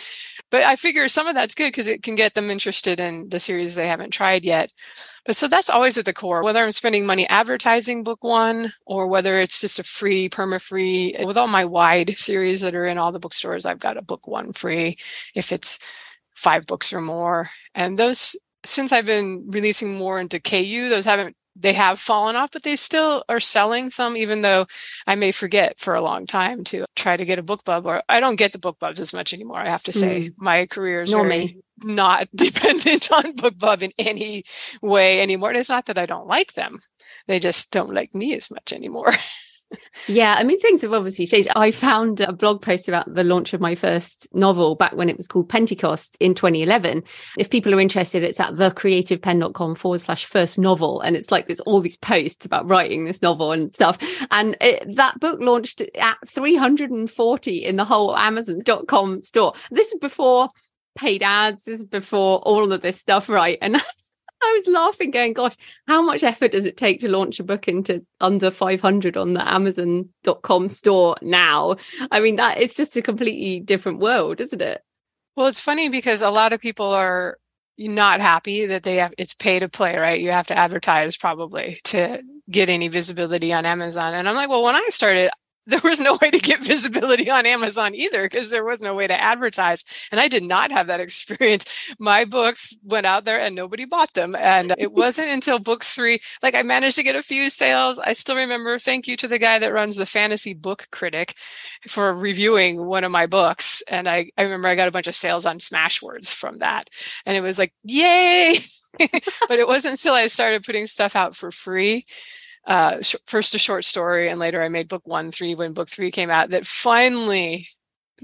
But 0.51 0.63
I 0.63 0.77
figure 0.77 1.09
some 1.09 1.27
of 1.27 1.35
that's 1.35 1.55
good 1.55 1.69
because 1.69 1.89
it 1.89 2.03
can 2.05 2.15
get 2.15 2.35
them 2.35 2.51
interested 2.51 3.01
in 3.01 3.29
the 3.29 3.41
series 3.41 3.75
they 3.75 3.89
haven't 3.89 4.13
tried 4.13 4.45
yet. 4.45 4.71
But 5.25 5.37
so 5.37 5.49
that's 5.49 5.69
always 5.69 5.99
at 5.99 6.05
the 6.05 6.13
core, 6.13 6.45
whether 6.45 6.63
I'm 6.63 6.71
spending 6.73 7.05
money 7.07 7.29
advertising 7.29 8.05
book 8.05 8.23
one 8.23 8.73
or 8.87 9.09
whether 9.09 9.41
it's 9.41 9.61
just 9.61 9.81
a 9.81 9.83
free, 9.83 10.29
perma 10.29 10.61
free. 10.63 11.15
Eh, 11.15 11.25
with 11.25 11.37
all 11.37 11.49
my 11.49 11.65
wide 11.65 12.17
series 12.17 12.61
that 12.61 12.75
are 12.77 12.87
in 12.87 12.99
all 12.99 13.11
the 13.13 13.19
bookstores, 13.19 13.67
I've 13.67 13.81
got 13.81 13.97
a 13.97 14.03
book 14.03 14.29
one 14.29 14.53
free 14.53 14.97
if 15.35 15.51
it's 15.53 15.81
five 16.37 16.67
books 16.67 16.93
or 16.93 17.01
more. 17.01 17.51
And 17.75 17.99
those, 17.99 18.37
since 18.65 18.93
I've 18.93 19.07
been 19.07 19.47
releasing 19.51 19.99
more 19.99 20.21
into 20.21 20.39
KU, 20.41 20.89
those 20.89 21.05
haven't 21.05 21.37
they 21.59 21.73
have 21.73 21.99
fallen 21.99 22.37
off, 22.37 22.51
but 22.53 22.63
they 22.63 22.77
still 22.77 23.25
are 23.29 23.41
selling 23.41 23.91
some, 23.91 24.17
even 24.17 24.43
though 24.43 24.67
I 25.07 25.15
may 25.15 25.33
forget 25.33 25.81
for 25.81 25.95
a 25.95 26.03
long 26.03 26.27
time 26.27 26.65
to 26.65 26.85
try 26.95 27.17
to 27.17 27.25
get 27.25 27.39
a 27.39 27.43
book 27.43 27.65
BookBub. 27.65 27.85
Or 27.85 28.03
I 28.09 28.21
don't 28.21 28.37
get 28.37 28.53
the 28.53 28.59
book 28.59 28.79
BookBubs 28.79 29.01
as 29.01 29.15
much 29.15 29.33
anymore. 29.33 29.59
I 29.59 29.69
have 29.69 29.83
to 29.85 29.93
say, 29.93 30.29
mm. 30.29 30.35
my 30.37 30.67
career 30.67 31.03
is 31.03 31.13
very 31.13 31.59
not 31.83 32.29
dependent 32.35 33.11
on 33.11 33.37
book 33.37 33.55
BookBub 33.57 33.83
in 33.83 33.93
any 33.99 34.45
way 34.83 35.21
anymore. 35.21 35.51
And 35.51 35.59
it's 35.59 35.69
not 35.69 35.87
that 35.87 35.99
I 35.99 36.07
don't 36.07 36.27
like 36.27 36.55
them; 36.55 36.79
they 37.27 37.39
just 37.39 37.71
don't 37.71 37.95
like 37.95 38.15
me 38.15 38.35
as 38.35 38.51
much 38.51 38.73
anymore. 38.73 39.13
yeah, 40.07 40.37
I 40.39 40.45
mean, 40.45 40.61
things 40.61 40.83
have 40.83 40.93
obviously 40.93 41.27
changed. 41.27 41.49
I 41.57 41.71
found 41.71 42.21
a 42.21 42.33
blog 42.33 42.63
post 42.63 42.89
about 42.89 43.13
the 43.13 43.25
launch 43.25 43.53
of 43.53 43.61
my 43.61 43.75
first 43.75 44.29
novel 44.33 44.77
back 44.77 44.95
when 44.95 45.09
it 45.09 45.17
was 45.17 45.27
called 45.27 45.49
Pentecost 45.49 46.17
in 46.21 46.35
2011. 46.35 47.03
If 47.39 47.51
people 47.51 47.75
are 47.75 47.81
interested, 47.81 48.23
it's 48.23 48.41
at 48.41 48.55
thecreativepenn.com 48.55 49.75
forward 49.75 50.01
slash 50.01 50.25
first 50.25 50.59
novel. 50.59 51.01
And 51.01 51.17
it's 51.17 51.31
like 51.31 51.47
there's 51.47 51.61
all 51.61 51.81
these 51.81 51.97
posts 51.97 52.47
about 52.47 52.69
writing 52.69 53.05
this 53.05 53.23
novel 53.23 53.53
and 53.53 53.75
stuff. 53.75 53.99
And 54.31 54.57
it, 54.61 54.97
that 54.97 55.19
book 55.19 55.41
launched 55.41 55.83
at 55.97 56.17
340 56.29 57.65
in 57.65 57.77
the 57.77 57.85
whole 57.85 58.17
Amazon.com 58.17 59.23
store. 59.23 59.55
This 59.71 59.93
is 59.93 59.99
before 59.99 60.49
paid 60.97 61.23
ads, 61.23 61.65
this 61.65 61.81
is 61.81 61.85
before 61.85 62.39
all 62.39 62.73
of 62.73 62.83
this 62.83 62.99
stuff, 62.99 63.29
right? 63.29 63.59
And 63.61 63.77
I 64.43 64.53
was 64.55 64.69
laughing, 64.69 65.11
going, 65.11 65.33
gosh, 65.33 65.57
how 65.87 66.03
much 66.03 66.23
effort 66.23 66.53
does 66.53 66.67
it 66.67 66.77
take 66.77 67.01
to 67.01 67.09
launch 67.09 67.41
a 67.41 67.45
book 67.45 67.69
into 67.69 68.05
under 68.21 68.51
500 68.51 69.17
on 69.17 69.35
the 69.35 69.49
Amazon.com 69.49 70.69
store 70.69 71.17
now? 71.23 71.77
I 72.11 72.21
mean, 72.21 72.37
that 72.37 72.59
it's 72.61 72.77
just 72.77 72.97
a 72.97 73.03
completely 73.03 73.61
different 73.61 73.99
world, 73.99 74.41
isn't 74.41 74.63
it? 74.63 74.83
Well, 75.37 75.47
it's 75.47 75.61
funny 75.61 75.89
because 75.89 76.23
a 76.23 76.31
lot 76.31 76.53
of 76.53 76.61
people 76.61 76.87
are 76.87 77.39
not 77.79 78.21
happy 78.21 78.67
that 78.67 78.83
they 78.83 78.97
have 78.97 79.13
it's 79.19 79.35
pay 79.35 79.59
to 79.59 79.69
play, 79.69 79.97
right? 79.97 80.21
You 80.21 80.31
have 80.33 80.47
to 80.49 80.59
advertise 80.59 81.17
probably 81.17 81.81
to 81.85 82.23
get 82.51 82.71
any 82.71 82.89
visibility 82.89 83.53
on 83.53 83.67
Amazon. 83.67 84.15
And 84.15 84.29
I'm 84.29 84.35
like, 84.35 84.49
well, 84.49 84.63
when 84.63 84.77
I 84.77 84.89
started, 84.91 85.31
there 85.69 85.81
was 85.83 85.99
no 85.99 86.17
way 86.23 86.31
to 86.31 86.39
get 86.39 86.63
visibility 86.63 87.29
on 87.29 87.45
Amazon 87.45 87.95
either 87.95 88.23
because 88.23 88.51
there 88.51 88.65
was 88.65 88.81
no 88.81 88.95
way 88.95 89.09
to 89.09 89.21
advertise. 89.21 89.85
And 90.13 90.21
I 90.21 90.29
did 90.29 90.45
not 90.45 90.71
have 90.71 90.87
that 90.87 91.01
experience. 91.07 91.67
My 91.99 92.25
books 92.25 92.77
went 92.85 93.07
out 93.07 93.25
there 93.25 93.41
and 93.41 93.55
nobody 93.55 93.85
bought 93.85 94.15
them. 94.15 94.37
And 94.37 94.75
it 94.79 94.93
wasn't 94.93 95.29
until 95.29 95.59
book 95.59 95.85
three, 95.85 96.21
like 96.43 96.55
I 96.55 96.63
managed 96.63 96.97
to 96.97 97.03
get 97.03 97.17
a 97.17 97.23
few 97.23 97.51
sales. 97.51 97.99
I 97.99 98.13
still 98.13 98.37
remember, 98.37 98.79
thank 98.79 99.09
you 99.09 99.17
to 99.17 99.29
the 99.29 99.41
guy 99.41 99.59
that 99.59 99.73
runs 99.73 99.97
the 99.97 100.07
Fantasy 100.07 100.55
Book 100.55 100.87
Critic 100.93 101.35
for 101.89 102.15
reviewing 102.15 102.85
one 102.87 103.03
of 103.03 103.11
my 103.11 103.27
books. 103.27 103.83
And 103.89 104.09
I, 104.09 104.31
I 104.39 104.43
remember 104.43 104.69
I 104.69 104.77
got 104.77 104.89
a 104.89 104.93
bunch 104.93 105.09
of 105.09 105.17
sales 105.17 105.47
on 105.47 105.59
Smashwords 105.59 106.33
from 106.33 106.59
that. 106.59 106.91
And 107.25 107.37
it 107.37 107.41
was 107.41 107.59
like, 107.59 107.75
yay. 107.83 108.57
but 108.99 109.59
it 109.59 109.67
wasn't 109.67 109.93
until 109.93 110.15
I 110.15 110.29
started 110.29 110.65
putting 110.65 110.87
stuff 110.87 111.17
out 111.17 111.35
for 111.35 111.51
free 111.51 112.05
uh, 112.67 113.01
sh- 113.03 113.17
first 113.27 113.55
a 113.55 113.59
short 113.59 113.85
story, 113.85 114.29
and 114.29 114.39
later 114.39 114.63
I 114.63 114.69
made 114.69 114.89
book 114.89 115.07
one, 115.07 115.31
three 115.31 115.55
when 115.55 115.73
book 115.73 115.89
three 115.89 116.11
came 116.11 116.31
out. 116.31 116.51
That 116.51 116.67
finally 116.67 117.69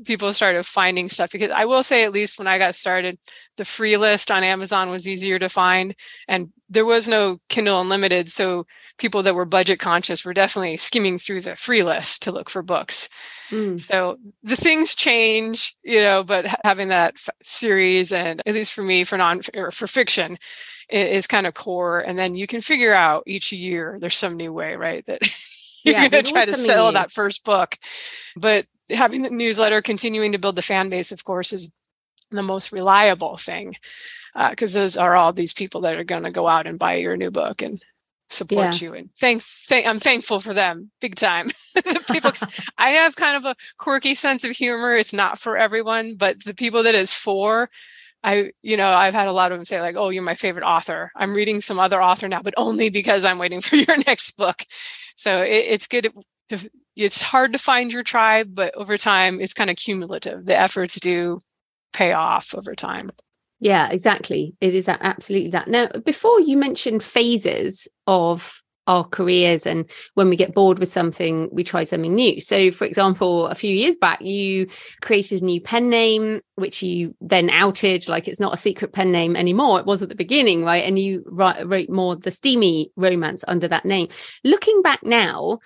people 0.05 0.33
started 0.33 0.65
finding 0.65 1.09
stuff 1.09 1.31
because 1.31 1.51
I 1.51 1.67
will 1.67 1.83
say, 1.83 2.05
at 2.05 2.13
least 2.13 2.39
when 2.39 2.47
I 2.47 2.59
got 2.59 2.75
started, 2.75 3.19
the 3.57 3.65
free 3.65 3.97
list 3.97 4.31
on 4.31 4.43
Amazon 4.43 4.91
was 4.91 5.07
easier 5.07 5.39
to 5.39 5.49
find, 5.49 5.95
and 6.27 6.53
there 6.69 6.87
was 6.87 7.07
no 7.07 7.39
Kindle 7.49 7.81
Unlimited, 7.81 8.31
so 8.31 8.67
people 8.99 9.23
that 9.23 9.35
were 9.35 9.45
budget 9.45 9.79
conscious 9.79 10.25
were 10.25 10.33
definitely 10.33 10.77
skimming 10.79 11.19
through 11.19 11.43
the 11.43 11.57
free 11.57 11.83
list 11.83 12.23
to 12.23 12.33
look 12.33 12.49
for 12.49 12.63
books. 12.63 13.09
Mm. 13.51 13.79
So 13.79 14.17
the 14.43 14.57
things 14.57 14.95
change, 14.95 15.77
you 15.83 16.01
know, 16.01 16.25
but 16.25 16.47
having 16.65 16.89
that 16.89 17.15
f- 17.17 17.29
series, 17.45 18.13
and 18.13 18.43
at 18.47 18.55
least 18.55 18.73
for 18.73 18.83
me, 18.83 19.05
for 19.05 19.19
non 19.19 19.43
or 19.55 19.71
for 19.71 19.87
fiction, 19.87 20.39
is 20.93 21.27
kind 21.27 21.47
of 21.47 21.55
core 21.55 22.01
and 22.01 22.19
then 22.19 22.35
you 22.35 22.47
can 22.47 22.61
figure 22.61 22.95
out 22.95 23.25
each 23.27 23.53
year 23.53 23.99
there's 24.01 24.17
some 24.17 24.37
new 24.37 24.53
way 24.53 24.77
right 24.77 25.05
that 25.07 25.21
you're 25.85 25.95
yeah, 25.95 26.09
going 26.09 26.25
to 26.25 26.31
try 26.31 26.45
to 26.45 26.55
sell 26.55 26.87
new. 26.87 26.93
that 26.93 27.11
first 27.11 27.45
book 27.45 27.77
but 28.37 28.67
having 28.91 29.23
the 29.23 29.31
newsletter 29.31 29.81
continuing 29.83 30.33
to 30.33 30.39
build 30.39 30.57
the 30.57 30.63
fan 30.63 30.89
base 30.89 31.13
of 31.13 31.25
course 31.25 31.53
is 31.53 31.71
the 32.31 32.43
most 32.43 32.73
reliable 32.73 33.37
thing 33.37 33.75
because 34.51 34.77
uh, 34.77 34.81
those 34.81 34.97
are 34.97 35.15
all 35.15 35.33
these 35.33 35.53
people 35.53 35.83
that 35.83 35.97
are 35.97 36.05
going 36.05 36.23
to 36.23 36.31
go 36.31 36.49
out 36.49 36.67
and 36.67 36.79
buy 36.79 36.95
your 36.95 37.17
new 37.17 37.31
book 37.31 37.63
and 37.63 37.83
support 38.31 38.81
yeah. 38.81 38.89
you 38.89 38.95
and 38.95 39.11
thank, 39.21 39.43
thank 39.43 39.87
i'm 39.87 39.99
thankful 39.99 40.41
for 40.41 40.55
them 40.55 40.91
big 41.01 41.15
time 41.15 41.49
people 42.11 42.33
i 42.79 42.91
have 42.91 43.15
kind 43.15 43.37
of 43.37 43.45
a 43.45 43.57
quirky 43.77 44.15
sense 44.15 44.43
of 44.43 44.53
humor 44.53 44.95
it's 44.95 45.13
not 45.13 45.39
for 45.39 45.57
everyone 45.57 46.17
but 46.17 46.43
the 46.45 46.55
people 46.55 46.83
that 46.83 46.95
is 46.95 47.13
for 47.13 47.69
I, 48.25 48.53
you 48.63 48.77
know, 48.77 48.89
I've 48.89 49.15
had 49.15 49.29
a 49.29 49.33
lot 49.33 49.53
of 49.53 49.59
them 49.59 49.65
say 49.65 49.81
like, 49.81 49.97
"Oh, 49.97 50.11
you're 50.11 50.23
my 50.23 50.35
favorite 50.35 50.65
author." 50.65 51.11
I'm 51.17 51.35
reading 51.35 51.61
some 51.61 51.79
other 51.79 52.03
author 52.03 52.29
now, 52.29 52.43
but 52.43 52.55
only 52.57 52.89
because 52.91 53.25
I'm 53.25 53.39
waiting 53.39 53.61
for 53.63 53.77
your 53.77 53.97
next 54.07 54.33
book. 54.37 54.63
So 55.17 55.43
it, 55.43 55.67
it's 55.69 55.87
good. 55.89 56.13
To, 56.51 56.71
it's 56.97 57.23
hard 57.23 57.53
to 57.53 57.59
find 57.59 57.93
your 57.93 58.03
tribe, 58.03 58.55
but 58.55 58.75
over 58.75 58.97
time, 58.99 59.41
it's 59.41 59.55
kind 59.55 59.71
of 59.71 59.77
cumulative. 59.77 60.45
The 60.45 60.59
efforts 60.59 61.01
do 61.01 61.41
pay 61.93 62.13
off 62.13 62.55
over 62.55 62.75
time. 62.75 63.11
Yeah, 63.61 63.89
exactly. 63.91 64.55
It 64.61 64.75
is 64.75 64.89
absolutely 64.89 65.51
that. 65.51 65.69
Now, 65.69 65.89
before 66.05 66.41
you 66.41 66.57
mentioned 66.57 67.03
phases 67.03 67.89
of 68.07 68.62
our 68.87 69.05
careers 69.05 69.67
and 69.67 69.89
when 70.15 70.29
we 70.29 70.37
get 70.37 70.55
bored 70.55 70.79
with 70.79 70.93
something 70.93 71.49
we 71.53 71.63
try 71.63 71.85
something 71.85 72.15
new. 72.15 72.41
So 72.41 72.71
for 72.71 72.85
example 72.85 73.47
a 73.47 73.55
few 73.55 73.75
years 73.75 73.97
back 73.97 74.21
you 74.21 74.69
created 75.01 75.43
a 75.43 75.45
new 75.45 75.61
pen 75.61 75.89
name 75.89 76.41
which 76.57 76.83
you 76.83 77.15
then 77.21 77.49
outed 77.51 78.09
like 78.09 78.27
it's 78.27 78.41
not 78.41 78.55
a 78.55 78.59
secret 78.59 78.93
pen 78.93 79.13
name 79.13 79.37
anymore. 79.37 79.79
It 79.79 79.87
was 79.87 80.03
at 80.03 80.09
the 80.09 80.15
beginning 80.15 80.65
right? 80.65 80.85
And 80.85 80.99
you 80.99 81.23
wrote 81.27 81.89
more 81.89 82.17
the 82.17 82.31
steamy 82.31 82.91
romance 82.97 83.45
under 83.47 83.69
that 83.69 83.85
name. 83.85 84.09
Looking 84.45 84.83
back 84.83 85.05
now 85.05 85.61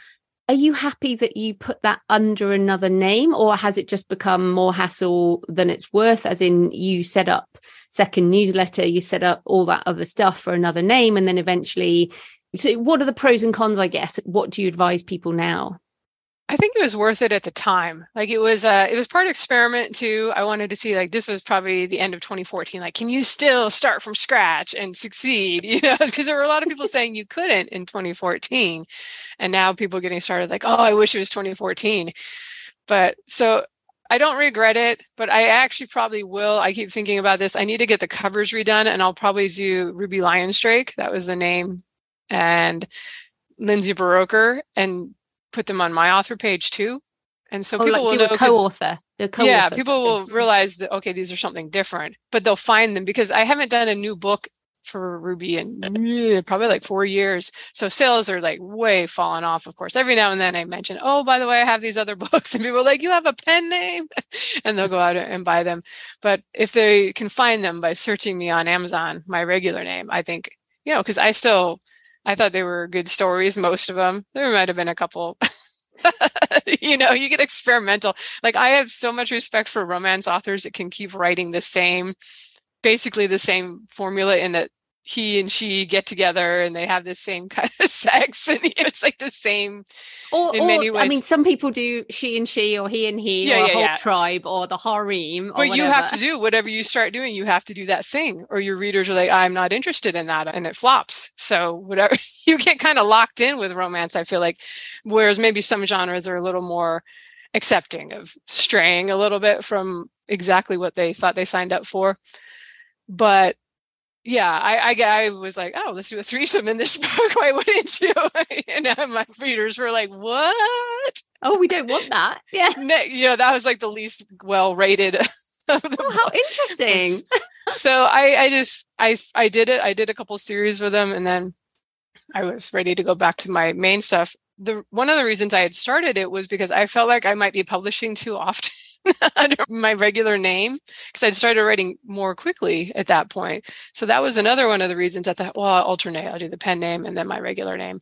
are 0.48 0.54
you 0.54 0.74
happy 0.74 1.16
that 1.16 1.36
you 1.36 1.54
put 1.54 1.82
that 1.82 2.00
under 2.08 2.52
another 2.52 2.88
name 2.88 3.34
or 3.34 3.56
has 3.56 3.78
it 3.78 3.88
just 3.88 4.08
become 4.08 4.52
more 4.52 4.72
hassle 4.72 5.42
than 5.48 5.70
it's 5.70 5.92
worth? 5.92 6.24
As 6.24 6.40
in 6.40 6.70
you 6.70 7.02
set 7.02 7.28
up 7.28 7.58
second 7.88 8.30
newsletter 8.30 8.84
you 8.84 9.00
set 9.00 9.22
up 9.22 9.40
all 9.44 9.64
that 9.64 9.82
other 9.86 10.04
stuff 10.04 10.40
for 10.40 10.52
another 10.52 10.82
name 10.82 11.16
and 11.16 11.26
then 11.26 11.38
eventually 11.38 12.12
so 12.56 12.72
what 12.74 13.00
are 13.00 13.06
the 13.06 13.12
pros 13.12 13.42
and 13.42 13.54
cons 13.54 13.78
i 13.78 13.88
guess 13.88 14.20
what 14.24 14.50
do 14.50 14.62
you 14.62 14.68
advise 14.68 15.02
people 15.02 15.32
now 15.32 15.78
I 16.48 16.56
think 16.56 16.76
it 16.76 16.82
was 16.82 16.94
worth 16.94 17.22
it 17.22 17.32
at 17.32 17.42
the 17.42 17.50
time. 17.50 18.06
Like 18.14 18.30
it 18.30 18.38
was 18.38 18.64
uh 18.64 18.86
it 18.88 18.94
was 18.94 19.08
part 19.08 19.26
experiment 19.26 19.96
too. 19.96 20.32
I 20.36 20.44
wanted 20.44 20.70
to 20.70 20.76
see 20.76 20.94
like 20.94 21.10
this 21.10 21.26
was 21.26 21.42
probably 21.42 21.86
the 21.86 21.98
end 21.98 22.14
of 22.14 22.20
2014. 22.20 22.80
Like, 22.80 22.94
can 22.94 23.08
you 23.08 23.24
still 23.24 23.68
start 23.68 24.00
from 24.00 24.14
scratch 24.14 24.74
and 24.74 24.96
succeed? 24.96 25.64
You 25.76 25.80
know, 25.82 25.96
because 25.98 26.26
there 26.26 26.36
were 26.36 26.42
a 26.42 26.48
lot 26.48 26.62
of 26.62 26.68
people 26.68 26.86
saying 26.86 27.16
you 27.16 27.26
couldn't 27.26 27.68
in 27.68 27.84
2014. 27.86 28.84
And 29.38 29.52
now 29.52 29.72
people 29.74 30.00
getting 30.00 30.20
started 30.20 30.48
like, 30.48 30.62
oh, 30.64 30.76
I 30.76 30.94
wish 30.94 31.14
it 31.14 31.18
was 31.18 31.28
2014. 31.30 32.12
But 32.86 33.16
so 33.26 33.66
I 34.08 34.18
don't 34.18 34.38
regret 34.38 34.76
it, 34.76 35.02
but 35.16 35.28
I 35.28 35.48
actually 35.48 35.88
probably 35.88 36.22
will. 36.22 36.58
I 36.58 36.72
keep 36.72 36.92
thinking 36.92 37.18
about 37.18 37.40
this. 37.40 37.56
I 37.56 37.64
need 37.64 37.78
to 37.78 37.86
get 37.86 38.00
the 38.00 38.08
covers 38.08 38.52
redone 38.52 38.86
and 38.86 39.02
I'll 39.02 39.14
probably 39.14 39.48
do 39.48 39.92
Ruby 39.92 40.20
Lionsdrake. 40.20 40.94
That 40.94 41.12
was 41.12 41.26
the 41.26 41.36
name 41.36 41.82
and 42.30 42.86
Lindsay 43.58 43.94
Buroker 43.94 44.60
and 44.74 45.14
put 45.52 45.66
them 45.66 45.80
on 45.80 45.92
my 45.92 46.12
author 46.12 46.36
page 46.36 46.70
too. 46.70 47.00
And 47.50 47.64
so 47.64 47.78
oh, 47.78 47.84
people 47.84 48.02
like 48.02 48.10
will 48.10 48.18
know 48.18 48.36
co-author. 48.36 48.98
co-author. 49.18 49.44
Yeah, 49.44 49.68
people 49.68 50.02
will 50.02 50.26
realize 50.26 50.76
that 50.76 50.92
okay, 50.92 51.12
these 51.12 51.32
are 51.32 51.36
something 51.36 51.70
different, 51.70 52.16
but 52.32 52.44
they'll 52.44 52.56
find 52.56 52.96
them 52.96 53.04
because 53.04 53.30
I 53.30 53.44
haven't 53.44 53.70
done 53.70 53.88
a 53.88 53.94
new 53.94 54.16
book 54.16 54.48
for 54.86 55.18
Ruby 55.18 55.58
in 55.58 55.80
probably 56.46 56.68
like 56.68 56.84
four 56.84 57.04
years. 57.04 57.50
So 57.74 57.88
sales 57.88 58.28
are 58.28 58.40
like 58.40 58.58
way 58.62 59.06
falling 59.06 59.44
off, 59.44 59.66
of 59.66 59.76
course. 59.76 59.96
Every 59.96 60.14
now 60.14 60.30
and 60.30 60.40
then 60.40 60.56
I 60.56 60.64
mention, 60.64 60.98
oh, 61.02 61.24
by 61.24 61.38
the 61.38 61.46
way, 61.46 61.60
I 61.60 61.64
have 61.64 61.82
these 61.82 61.98
other 61.98 62.16
books. 62.16 62.54
And 62.54 62.62
people 62.62 62.80
are 62.80 62.84
like, 62.84 63.02
you 63.02 63.10
have 63.10 63.26
a 63.26 63.32
pen 63.32 63.68
name? 63.68 64.06
and 64.64 64.78
they'll 64.78 64.88
go 64.88 65.00
out 65.00 65.16
and 65.16 65.44
buy 65.44 65.62
them. 65.62 65.82
But 66.22 66.42
if 66.54 66.72
they 66.72 67.12
can 67.12 67.28
find 67.28 67.62
them 67.62 67.80
by 67.80 67.92
searching 67.92 68.38
me 68.38 68.50
on 68.50 68.68
Amazon, 68.68 69.24
my 69.26 69.42
regular 69.42 69.84
name, 69.84 70.08
I 70.10 70.22
think, 70.22 70.50
you 70.84 70.94
know, 70.94 71.00
because 71.00 71.18
I 71.18 71.32
still 71.32 71.80
I 72.26 72.34
thought 72.34 72.52
they 72.52 72.64
were 72.64 72.88
good 72.88 73.08
stories, 73.08 73.56
most 73.56 73.90
of 73.90 73.96
them. 73.96 74.26
There 74.34 74.52
might 74.52 74.68
have 74.68 74.76
been 74.76 74.88
a 74.88 74.96
couple. 74.96 75.38
you 76.82 76.98
know, 76.98 77.12
you 77.12 77.28
get 77.28 77.40
experimental. 77.40 78.14
Like 78.42 78.56
I 78.56 78.70
have 78.70 78.90
so 78.90 79.12
much 79.12 79.30
respect 79.30 79.68
for 79.68 79.86
romance 79.86 80.28
authors 80.28 80.64
that 80.64 80.74
can 80.74 80.90
keep 80.90 81.14
writing 81.14 81.52
the 81.52 81.62
same, 81.62 82.12
basically 82.82 83.26
the 83.26 83.38
same 83.38 83.86
formula 83.90 84.36
in 84.36 84.52
that 84.52 84.70
he 85.08 85.38
and 85.38 85.52
she 85.52 85.86
get 85.86 86.04
together 86.04 86.60
and 86.60 86.74
they 86.74 86.84
have 86.84 87.04
the 87.04 87.14
same 87.14 87.48
kind 87.48 87.70
of 87.80 87.86
sex 87.86 88.48
and 88.48 88.58
it's 88.62 89.02
like 89.02 89.18
the 89.18 89.30
same 89.30 89.84
or, 90.32 90.54
in 90.54 90.64
or, 90.64 90.66
many 90.66 90.90
ways. 90.90 91.02
I 91.02 91.08
mean 91.08 91.22
some 91.22 91.44
people 91.44 91.70
do 91.70 92.04
she 92.10 92.36
and 92.36 92.48
she 92.48 92.76
or 92.76 92.88
he 92.88 93.06
and 93.06 93.18
he 93.18 93.48
yeah, 93.48 93.54
or 93.54 93.58
yeah, 93.58 93.66
a 93.66 93.72
whole 93.72 93.82
yeah. 93.82 93.96
tribe 93.96 94.46
or 94.46 94.66
the 94.66 94.76
harem 94.76 95.52
but 95.54 95.76
you 95.76 95.84
have 95.84 96.10
to 96.10 96.18
do 96.18 96.40
whatever 96.40 96.68
you 96.68 96.82
start 96.82 97.12
doing 97.12 97.34
you 97.34 97.44
have 97.44 97.64
to 97.66 97.74
do 97.74 97.86
that 97.86 98.04
thing 98.04 98.44
or 98.50 98.58
your 98.58 98.76
readers 98.76 99.08
are 99.08 99.14
like 99.14 99.30
I'm 99.30 99.52
not 99.54 99.72
interested 99.72 100.16
in 100.16 100.26
that 100.26 100.48
and 100.52 100.66
it 100.66 100.74
flops 100.74 101.30
so 101.36 101.74
whatever 101.74 102.16
you 102.46 102.58
get 102.58 102.80
kind 102.80 102.98
of 102.98 103.06
locked 103.06 103.40
in 103.40 103.58
with 103.58 103.72
romance 103.72 104.16
I 104.16 104.24
feel 104.24 104.40
like 104.40 104.60
whereas 105.04 105.38
maybe 105.38 105.60
some 105.60 105.86
genres 105.86 106.26
are 106.26 106.36
a 106.36 106.42
little 106.42 106.62
more 106.62 107.04
accepting 107.54 108.12
of 108.12 108.34
straying 108.46 109.10
a 109.10 109.16
little 109.16 109.38
bit 109.38 109.62
from 109.62 110.10
exactly 110.26 110.76
what 110.76 110.96
they 110.96 111.12
thought 111.12 111.36
they 111.36 111.44
signed 111.44 111.72
up 111.72 111.86
for 111.86 112.18
but 113.08 113.56
yeah, 114.26 114.50
I, 114.50 114.92
I, 114.92 115.26
I 115.26 115.30
was 115.30 115.56
like, 115.56 115.74
oh, 115.76 115.92
let's 115.92 116.08
do 116.10 116.18
a 116.18 116.22
threesome 116.22 116.66
in 116.66 116.78
this 116.78 116.96
book. 117.16 117.36
Why 117.36 117.52
wouldn't 117.52 118.00
you? 118.00 118.12
and 118.98 119.12
my 119.12 119.24
readers 119.40 119.78
were 119.78 119.92
like, 119.92 120.10
what? 120.10 121.22
Oh, 121.42 121.58
we 121.58 121.68
don't 121.68 121.88
want 121.88 122.10
that. 122.10 122.40
Yeah. 122.52 122.70
you 123.04 123.28
know, 123.28 123.36
that 123.36 123.52
was 123.52 123.64
like 123.64 123.80
the 123.80 123.88
least 123.88 124.24
well 124.42 124.74
rated. 124.74 125.16
Oh, 125.68 125.80
how 125.80 126.30
interesting. 126.32 127.26
so 127.68 128.04
I, 128.04 128.42
I 128.42 128.50
just, 128.50 128.86
I, 128.98 129.18
I 129.34 129.48
did 129.48 129.68
it. 129.68 129.80
I 129.80 129.94
did 129.94 130.10
a 130.10 130.14
couple 130.14 130.38
series 130.38 130.80
with 130.80 130.92
them 130.92 131.12
and 131.12 131.26
then 131.26 131.54
I 132.34 132.44
was 132.44 132.72
ready 132.72 132.94
to 132.94 133.02
go 133.02 133.14
back 133.14 133.36
to 133.38 133.50
my 133.50 133.72
main 133.72 134.02
stuff. 134.02 134.34
The 134.58 134.84
one 134.90 135.10
of 135.10 135.16
the 135.16 135.24
reasons 135.24 135.52
I 135.52 135.60
had 135.60 135.74
started 135.74 136.16
it 136.16 136.30
was 136.30 136.46
because 136.46 136.70
I 136.70 136.86
felt 136.86 137.08
like 137.08 137.26
I 137.26 137.34
might 137.34 137.52
be 137.52 137.62
publishing 137.62 138.14
too 138.14 138.36
often. 138.36 138.70
under 139.36 139.56
my 139.68 139.92
regular 139.94 140.38
name 140.38 140.78
because 141.12 141.22
I'd 141.22 141.36
started 141.36 141.62
writing 141.62 141.98
more 142.04 142.34
quickly 142.34 142.92
at 142.94 143.06
that 143.06 143.30
point. 143.30 143.64
So 143.94 144.06
that 144.06 144.22
was 144.22 144.36
another 144.36 144.68
one 144.68 144.82
of 144.82 144.88
the 144.88 144.96
reasons 144.96 145.28
I 145.28 145.34
thought, 145.34 145.56
well, 145.56 145.66
I'll 145.66 145.84
alternate. 145.84 146.26
I'll 146.26 146.38
do 146.38 146.48
the 146.48 146.58
pen 146.58 146.80
name 146.80 147.04
and 147.04 147.16
then 147.16 147.26
my 147.26 147.38
regular 147.38 147.76
name. 147.76 148.00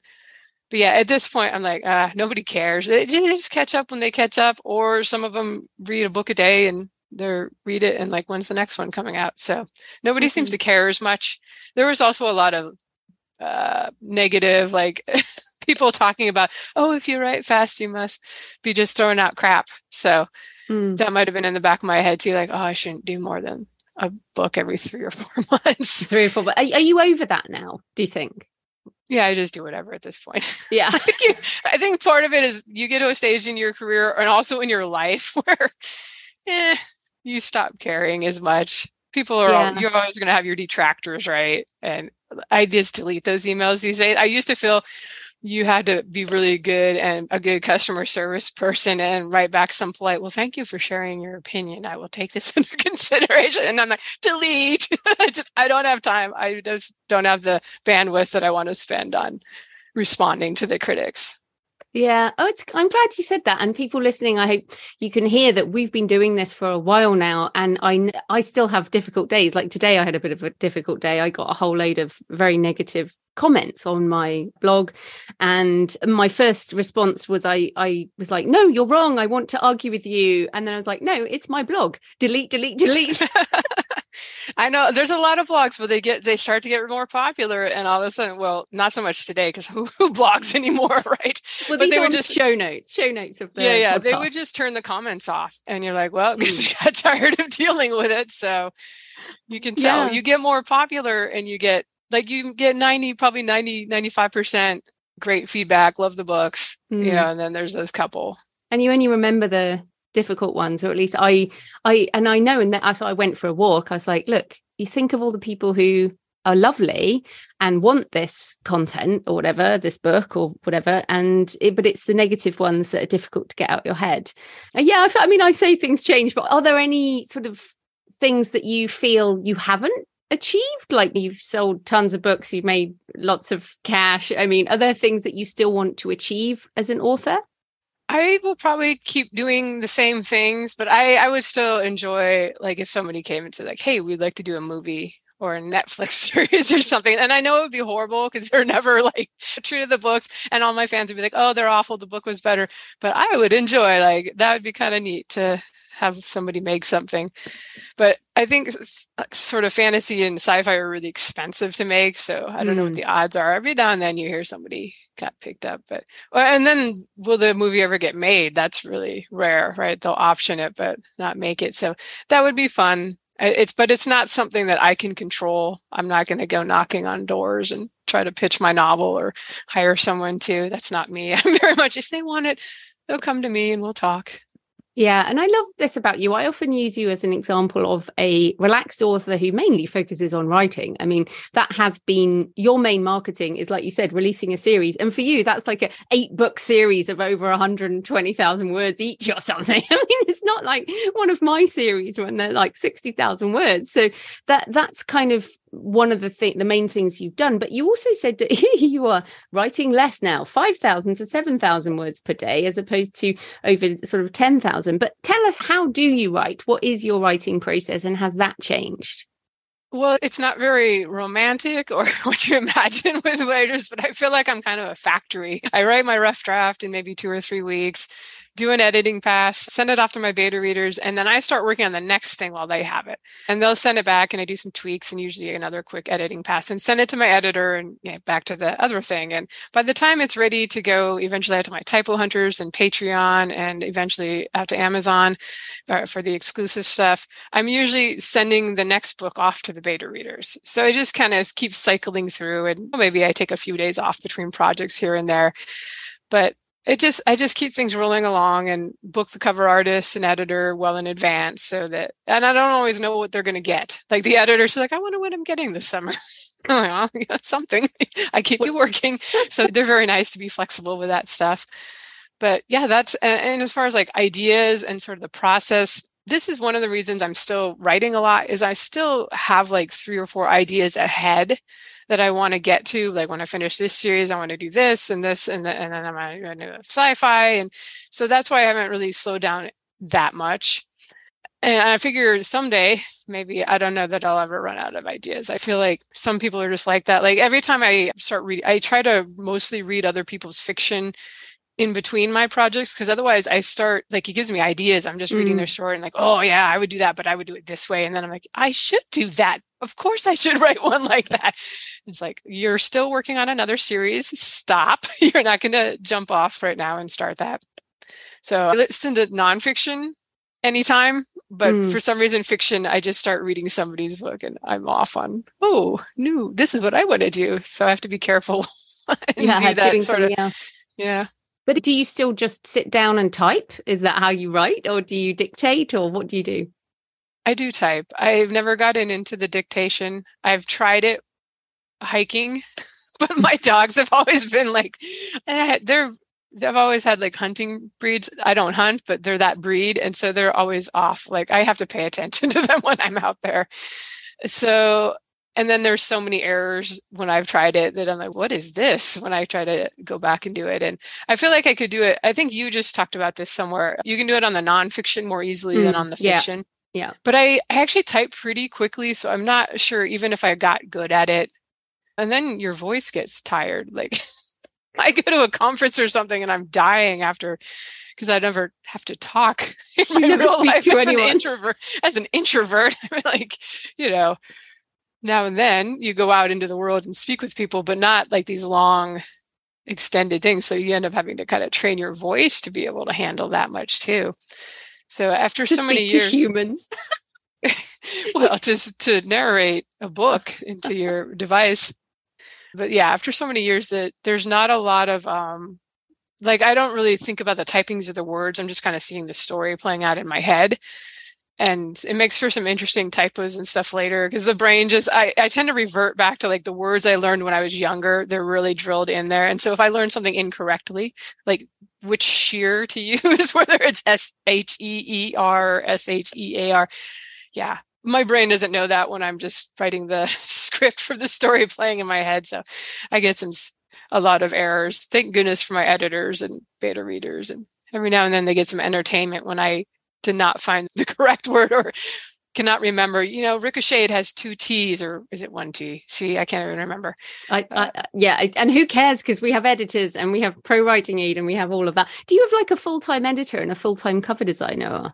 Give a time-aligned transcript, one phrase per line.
[0.70, 2.86] But yeah, at this point, I'm like, ah, nobody cares.
[2.86, 6.30] They just catch up when they catch up, or some of them read a book
[6.30, 9.38] a day and they read it and like, when's the next one coming out?
[9.38, 9.66] So
[10.02, 10.32] nobody mm-hmm.
[10.32, 11.38] seems to care as much.
[11.76, 12.76] There was also a lot of
[13.40, 15.02] uh, negative, like
[15.66, 18.24] people talking about, oh, if you write fast, you must
[18.62, 19.68] be just throwing out crap.
[19.90, 20.26] So
[20.68, 20.96] Mm.
[20.96, 23.04] That might have been in the back of my head too, like, oh, I shouldn't
[23.04, 26.06] do more than a book every three or four months.
[26.06, 26.44] Three or four.
[26.48, 27.80] Are, are you over that now?
[27.94, 28.46] Do you think?
[29.08, 30.44] Yeah, I just do whatever at this point.
[30.70, 30.88] Yeah.
[30.92, 31.34] I, think you,
[31.66, 34.28] I think part of it is you get to a stage in your career and
[34.28, 35.70] also in your life where
[36.48, 36.76] eh,
[37.22, 38.88] you stop caring as much.
[39.12, 39.70] People are yeah.
[39.70, 41.66] all, you're always going to have your detractors, right?
[41.82, 42.10] And
[42.50, 44.16] I just delete those emails these days.
[44.16, 44.82] I used to feel
[45.46, 49.72] you had to be really good and a good customer service person and write back
[49.72, 51.84] some polite, well, thank you for sharing your opinion.
[51.84, 53.64] I will take this into consideration.
[53.66, 54.88] And I'm like, delete.
[55.20, 56.32] I just, I don't have time.
[56.34, 59.40] I just don't have the bandwidth that I want to spend on
[59.94, 61.38] responding to the critics.
[61.94, 62.32] Yeah.
[62.38, 63.62] Oh, it's, I'm glad you said that.
[63.62, 66.78] And people listening, I hope you can hear that we've been doing this for a
[66.78, 67.52] while now.
[67.54, 69.54] And I, I still have difficult days.
[69.54, 71.20] Like today, I had a bit of a difficult day.
[71.20, 74.92] I got a whole load of very negative comments on my blog
[75.40, 79.60] and my first response was I I was like no you're wrong I want to
[79.60, 83.20] argue with you and then I was like no it's my blog delete delete delete
[84.56, 87.06] I know there's a lot of blogs where they get they start to get more
[87.06, 90.54] popular and all of a sudden well not so much today because who, who, blogs
[90.54, 93.98] anymore right well but they would just show notes show notes of the yeah yeah
[93.98, 94.02] podcast.
[94.02, 96.68] they would just turn the comments off and you're like well because mm.
[96.68, 98.70] you got tired of dealing with it so
[99.48, 100.12] you can tell yeah.
[100.12, 104.80] you get more popular and you get like you get 90 probably 90 95%
[105.20, 107.04] great feedback love the books mm.
[107.04, 108.36] you know and then there's those couple
[108.70, 109.82] and you only remember the
[110.14, 111.48] difficult ones or at least i
[111.84, 114.26] i and i know and that so i went for a walk i was like
[114.28, 116.10] look you think of all the people who
[116.46, 117.24] are lovely
[117.60, 122.12] and want this content or whatever this book or whatever and it, but it's the
[122.12, 124.32] negative ones that are difficult to get out your head
[124.74, 127.62] and yeah I, I mean i say things change but are there any sort of
[128.20, 130.90] things that you feel you haven't achieved?
[130.90, 134.32] Like you've sold tons of books, you've made lots of cash.
[134.36, 137.38] I mean, are there things that you still want to achieve as an author?
[138.08, 142.78] I will probably keep doing the same things, but I, I would still enjoy like
[142.78, 145.60] if somebody came and said like, "Hey, we'd like to do a movie or a
[145.60, 149.30] Netflix series or something." And I know it would be horrible because they're never like
[149.40, 151.98] true to the books, and all my fans would be like, "Oh, they're awful.
[151.98, 152.68] The book was better."
[153.00, 155.62] But I would enjoy like that would be kind of neat to
[155.94, 157.30] have somebody make something.
[157.96, 158.70] But I think
[159.32, 162.76] sort of fantasy and sci-fi are really expensive to make, so I don't mm.
[162.76, 162.96] know what mm.
[162.96, 163.54] the odds are.
[163.54, 167.54] Every now and then you hear somebody got picked up, but and then will the
[167.54, 168.54] movie ever get made?
[168.54, 170.00] That's really rare, right?
[170.00, 171.74] They'll option it but not make it.
[171.74, 171.94] So
[172.28, 173.16] that would be fun.
[173.40, 175.80] It's but it's not something that I can control.
[175.90, 179.34] I'm not going to go knocking on doors and try to pitch my novel or
[179.66, 180.70] hire someone to.
[180.70, 181.32] That's not me.
[181.34, 182.60] I'm very much if they want it,
[183.08, 184.40] they'll come to me and we'll talk.
[184.96, 186.34] Yeah, and I love this about you.
[186.34, 190.46] I often use you as an example of a relaxed author who mainly focuses on
[190.46, 190.96] writing.
[191.00, 194.94] I mean, that has been your main marketing is like you said, releasing a series.
[194.96, 199.40] And for you, that's like a eight book series of over 120,000 words each or
[199.40, 199.82] something.
[199.90, 203.90] I mean, it's not like one of my series when they're like 60,000 words.
[203.90, 204.10] So
[204.46, 205.48] that that's kind of
[205.80, 208.50] one of the thing the main things you've done but you also said that
[208.80, 213.96] you are writing less now 5000 to 7000 words per day as opposed to over
[214.04, 216.66] sort of 10000 but tell us how do you write?
[216.66, 219.26] What is your writing process and has that changed?
[219.92, 224.48] Well, it's not very romantic or what you imagine with writers, but I feel like
[224.48, 225.60] I'm kind of a factory.
[225.72, 228.08] I write my rough draft in maybe two or three weeks
[228.56, 231.64] do an editing pass, send it off to my beta readers, and then I start
[231.64, 233.18] working on the next thing while they have it.
[233.48, 236.42] And they'll send it back, and I do some tweaks and usually another quick editing
[236.42, 239.32] pass and send it to my editor and yeah, back to the other thing.
[239.32, 242.72] And by the time it's ready to go, eventually out to my typo hunters and
[242.72, 245.36] Patreon, and eventually out to Amazon
[245.88, 250.08] uh, for the exclusive stuff, I'm usually sending the next book off to the beta
[250.08, 250.56] readers.
[250.64, 253.98] So it just kind of keeps cycling through, and maybe I take a few days
[253.98, 255.52] off between projects here and there.
[256.30, 256.54] But
[256.86, 260.76] it just I just keep things rolling along and book the cover artist and editor
[260.76, 264.02] well in advance so that and I don't always know what they're going to get.
[264.10, 266.12] Like the editor's like, I wonder what I'm getting this summer.
[266.68, 267.08] oh,
[267.42, 267.88] something.
[268.34, 269.18] I keep you working.
[269.48, 271.66] So they're very nice to be flexible with that stuff.
[272.38, 276.02] But yeah, that's and, and as far as like ideas and sort of the process,
[276.26, 279.70] this is one of the reasons I'm still writing a lot is I still have
[279.70, 281.58] like three or four ideas ahead
[282.08, 283.10] that I want to get to.
[283.10, 285.70] Like when I finish this series, I want to do this and this, and, the,
[285.70, 287.72] and then I'm going to sci-fi, and
[288.10, 290.84] so that's why I haven't really slowed down that much.
[291.62, 295.48] And I figure someday, maybe I don't know that I'll ever run out of ideas.
[295.48, 297.22] I feel like some people are just like that.
[297.22, 301.14] Like every time I start reading, I try to mostly read other people's fiction
[301.76, 305.06] in between my projects because otherwise I start like he gives me ideas.
[305.06, 305.38] I'm just mm.
[305.38, 305.70] reading their mm.
[305.70, 307.88] story and like, oh yeah, I would do that, but I would do it this
[307.88, 308.04] way.
[308.06, 309.58] And then I'm like, I should do that.
[309.80, 311.54] Of course I should write one like that.
[312.06, 314.38] It's like you're still working on another series.
[314.38, 315.06] Stop.
[315.20, 317.62] You're not gonna jump off right now and start that.
[318.40, 320.10] So I listen to nonfiction
[320.62, 321.90] anytime, but mm.
[321.90, 326.04] for some reason fiction, I just start reading somebody's book and I'm off on, oh,
[326.16, 327.60] new, this is what I want to do.
[327.64, 328.66] So I have to be careful.
[329.36, 330.54] yeah, do that sort of
[330.96, 331.26] yeah
[331.66, 333.72] but do you still just sit down and type?
[333.86, 336.66] Is that how you write, or do you dictate, or what do you do?
[337.46, 338.06] I do type.
[338.18, 340.24] I've never gotten into the dictation.
[340.42, 341.20] I've tried it
[342.02, 342.62] hiking,
[343.18, 344.98] but my dogs have always been like,
[345.46, 346.12] eh, they're
[346.62, 348.30] I've always had like hunting breeds.
[348.42, 349.98] I don't hunt, but they're that breed.
[349.98, 351.28] And so they're always off.
[351.28, 353.66] Like I have to pay attention to them when I'm out there.
[354.46, 355.16] So
[355.56, 358.72] and then there's so many errors when I've tried it that I'm like, what is
[358.72, 359.16] this?
[359.16, 360.82] When I try to go back and do it.
[360.82, 360.98] And
[361.28, 362.18] I feel like I could do it.
[362.24, 363.98] I think you just talked about this somewhere.
[364.04, 366.64] You can do it on the nonfiction more easily mm, than on the fiction.
[366.92, 367.06] Yeah.
[367.06, 367.12] yeah.
[367.24, 369.14] But I, I actually type pretty quickly.
[369.14, 371.52] So I'm not sure even if I got good at it.
[372.18, 373.90] And then your voice gets tired.
[373.92, 374.20] Like
[374.98, 377.58] I go to a conference or something and I'm dying after
[378.14, 381.24] because I never have to talk in my real life as anyone.
[381.24, 381.76] an introvert.
[382.02, 383.56] As an introvert, I'm like,
[383.98, 384.36] you know,
[385.24, 388.30] now and then you go out into the world and speak with people, but not
[388.30, 389.22] like these long
[389.86, 390.64] extended things.
[390.64, 393.12] So you end up having to kind of train your voice to be able to
[393.12, 394.32] handle that much too.
[395.08, 396.88] So after to so many years, humans.
[398.34, 401.94] well, just to narrate a book into your device.
[402.74, 405.78] But yeah, after so many years that there's not a lot of um
[406.40, 408.58] like I don't really think about the typings of the words.
[408.58, 410.78] I'm just kind of seeing the story playing out in my head
[411.58, 415.32] and it makes for some interesting typos and stuff later because the brain just I,
[415.38, 418.24] I tend to revert back to like the words i learned when i was younger
[418.26, 419.46] they're really drilled in there.
[419.46, 421.14] And so if i learn something incorrectly
[421.46, 421.68] like
[422.02, 426.88] which shear to use whether it's s-h-e-e-r s-h-e-a-r
[427.54, 431.66] yeah my brain doesn't know that when i'm just writing the script for the story
[431.66, 432.46] playing in my head.
[432.46, 432.62] So
[433.10, 433.52] i get some
[434.10, 435.04] a lot of errors.
[435.04, 438.66] Thank goodness for my editors and beta readers and every now and then they get
[438.66, 439.84] some entertainment when i
[440.24, 441.92] to not find the correct word or
[442.54, 443.22] cannot remember.
[443.22, 446.04] You know, ricocheted has two T's or is it one T?
[446.06, 447.14] See, I can't even remember.
[447.50, 449.22] I, I, uh, yeah, and who cares?
[449.22, 452.08] Because we have editors and we have ProWritingAid and we have all of that.
[452.26, 455.12] Do you have like a full time editor and a full time cover designer?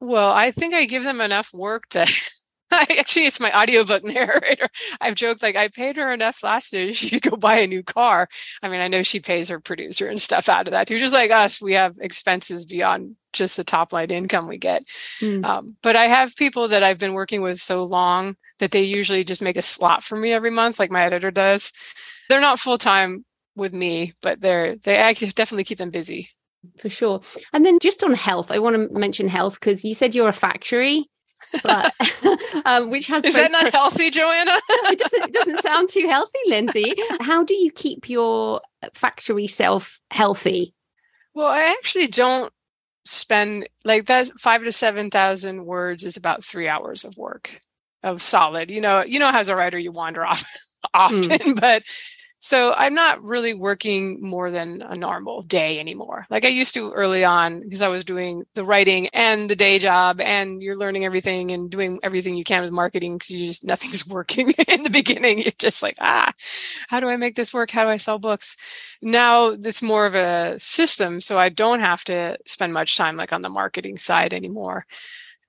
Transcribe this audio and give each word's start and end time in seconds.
Well, 0.00 0.30
I 0.30 0.50
think 0.50 0.74
I 0.74 0.84
give 0.84 1.04
them 1.04 1.20
enough 1.20 1.50
work 1.54 1.88
to 1.90 2.06
actually 2.72 3.26
it's 3.26 3.40
my 3.40 3.56
audiobook 3.56 4.04
narrator. 4.04 4.68
I've 5.00 5.14
joked 5.14 5.42
like 5.42 5.56
i 5.56 5.68
paid 5.68 5.96
her 5.96 6.12
enough 6.12 6.42
last 6.42 6.72
year 6.72 6.92
she 6.92 7.10
could 7.10 7.30
go 7.30 7.36
buy 7.36 7.58
a 7.58 7.66
new 7.66 7.82
car. 7.82 8.28
I 8.62 8.68
mean 8.68 8.80
i 8.80 8.88
know 8.88 9.02
she 9.02 9.20
pays 9.20 9.48
her 9.48 9.60
producer 9.60 10.08
and 10.08 10.20
stuff 10.20 10.48
out 10.48 10.66
of 10.66 10.72
that 10.72 10.88
too 10.88 10.98
just 10.98 11.14
like 11.14 11.30
us 11.30 11.60
we 11.60 11.74
have 11.74 11.94
expenses 12.00 12.64
beyond 12.64 13.16
just 13.32 13.56
the 13.56 13.64
top 13.64 13.92
line 13.92 14.10
income 14.10 14.48
we 14.48 14.58
get. 14.58 14.82
Mm. 15.20 15.44
um, 15.44 15.76
but 15.82 15.96
i 15.96 16.06
have 16.06 16.36
people 16.36 16.68
that 16.68 16.82
i've 16.82 16.98
been 16.98 17.14
working 17.14 17.42
with 17.42 17.60
so 17.60 17.84
long 17.84 18.36
that 18.58 18.70
they 18.70 18.82
usually 18.82 19.22
just 19.22 19.42
make 19.42 19.56
a 19.56 19.62
slot 19.62 20.02
for 20.02 20.16
me 20.16 20.32
every 20.32 20.50
month 20.50 20.78
like 20.78 20.90
my 20.90 21.04
editor 21.04 21.30
does. 21.30 21.72
They're 22.28 22.40
not 22.40 22.58
full-time 22.58 23.24
with 23.54 23.72
me 23.72 24.14
but 24.22 24.40
they're 24.40 24.76
they 24.76 24.96
actually 24.96 25.30
definitely 25.30 25.64
keep 25.64 25.78
them 25.78 25.90
busy. 25.90 26.28
For 26.80 26.88
sure. 26.88 27.20
And 27.52 27.64
then 27.64 27.78
just 27.78 28.02
on 28.02 28.14
health 28.14 28.50
i 28.50 28.58
want 28.58 28.74
to 28.74 28.98
mention 28.98 29.28
health 29.28 29.54
because 29.54 29.84
you 29.84 29.94
said 29.94 30.14
you're 30.14 30.28
a 30.28 30.32
factory 30.32 31.08
but 31.62 31.92
um, 32.64 32.90
which 32.90 33.06
has 33.06 33.24
is 33.24 33.34
that 33.34 33.52
not 33.52 33.72
healthy, 33.72 34.10
Joanna? 34.10 34.52
it 34.68 34.98
doesn't 34.98 35.24
it 35.24 35.32
doesn't 35.32 35.62
sound 35.62 35.88
too 35.88 36.06
healthy, 36.08 36.38
Lindsay. 36.46 36.94
How 37.20 37.44
do 37.44 37.54
you 37.54 37.70
keep 37.70 38.08
your 38.08 38.60
factory 38.92 39.46
self 39.46 40.00
healthy? 40.10 40.74
Well, 41.34 41.48
I 41.48 41.74
actually 41.78 42.06
don't 42.06 42.52
spend 43.04 43.68
like 43.84 44.06
that 44.06 44.28
five 44.40 44.62
to 44.64 44.72
seven 44.72 45.10
thousand 45.10 45.64
words 45.64 46.04
is 46.04 46.16
about 46.16 46.44
three 46.44 46.68
hours 46.68 47.04
of 47.04 47.16
work 47.16 47.60
of 48.02 48.22
solid. 48.22 48.70
You 48.70 48.80
know, 48.80 49.04
you 49.04 49.18
know, 49.18 49.30
as 49.32 49.48
a 49.48 49.56
writer, 49.56 49.78
you 49.78 49.92
wander 49.92 50.24
off 50.24 50.44
often, 50.94 51.20
mm. 51.20 51.60
but 51.60 51.82
so 52.46 52.72
I'm 52.74 52.94
not 52.94 53.24
really 53.24 53.54
working 53.54 54.22
more 54.22 54.52
than 54.52 54.80
a 54.80 54.94
normal 54.94 55.42
day 55.42 55.80
anymore. 55.80 56.26
Like 56.30 56.44
I 56.44 56.48
used 56.48 56.74
to 56.74 56.92
early 56.92 57.24
on 57.24 57.58
because 57.58 57.82
I 57.82 57.88
was 57.88 58.04
doing 58.04 58.44
the 58.54 58.64
writing 58.64 59.08
and 59.08 59.50
the 59.50 59.56
day 59.56 59.80
job 59.80 60.20
and 60.20 60.62
you're 60.62 60.76
learning 60.76 61.04
everything 61.04 61.50
and 61.50 61.68
doing 61.68 61.98
everything 62.04 62.36
you 62.36 62.44
can 62.44 62.62
with 62.62 62.70
marketing 62.70 63.18
because 63.18 63.30
you 63.30 63.44
just 63.44 63.64
nothing's 63.72 64.06
working 64.06 64.52
in 64.68 64.84
the 64.84 64.90
beginning. 64.90 65.40
You're 65.40 65.50
just 65.58 65.82
like, 65.82 65.96
ah, 66.00 66.32
how 66.86 67.00
do 67.00 67.08
I 67.08 67.16
make 67.16 67.34
this 67.34 67.52
work? 67.52 67.72
How 67.72 67.82
do 67.82 67.90
I 67.90 67.96
sell 67.96 68.20
books? 68.20 68.56
Now 69.02 69.48
it's 69.48 69.82
more 69.82 70.06
of 70.06 70.14
a 70.14 70.56
system. 70.60 71.20
So 71.20 71.40
I 71.40 71.48
don't 71.48 71.80
have 71.80 72.04
to 72.04 72.38
spend 72.46 72.72
much 72.72 72.96
time 72.96 73.16
like 73.16 73.32
on 73.32 73.42
the 73.42 73.48
marketing 73.48 73.98
side 73.98 74.32
anymore. 74.32 74.86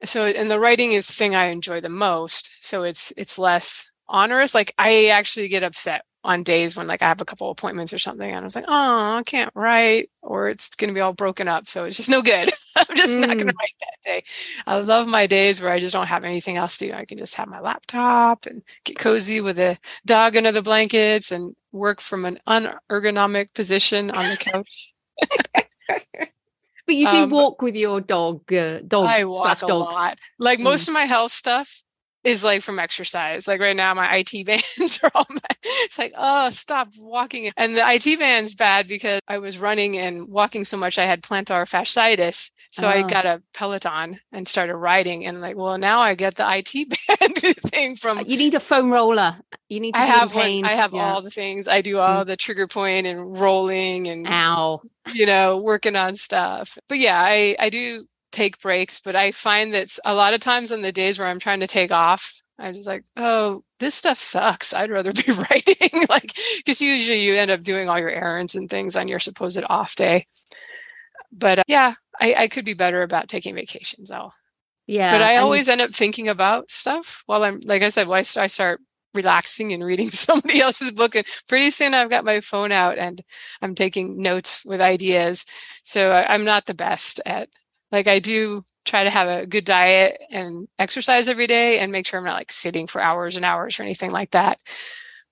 So 0.03 0.25
and 0.25 0.49
the 0.49 0.59
writing 0.59 0.93
is 0.93 1.05
the 1.05 1.13
thing 1.13 1.35
I 1.35 1.49
enjoy 1.49 1.79
the 1.79 1.89
most. 1.89 2.49
So 2.65 2.81
it's 2.81 3.13
it's 3.17 3.37
less 3.37 3.91
onerous. 4.09 4.55
Like 4.55 4.73
I 4.79 5.09
actually 5.09 5.47
get 5.47 5.61
upset 5.61 6.06
on 6.23 6.43
days 6.43 6.75
when 6.75 6.87
like 6.87 7.01
I 7.01 7.07
have 7.07 7.21
a 7.21 7.25
couple 7.25 7.49
appointments 7.49 7.93
or 7.93 7.97
something 7.97 8.29
and 8.29 8.39
I 8.39 8.43
was 8.43 8.55
like, 8.55 8.65
oh, 8.67 9.17
I 9.17 9.23
can't 9.25 9.51
write 9.55 10.09
or 10.21 10.49
it's 10.49 10.69
going 10.75 10.89
to 10.89 10.93
be 10.93 10.99
all 10.99 11.13
broken 11.13 11.47
up. 11.47 11.67
So 11.67 11.85
it's 11.85 11.97
just 11.97 12.09
no 12.09 12.21
good. 12.21 12.49
I'm 12.75 12.95
just 12.95 13.11
mm. 13.11 13.21
not 13.21 13.29
going 13.29 13.39
to 13.39 13.45
write 13.45 13.75
that 13.79 13.97
day. 14.05 14.23
I 14.65 14.77
love 14.79 15.07
my 15.07 15.27
days 15.27 15.61
where 15.61 15.71
I 15.71 15.79
just 15.79 15.93
don't 15.93 16.07
have 16.07 16.23
anything 16.23 16.57
else 16.57 16.77
to 16.79 16.87
do. 16.87 16.93
I 16.93 17.05
can 17.05 17.17
just 17.17 17.35
have 17.35 17.47
my 17.47 17.59
laptop 17.59 18.45
and 18.45 18.61
get 18.83 18.99
cozy 18.99 19.41
with 19.41 19.57
a 19.59 19.77
dog 20.05 20.35
under 20.35 20.51
the 20.51 20.61
blankets 20.61 21.31
and 21.31 21.55
work 21.71 22.01
from 22.01 22.25
an 22.25 22.39
unergonomic 22.47 23.53
position 23.53 24.11
on 24.11 24.29
the 24.29 24.37
couch. 24.37 24.93
But 26.87 26.95
you 26.95 27.09
do 27.09 27.23
um, 27.23 27.29
walk 27.29 27.61
with 27.61 27.75
your 27.75 27.99
dog, 27.99 28.51
uh, 28.53 28.79
dog. 28.79 29.07
I 29.07 29.25
walk 29.25 29.61
a 29.61 29.67
dogs. 29.67 29.93
lot. 29.93 30.19
Like 30.39 30.59
mm. 30.59 30.63
most 30.63 30.87
of 30.87 30.93
my 30.93 31.03
health 31.03 31.33
stuff 31.33 31.83
is 32.27 32.43
like 32.43 32.61
from 32.61 32.79
exercise. 32.79 33.47
Like 33.47 33.61
right 33.61 33.75
now, 33.75 33.93
my 33.93 34.17
IT 34.17 34.45
bands 34.45 34.99
are 35.03 35.11
all. 35.15 35.25
My, 35.29 35.39
it's 35.63 35.97
like, 35.97 36.13
oh, 36.15 36.49
stop 36.49 36.89
walking. 36.99 37.51
And 37.55 37.75
the 37.75 37.83
IT 37.85 38.19
band's 38.19 38.55
bad 38.55 38.87
because 38.87 39.21
I 39.27 39.37
was 39.37 39.57
running 39.57 39.97
and 39.97 40.27
walking 40.27 40.63
so 40.65 40.77
much, 40.77 40.99
I 40.99 41.05
had 41.05 41.23
plantar 41.23 41.63
fasciitis. 41.63 42.51
So 42.71 42.85
oh. 42.85 42.89
I 42.89 43.03
got 43.03 43.25
a 43.25 43.41
Peloton 43.53 44.19
and 44.31 44.47
started 44.47 44.75
riding, 44.75 45.25
and 45.25 45.39
like, 45.39 45.55
well, 45.55 45.77
now 45.77 46.01
I 46.01 46.15
get 46.15 46.35
the 46.35 46.45
IT 46.47 46.89
band 47.07 47.35
thing 47.71 47.95
from. 47.95 48.19
You 48.27 48.37
need 48.37 48.53
a 48.53 48.59
foam 48.59 48.91
roller. 48.91 49.37
You 49.69 49.79
need. 49.79 49.95
To 49.95 50.01
I 50.01 50.05
have 50.05 50.35
one. 50.35 50.65
I 50.65 50.71
have 50.71 50.93
yeah. 50.93 51.13
all 51.13 51.21
the 51.21 51.29
things. 51.29 51.67
I 51.67 51.81
do 51.81 51.97
all 51.97 52.23
mm. 52.23 52.27
the 52.27 52.35
trigger 52.35 52.67
point 52.67 53.07
and 53.07 53.39
rolling 53.39 54.07
and. 54.07 54.27
Ow. 54.27 54.81
You 55.13 55.25
know, 55.25 55.57
working 55.57 55.95
on 55.95 56.15
stuff. 56.15 56.77
But 56.89 56.99
yeah, 56.99 57.19
I 57.19 57.55
I 57.57 57.69
do 57.69 58.05
take 58.37 58.61
breaks, 58.61 58.99
but 58.99 59.15
I 59.15 59.31
find 59.31 59.73
that 59.73 59.97
a 60.05 60.13
lot 60.13 60.33
of 60.33 60.39
times 60.39 60.71
on 60.71 60.83
the 60.83 60.91
days 60.91 61.17
where 61.17 61.27
I'm 61.27 61.39
trying 61.39 61.61
to 61.61 61.67
take 61.67 61.91
off, 61.91 62.39
I'm 62.59 62.73
just 62.73 62.87
like, 62.87 63.03
oh, 63.15 63.63
this 63.79 63.95
stuff 63.95 64.19
sucks. 64.19 64.73
I'd 64.73 64.91
rather 64.91 65.11
be 65.11 65.31
writing. 65.31 66.05
like, 66.09 66.33
because 66.57 66.81
usually 66.81 67.23
you 67.23 67.35
end 67.35 67.51
up 67.51 67.63
doing 67.63 67.89
all 67.89 67.99
your 67.99 68.09
errands 68.09 68.55
and 68.55 68.69
things 68.69 68.95
on 68.95 69.07
your 69.07 69.19
supposed 69.19 69.63
off 69.69 69.95
day. 69.95 70.27
But 71.31 71.59
uh, 71.59 71.63
yeah, 71.67 71.95
I, 72.19 72.33
I, 72.35 72.47
could 72.47 72.63
be 72.63 72.73
better 72.73 73.03
about 73.03 73.27
taking 73.27 73.53
vacations. 73.53 74.11
I'll, 74.11 74.33
yeah. 74.87 75.11
But 75.11 75.21
I 75.21 75.37
always 75.37 75.67
end 75.67 75.81
up 75.81 75.93
thinking 75.93 76.29
about 76.29 76.71
stuff 76.71 77.23
while 77.25 77.43
I'm, 77.43 77.59
like 77.65 77.83
I 77.83 77.89
said, 77.89 78.07
while 78.07 78.23
I 78.37 78.47
start 78.47 78.81
relaxing 79.13 79.73
and 79.73 79.83
reading 79.83 80.09
somebody 80.11 80.61
else's 80.61 80.91
book. 80.91 81.15
And 81.15 81.25
pretty 81.47 81.71
soon 81.71 81.93
I've 81.93 82.09
got 82.09 82.25
my 82.25 82.39
phone 82.39 82.71
out 82.71 82.97
and 82.97 83.21
I'm 83.61 83.75
taking 83.75 84.21
notes 84.21 84.63
with 84.65 84.79
ideas. 84.79 85.45
So 85.83 86.11
I, 86.11 86.33
I'm 86.33 86.45
not 86.45 86.65
the 86.65 86.73
best 86.73 87.19
at 87.25 87.49
like 87.91 88.07
I 88.07 88.19
do 88.19 88.63
try 88.85 89.03
to 89.03 89.09
have 89.09 89.27
a 89.27 89.45
good 89.45 89.65
diet 89.65 90.21
and 90.31 90.67
exercise 90.79 91.29
every 91.29 91.47
day 91.47 91.79
and 91.79 91.91
make 91.91 92.07
sure 92.07 92.19
I'm 92.19 92.25
not 92.25 92.37
like 92.37 92.51
sitting 92.51 92.87
for 92.87 93.01
hours 93.01 93.35
and 93.35 93.45
hours 93.45 93.79
or 93.79 93.83
anything 93.83 94.11
like 94.11 94.31
that. 94.31 94.59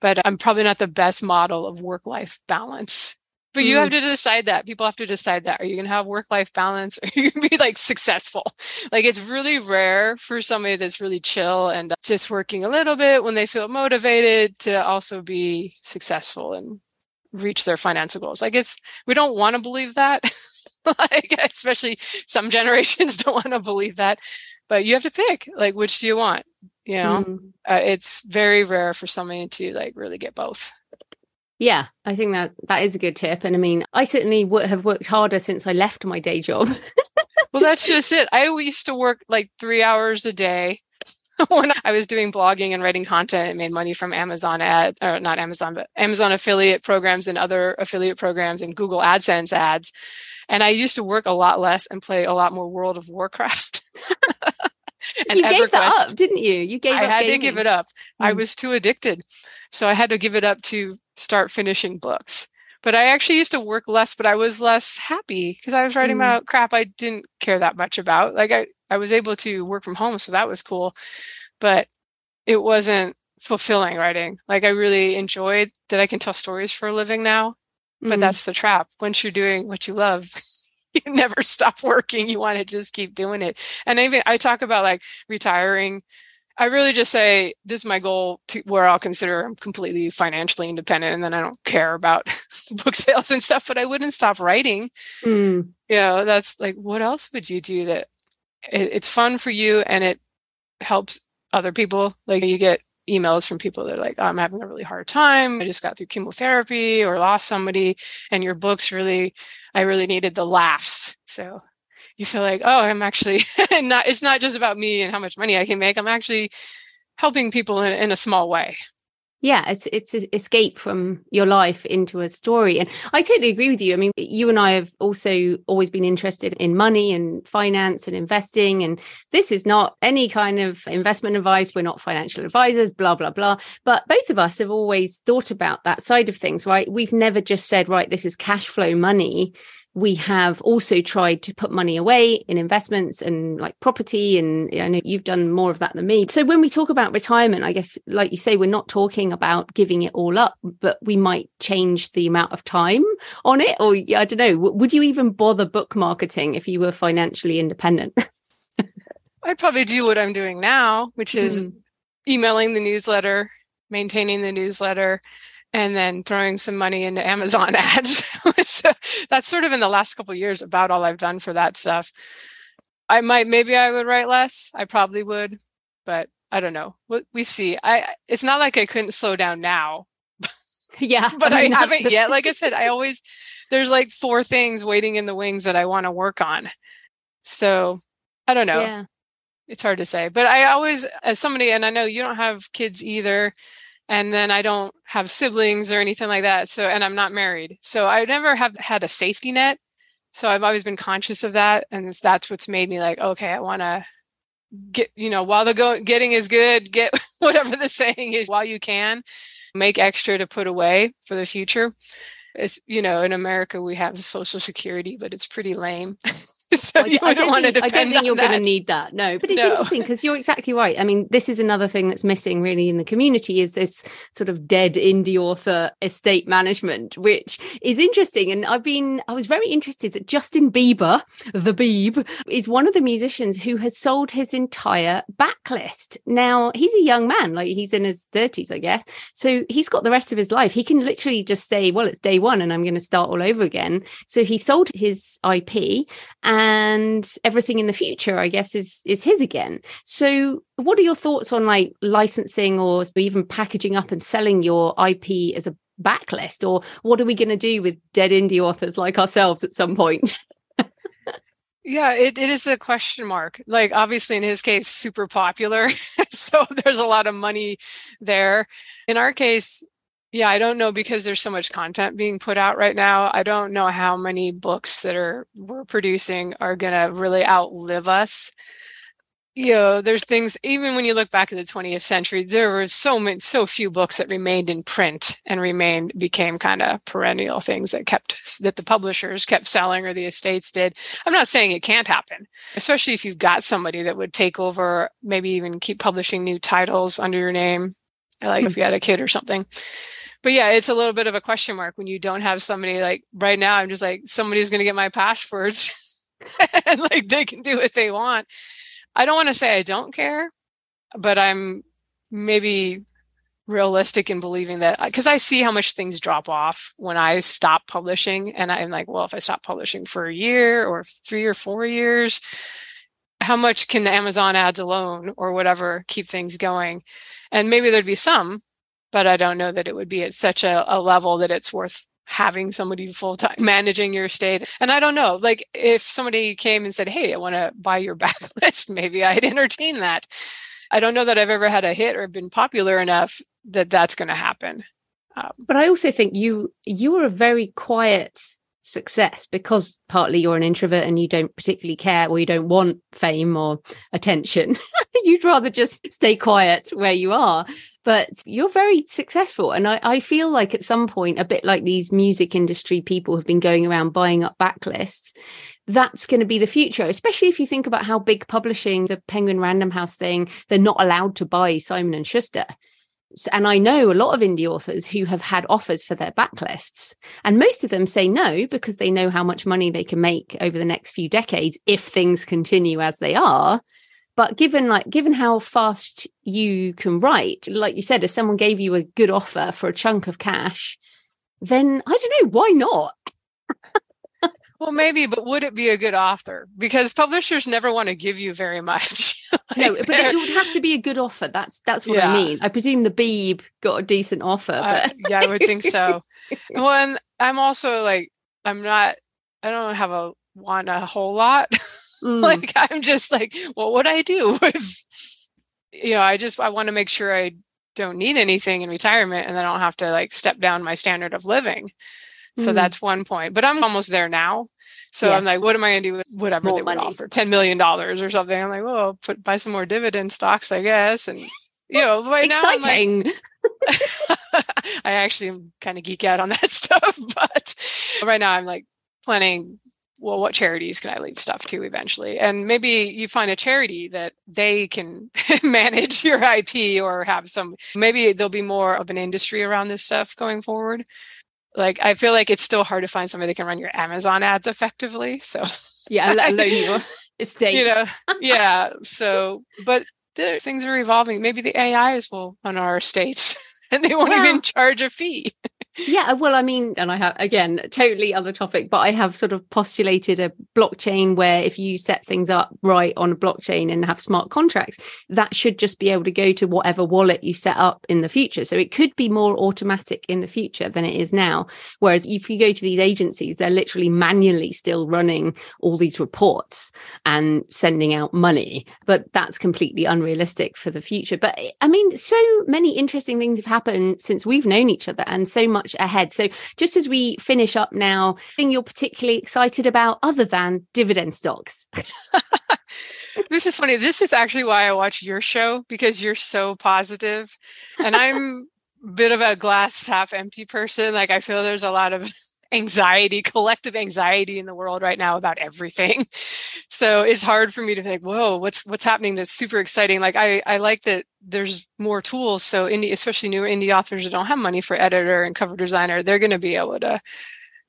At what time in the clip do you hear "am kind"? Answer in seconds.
435.48-435.98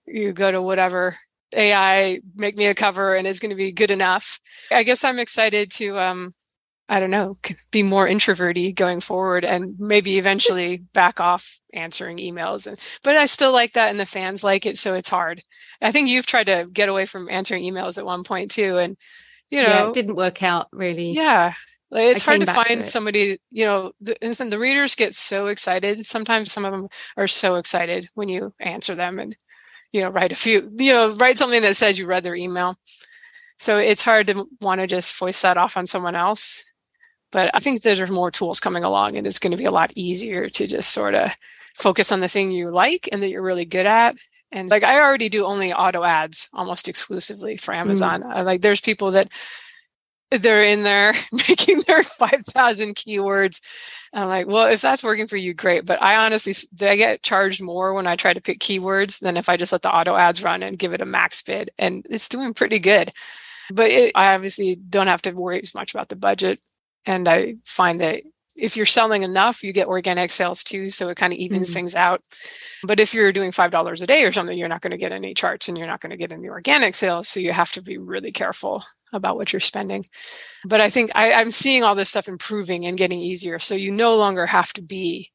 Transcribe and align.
you 0.08 0.34
go 0.34 0.52
to 0.52 0.62
whatever 0.62 1.16
AI, 1.54 2.20
make 2.36 2.58
me 2.58 2.66
a 2.68 2.76
cover 2.76 3.16
and 3.16 3.28
it's 3.28 3.40
going 3.40 3.50
to 3.52 3.56
be 3.56 3.72
good 3.72 3.92
enough. 3.92 4.40
I 4.72 4.84
guess 4.84 5.04
I'm 5.04 5.20
excited 5.20 5.72
to 5.74 6.00
um 6.00 6.34
I 6.90 7.02
don't 7.02 7.12
know, 7.12 7.36
be 7.72 7.84
more 7.84 8.08
introverty 8.08 8.72
going 8.72 9.02
forward 9.02 9.44
and 9.44 9.76
maybe 9.78 10.18
eventually 10.18 10.78
back 10.94 11.20
off 11.20 11.60
answering 11.74 12.18
emails. 12.18 12.66
And, 12.66 12.80
but 13.04 13.18
I 13.18 13.26
still 13.26 13.52
like 13.52 13.74
that 13.74 13.90
and 13.90 14.00
the 14.00 14.06
fans 14.06 14.42
like 14.44 14.66
it. 14.66 14.78
So 14.78 14.94
it's 14.94 15.10
hard. 15.10 15.42
I 15.82 15.92
think 15.92 16.08
you've 16.08 16.26
tried 16.26 16.46
to 16.46 16.68
get 16.72 16.88
away 16.88 17.04
from 17.04 17.30
answering 17.30 17.64
emails 17.64 17.98
at 17.98 18.06
one 18.06 18.24
point 18.24 18.52
too. 18.52 18.78
And, 18.78 18.96
you 19.50 19.62
know, 19.62 19.68
yeah, 19.68 19.88
it 19.90 19.94
didn't 19.94 20.16
work 20.16 20.42
out 20.42 20.68
really. 20.72 21.12
Yeah. 21.12 21.54
Like, 21.92 22.04
it's 22.04 22.24
hard 22.24 22.42
to 22.42 22.46
find 22.46 22.82
to 22.82 22.84
somebody, 22.84 23.40
you 23.52 23.66
know, 23.66 23.92
the, 24.00 24.18
and 24.22 24.52
the 24.52 24.60
readers 24.60 24.96
get 24.96 25.14
so 25.14 25.48
excited. 25.48 26.06
Sometimes 26.06 26.52
some 26.52 26.66
of 26.66 26.72
them 26.72 26.88
are 27.18 27.28
so 27.28 27.56
excited 27.56 28.08
when 28.14 28.30
you 28.30 28.54
answer 28.60 28.96
them 28.96 29.20
and, 29.20 29.36
you 29.92 30.02
know, 30.02 30.10
write 30.10 30.32
a 30.32 30.36
few, 30.36 30.70
you 30.78 30.94
know, 30.94 31.16
write 31.16 31.38
something 31.38 31.62
that 31.62 31.76
says 31.76 32.00
you 32.00 32.06
read 32.06 32.24
their 32.24 32.36
email. 32.36 32.78
So 33.60 33.78
it's 33.78 34.02
hard 34.02 34.28
to 34.28 34.46
want 34.62 34.82
to 34.82 34.88
just 34.88 35.18
voice 35.18 35.42
that 35.42 35.58
off 35.58 35.78
on 35.78 35.86
someone 35.86 36.16
else 36.16 36.64
but 37.32 37.52
I 37.54 37.60
think 37.60 37.82
there's 37.82 38.10
more 38.10 38.32
tools 38.32 38.60
coming 38.60 38.84
along 38.84 39.16
and 39.16 39.28
it's 39.28 39.40
going 39.40 39.52
to 39.52 39.58
be 39.58 39.66
a 39.66 39.72
lot 39.72 39.92
easier 39.96 40.50
to 40.50 40.68
just 40.68 40.92
sort 40.92 41.16
of 41.16 41.32
focus 41.76 42.12
on 42.12 42.20
the 42.20 42.28
thing 42.28 42.52
you 42.52 42.70
like 42.70 43.10
and 43.12 43.22
that 43.22 43.30
you're 43.30 43.44
really 43.44 43.66
good 43.66 43.86
at. 43.86 44.16
And 44.52 44.70
like 44.70 44.84
I 44.84 45.00
already 45.00 45.30
do 45.30 45.46
only 45.46 45.74
auto 45.74 46.04
ads 46.04 46.48
almost 46.54 46.88
exclusively 46.88 47.58
for 47.58 47.74
mm. 47.74 47.78
Amazon. 47.78 48.24
Mm. 48.24 48.46
like 48.46 48.62
there's 48.62 48.82
people 48.82 49.12
that 49.12 49.30
they're 50.32 50.64
in 50.64 50.84
there 50.84 51.14
making 51.32 51.82
their 51.88 52.04
5,000 52.04 52.96
keywords. 52.96 53.62
And 54.14 54.24
I'm 54.24 54.30
like, 54.30 54.48
well, 54.48 54.68
if 54.68 54.82
that's 54.82 55.04
working 55.04 55.28
for 55.28 55.38
you, 55.38 55.54
great. 55.54 55.86
But 55.86 56.02
I 56.02 56.26
honestly, 56.26 56.54
I 56.82 56.96
get 56.96 57.24
charged 57.24 57.62
more 57.62 57.94
when 57.94 58.08
I 58.08 58.16
try 58.16 58.34
to 58.34 58.42
pick 58.42 58.60
keywords 58.60 59.20
than 59.20 59.38
if 59.38 59.50
I 59.50 59.58
just 59.58 59.72
let 59.72 59.82
the 59.82 59.94
auto 59.94 60.16
ads 60.16 60.44
run 60.44 60.64
and 60.64 60.80
give 60.80 60.94
it 60.94 61.02
a 61.02 61.06
max 61.06 61.42
bid. 61.42 61.72
And 61.78 62.06
it's 62.10 62.30
doing 62.30 62.54
pretty 62.54 62.80
good. 62.80 63.12
But 63.70 63.92
it, 63.92 64.12
I 64.16 64.34
obviously 64.34 64.76
don't 64.76 65.08
have 65.08 65.22
to 65.24 65.32
worry 65.32 65.62
as 65.62 65.76
much 65.76 65.94
about 65.94 66.08
the 66.08 66.16
budget 66.16 66.62
and 67.08 67.28
I 67.28 67.56
find 67.66 68.02
that 68.02 68.24
if 68.58 68.76
you're 68.76 68.88
selling 68.88 69.24
enough, 69.24 69.64
you 69.64 69.72
get 69.72 69.88
organic 69.88 70.32
sales 70.32 70.64
too. 70.64 70.90
So 70.90 71.10
it 71.10 71.18
kind 71.18 71.32
of 71.32 71.40
evens 71.40 71.70
mm-hmm. 71.70 71.74
things 71.76 71.96
out. 71.96 72.22
But 72.84 73.00
if 73.00 73.14
you're 73.14 73.32
doing 73.32 73.52
$5 73.52 74.02
a 74.02 74.08
day 74.08 74.24
or 74.24 74.32
something, 74.32 74.58
you're 74.58 74.68
not 74.68 74.82
going 74.82 74.92
to 74.92 74.98
get 74.98 75.12
any 75.12 75.34
charts 75.36 75.70
and 75.70 75.78
you're 75.78 75.88
not 75.88 76.02
going 76.02 76.10
to 76.10 76.18
get 76.18 76.34
any 76.34 76.50
organic 76.50 76.96
sales. 76.96 77.28
So 77.28 77.40
you 77.40 77.52
have 77.52 77.72
to 77.74 77.84
be 77.84 77.98
really 78.00 78.32
careful 78.32 78.84
about 79.14 79.38
what 79.38 79.54
you're 79.54 79.60
spending. 79.60 80.06
But 80.66 80.82
I 80.82 80.90
think 80.90 81.12
I, 81.14 81.40
am 81.40 81.52
seeing 81.52 81.84
all 81.84 81.96
this 81.96 82.10
stuff 82.10 82.28
improving 82.28 82.86
and 82.86 82.98
getting 82.98 83.20
easier. 83.20 83.60
So 83.60 83.76
you 83.76 83.92
no 83.92 84.16
longer 84.16 84.48
have 84.48 84.74
to 84.74 84.82
be 84.82 85.32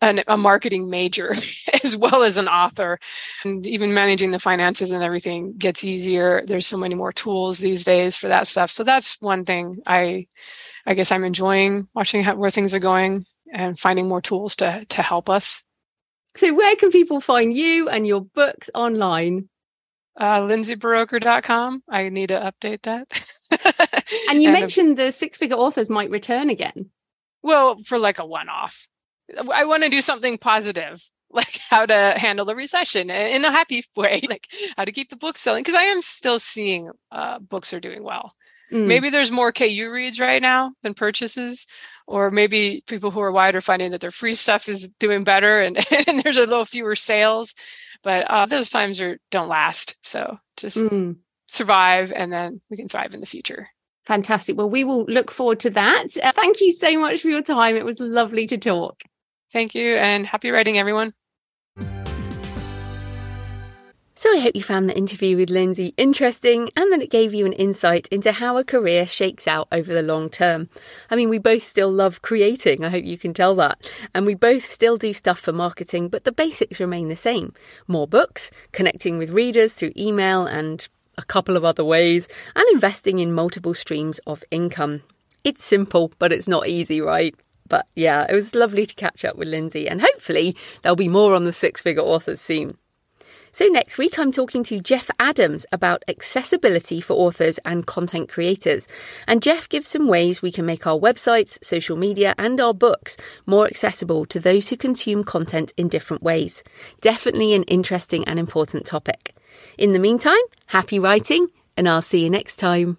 an, 0.00 0.22
a 0.26 0.36
marketing 0.36 0.90
major 0.90 1.30
as 1.82 1.96
well 1.96 2.22
as 2.22 2.36
an 2.36 2.48
author. 2.48 2.98
And 3.44 3.66
even 3.66 3.94
managing 3.94 4.30
the 4.30 4.38
finances 4.38 4.90
and 4.90 5.02
everything 5.02 5.54
gets 5.56 5.84
easier. 5.84 6.42
There's 6.46 6.66
so 6.66 6.76
many 6.76 6.94
more 6.94 7.12
tools 7.12 7.58
these 7.58 7.84
days 7.84 8.16
for 8.16 8.28
that 8.28 8.46
stuff. 8.46 8.70
So 8.70 8.84
that's 8.84 9.20
one 9.20 9.44
thing 9.44 9.82
I 9.86 10.26
I 10.86 10.94
guess 10.94 11.10
I'm 11.10 11.24
enjoying 11.24 11.88
watching 11.94 12.22
how, 12.22 12.36
where 12.36 12.50
things 12.50 12.72
are 12.72 12.78
going 12.78 13.26
and 13.52 13.78
finding 13.78 14.08
more 14.08 14.20
tools 14.20 14.56
to 14.56 14.84
to 14.88 15.02
help 15.02 15.28
us. 15.28 15.64
So 16.36 16.54
where 16.54 16.76
can 16.76 16.90
people 16.90 17.20
find 17.20 17.54
you 17.54 17.88
and 17.88 18.06
your 18.06 18.20
books 18.20 18.70
online? 18.74 19.48
Uh, 20.18 20.40
lindsayburoker.com. 20.40 21.82
I 21.88 22.08
need 22.08 22.28
to 22.28 22.40
update 22.40 22.82
that. 22.82 23.06
and 24.30 24.42
you 24.42 24.48
and 24.50 24.60
mentioned 24.60 24.96
the 24.96 25.12
six 25.12 25.38
figure 25.38 25.56
authors 25.56 25.90
might 25.90 26.10
return 26.10 26.50
again. 26.50 26.90
Well, 27.42 27.78
for 27.80 27.98
like 27.98 28.18
a 28.18 28.26
one 28.26 28.48
off. 28.48 28.86
I 29.52 29.64
want 29.64 29.82
to 29.82 29.88
do 29.88 30.02
something 30.02 30.38
positive, 30.38 31.02
like 31.30 31.58
how 31.68 31.86
to 31.86 32.14
handle 32.16 32.44
the 32.44 32.56
recession 32.56 33.10
in 33.10 33.44
a 33.44 33.50
happy 33.50 33.82
way, 33.96 34.22
like 34.28 34.46
how 34.76 34.84
to 34.84 34.92
keep 34.92 35.10
the 35.10 35.16
books 35.16 35.40
selling. 35.40 35.62
Because 35.62 35.74
I 35.74 35.84
am 35.84 36.02
still 36.02 36.38
seeing 36.38 36.90
uh, 37.10 37.38
books 37.38 37.72
are 37.72 37.80
doing 37.80 38.02
well. 38.02 38.32
Mm. 38.72 38.86
Maybe 38.86 39.10
there's 39.10 39.30
more 39.30 39.52
KU 39.52 39.90
reads 39.92 40.18
right 40.18 40.42
now 40.42 40.72
than 40.82 40.94
purchases, 40.94 41.66
or 42.06 42.30
maybe 42.30 42.82
people 42.86 43.10
who 43.10 43.20
are 43.20 43.32
wide 43.32 43.54
are 43.54 43.60
finding 43.60 43.92
that 43.92 44.00
their 44.00 44.10
free 44.10 44.34
stuff 44.34 44.68
is 44.68 44.88
doing 44.98 45.24
better 45.24 45.60
and, 45.60 45.76
and 46.08 46.20
there's 46.20 46.36
a 46.36 46.40
little 46.40 46.64
fewer 46.64 46.96
sales. 46.96 47.54
But 48.02 48.24
uh, 48.28 48.46
those 48.46 48.70
times 48.70 49.00
are 49.00 49.18
don't 49.30 49.48
last. 49.48 49.96
So 50.02 50.38
just 50.56 50.78
mm. 50.78 51.16
survive 51.46 52.12
and 52.12 52.32
then 52.32 52.60
we 52.70 52.76
can 52.76 52.88
thrive 52.88 53.14
in 53.14 53.20
the 53.20 53.26
future. 53.26 53.68
Fantastic. 54.04 54.56
Well, 54.56 54.70
we 54.70 54.84
will 54.84 55.04
look 55.06 55.32
forward 55.32 55.60
to 55.60 55.70
that. 55.70 56.06
Uh, 56.22 56.30
thank 56.32 56.60
you 56.60 56.72
so 56.72 56.96
much 56.98 57.22
for 57.22 57.28
your 57.28 57.42
time. 57.42 57.76
It 57.76 57.84
was 57.84 57.98
lovely 57.98 58.46
to 58.46 58.56
talk. 58.56 59.02
Thank 59.52 59.74
you 59.74 59.96
and 59.96 60.26
happy 60.26 60.50
writing, 60.50 60.78
everyone. 60.78 61.14
So 64.18 64.32
I 64.32 64.40
hope 64.40 64.56
you 64.56 64.62
found 64.62 64.88
the 64.88 64.96
interview 64.96 65.36
with 65.36 65.50
Lindsay 65.50 65.92
interesting 65.98 66.70
and 66.74 66.90
that 66.90 67.02
it 67.02 67.10
gave 67.10 67.34
you 67.34 67.44
an 67.44 67.52
insight 67.52 68.08
into 68.08 68.32
how 68.32 68.56
a 68.56 68.64
career 68.64 69.06
shakes 69.06 69.46
out 69.46 69.68
over 69.70 69.92
the 69.92 70.02
long 70.02 70.30
term. 70.30 70.70
I 71.10 71.16
mean, 71.16 71.28
we 71.28 71.38
both 71.38 71.62
still 71.62 71.92
love 71.92 72.22
creating, 72.22 72.82
I 72.82 72.88
hope 72.88 73.04
you 73.04 73.18
can 73.18 73.34
tell 73.34 73.54
that. 73.56 73.92
And 74.14 74.24
we 74.24 74.34
both 74.34 74.64
still 74.64 74.96
do 74.96 75.12
stuff 75.12 75.38
for 75.38 75.52
marketing, 75.52 76.08
but 76.08 76.24
the 76.24 76.32
basics 76.32 76.80
remain 76.80 77.08
the 77.08 77.14
same. 77.14 77.52
More 77.86 78.08
books, 78.08 78.50
connecting 78.72 79.18
with 79.18 79.30
readers 79.30 79.74
through 79.74 79.92
email 79.98 80.46
and 80.46 80.88
a 81.18 81.24
couple 81.24 81.56
of 81.56 81.64
other 81.64 81.84
ways, 81.84 82.26
and 82.54 82.64
investing 82.72 83.18
in 83.18 83.34
multiple 83.34 83.74
streams 83.74 84.18
of 84.26 84.42
income. 84.50 85.02
It's 85.44 85.62
simple, 85.62 86.10
but 86.18 86.32
it's 86.32 86.48
not 86.48 86.68
easy, 86.68 87.02
right? 87.02 87.34
But 87.68 87.86
yeah, 87.94 88.26
it 88.28 88.34
was 88.34 88.54
lovely 88.54 88.86
to 88.86 88.94
catch 88.94 89.24
up 89.24 89.36
with 89.36 89.48
Lindsay, 89.48 89.88
and 89.88 90.00
hopefully 90.00 90.56
there'll 90.82 90.96
be 90.96 91.08
more 91.08 91.34
on 91.34 91.44
the 91.44 91.52
six 91.52 91.82
figure 91.82 92.02
authors 92.02 92.40
soon. 92.40 92.78
So, 93.56 93.68
next 93.68 93.96
week, 93.96 94.18
I'm 94.18 94.32
talking 94.32 94.62
to 94.64 94.82
Jeff 94.82 95.10
Adams 95.18 95.64
about 95.72 96.04
accessibility 96.08 97.00
for 97.00 97.14
authors 97.14 97.58
and 97.64 97.86
content 97.86 98.28
creators. 98.28 98.86
And 99.26 99.40
Jeff 99.40 99.66
gives 99.66 99.88
some 99.88 100.08
ways 100.08 100.42
we 100.42 100.52
can 100.52 100.66
make 100.66 100.86
our 100.86 100.98
websites, 100.98 101.56
social 101.64 101.96
media, 101.96 102.34
and 102.36 102.60
our 102.60 102.74
books 102.74 103.16
more 103.46 103.66
accessible 103.66 104.26
to 104.26 104.38
those 104.38 104.68
who 104.68 104.76
consume 104.76 105.24
content 105.24 105.72
in 105.78 105.88
different 105.88 106.22
ways. 106.22 106.62
Definitely 107.00 107.54
an 107.54 107.62
interesting 107.62 108.28
and 108.28 108.38
important 108.38 108.84
topic. 108.84 109.34
In 109.78 109.94
the 109.94 109.98
meantime, 109.98 110.34
happy 110.66 110.98
writing, 110.98 111.48
and 111.78 111.88
I'll 111.88 112.02
see 112.02 112.24
you 112.24 112.28
next 112.28 112.56
time. 112.56 112.98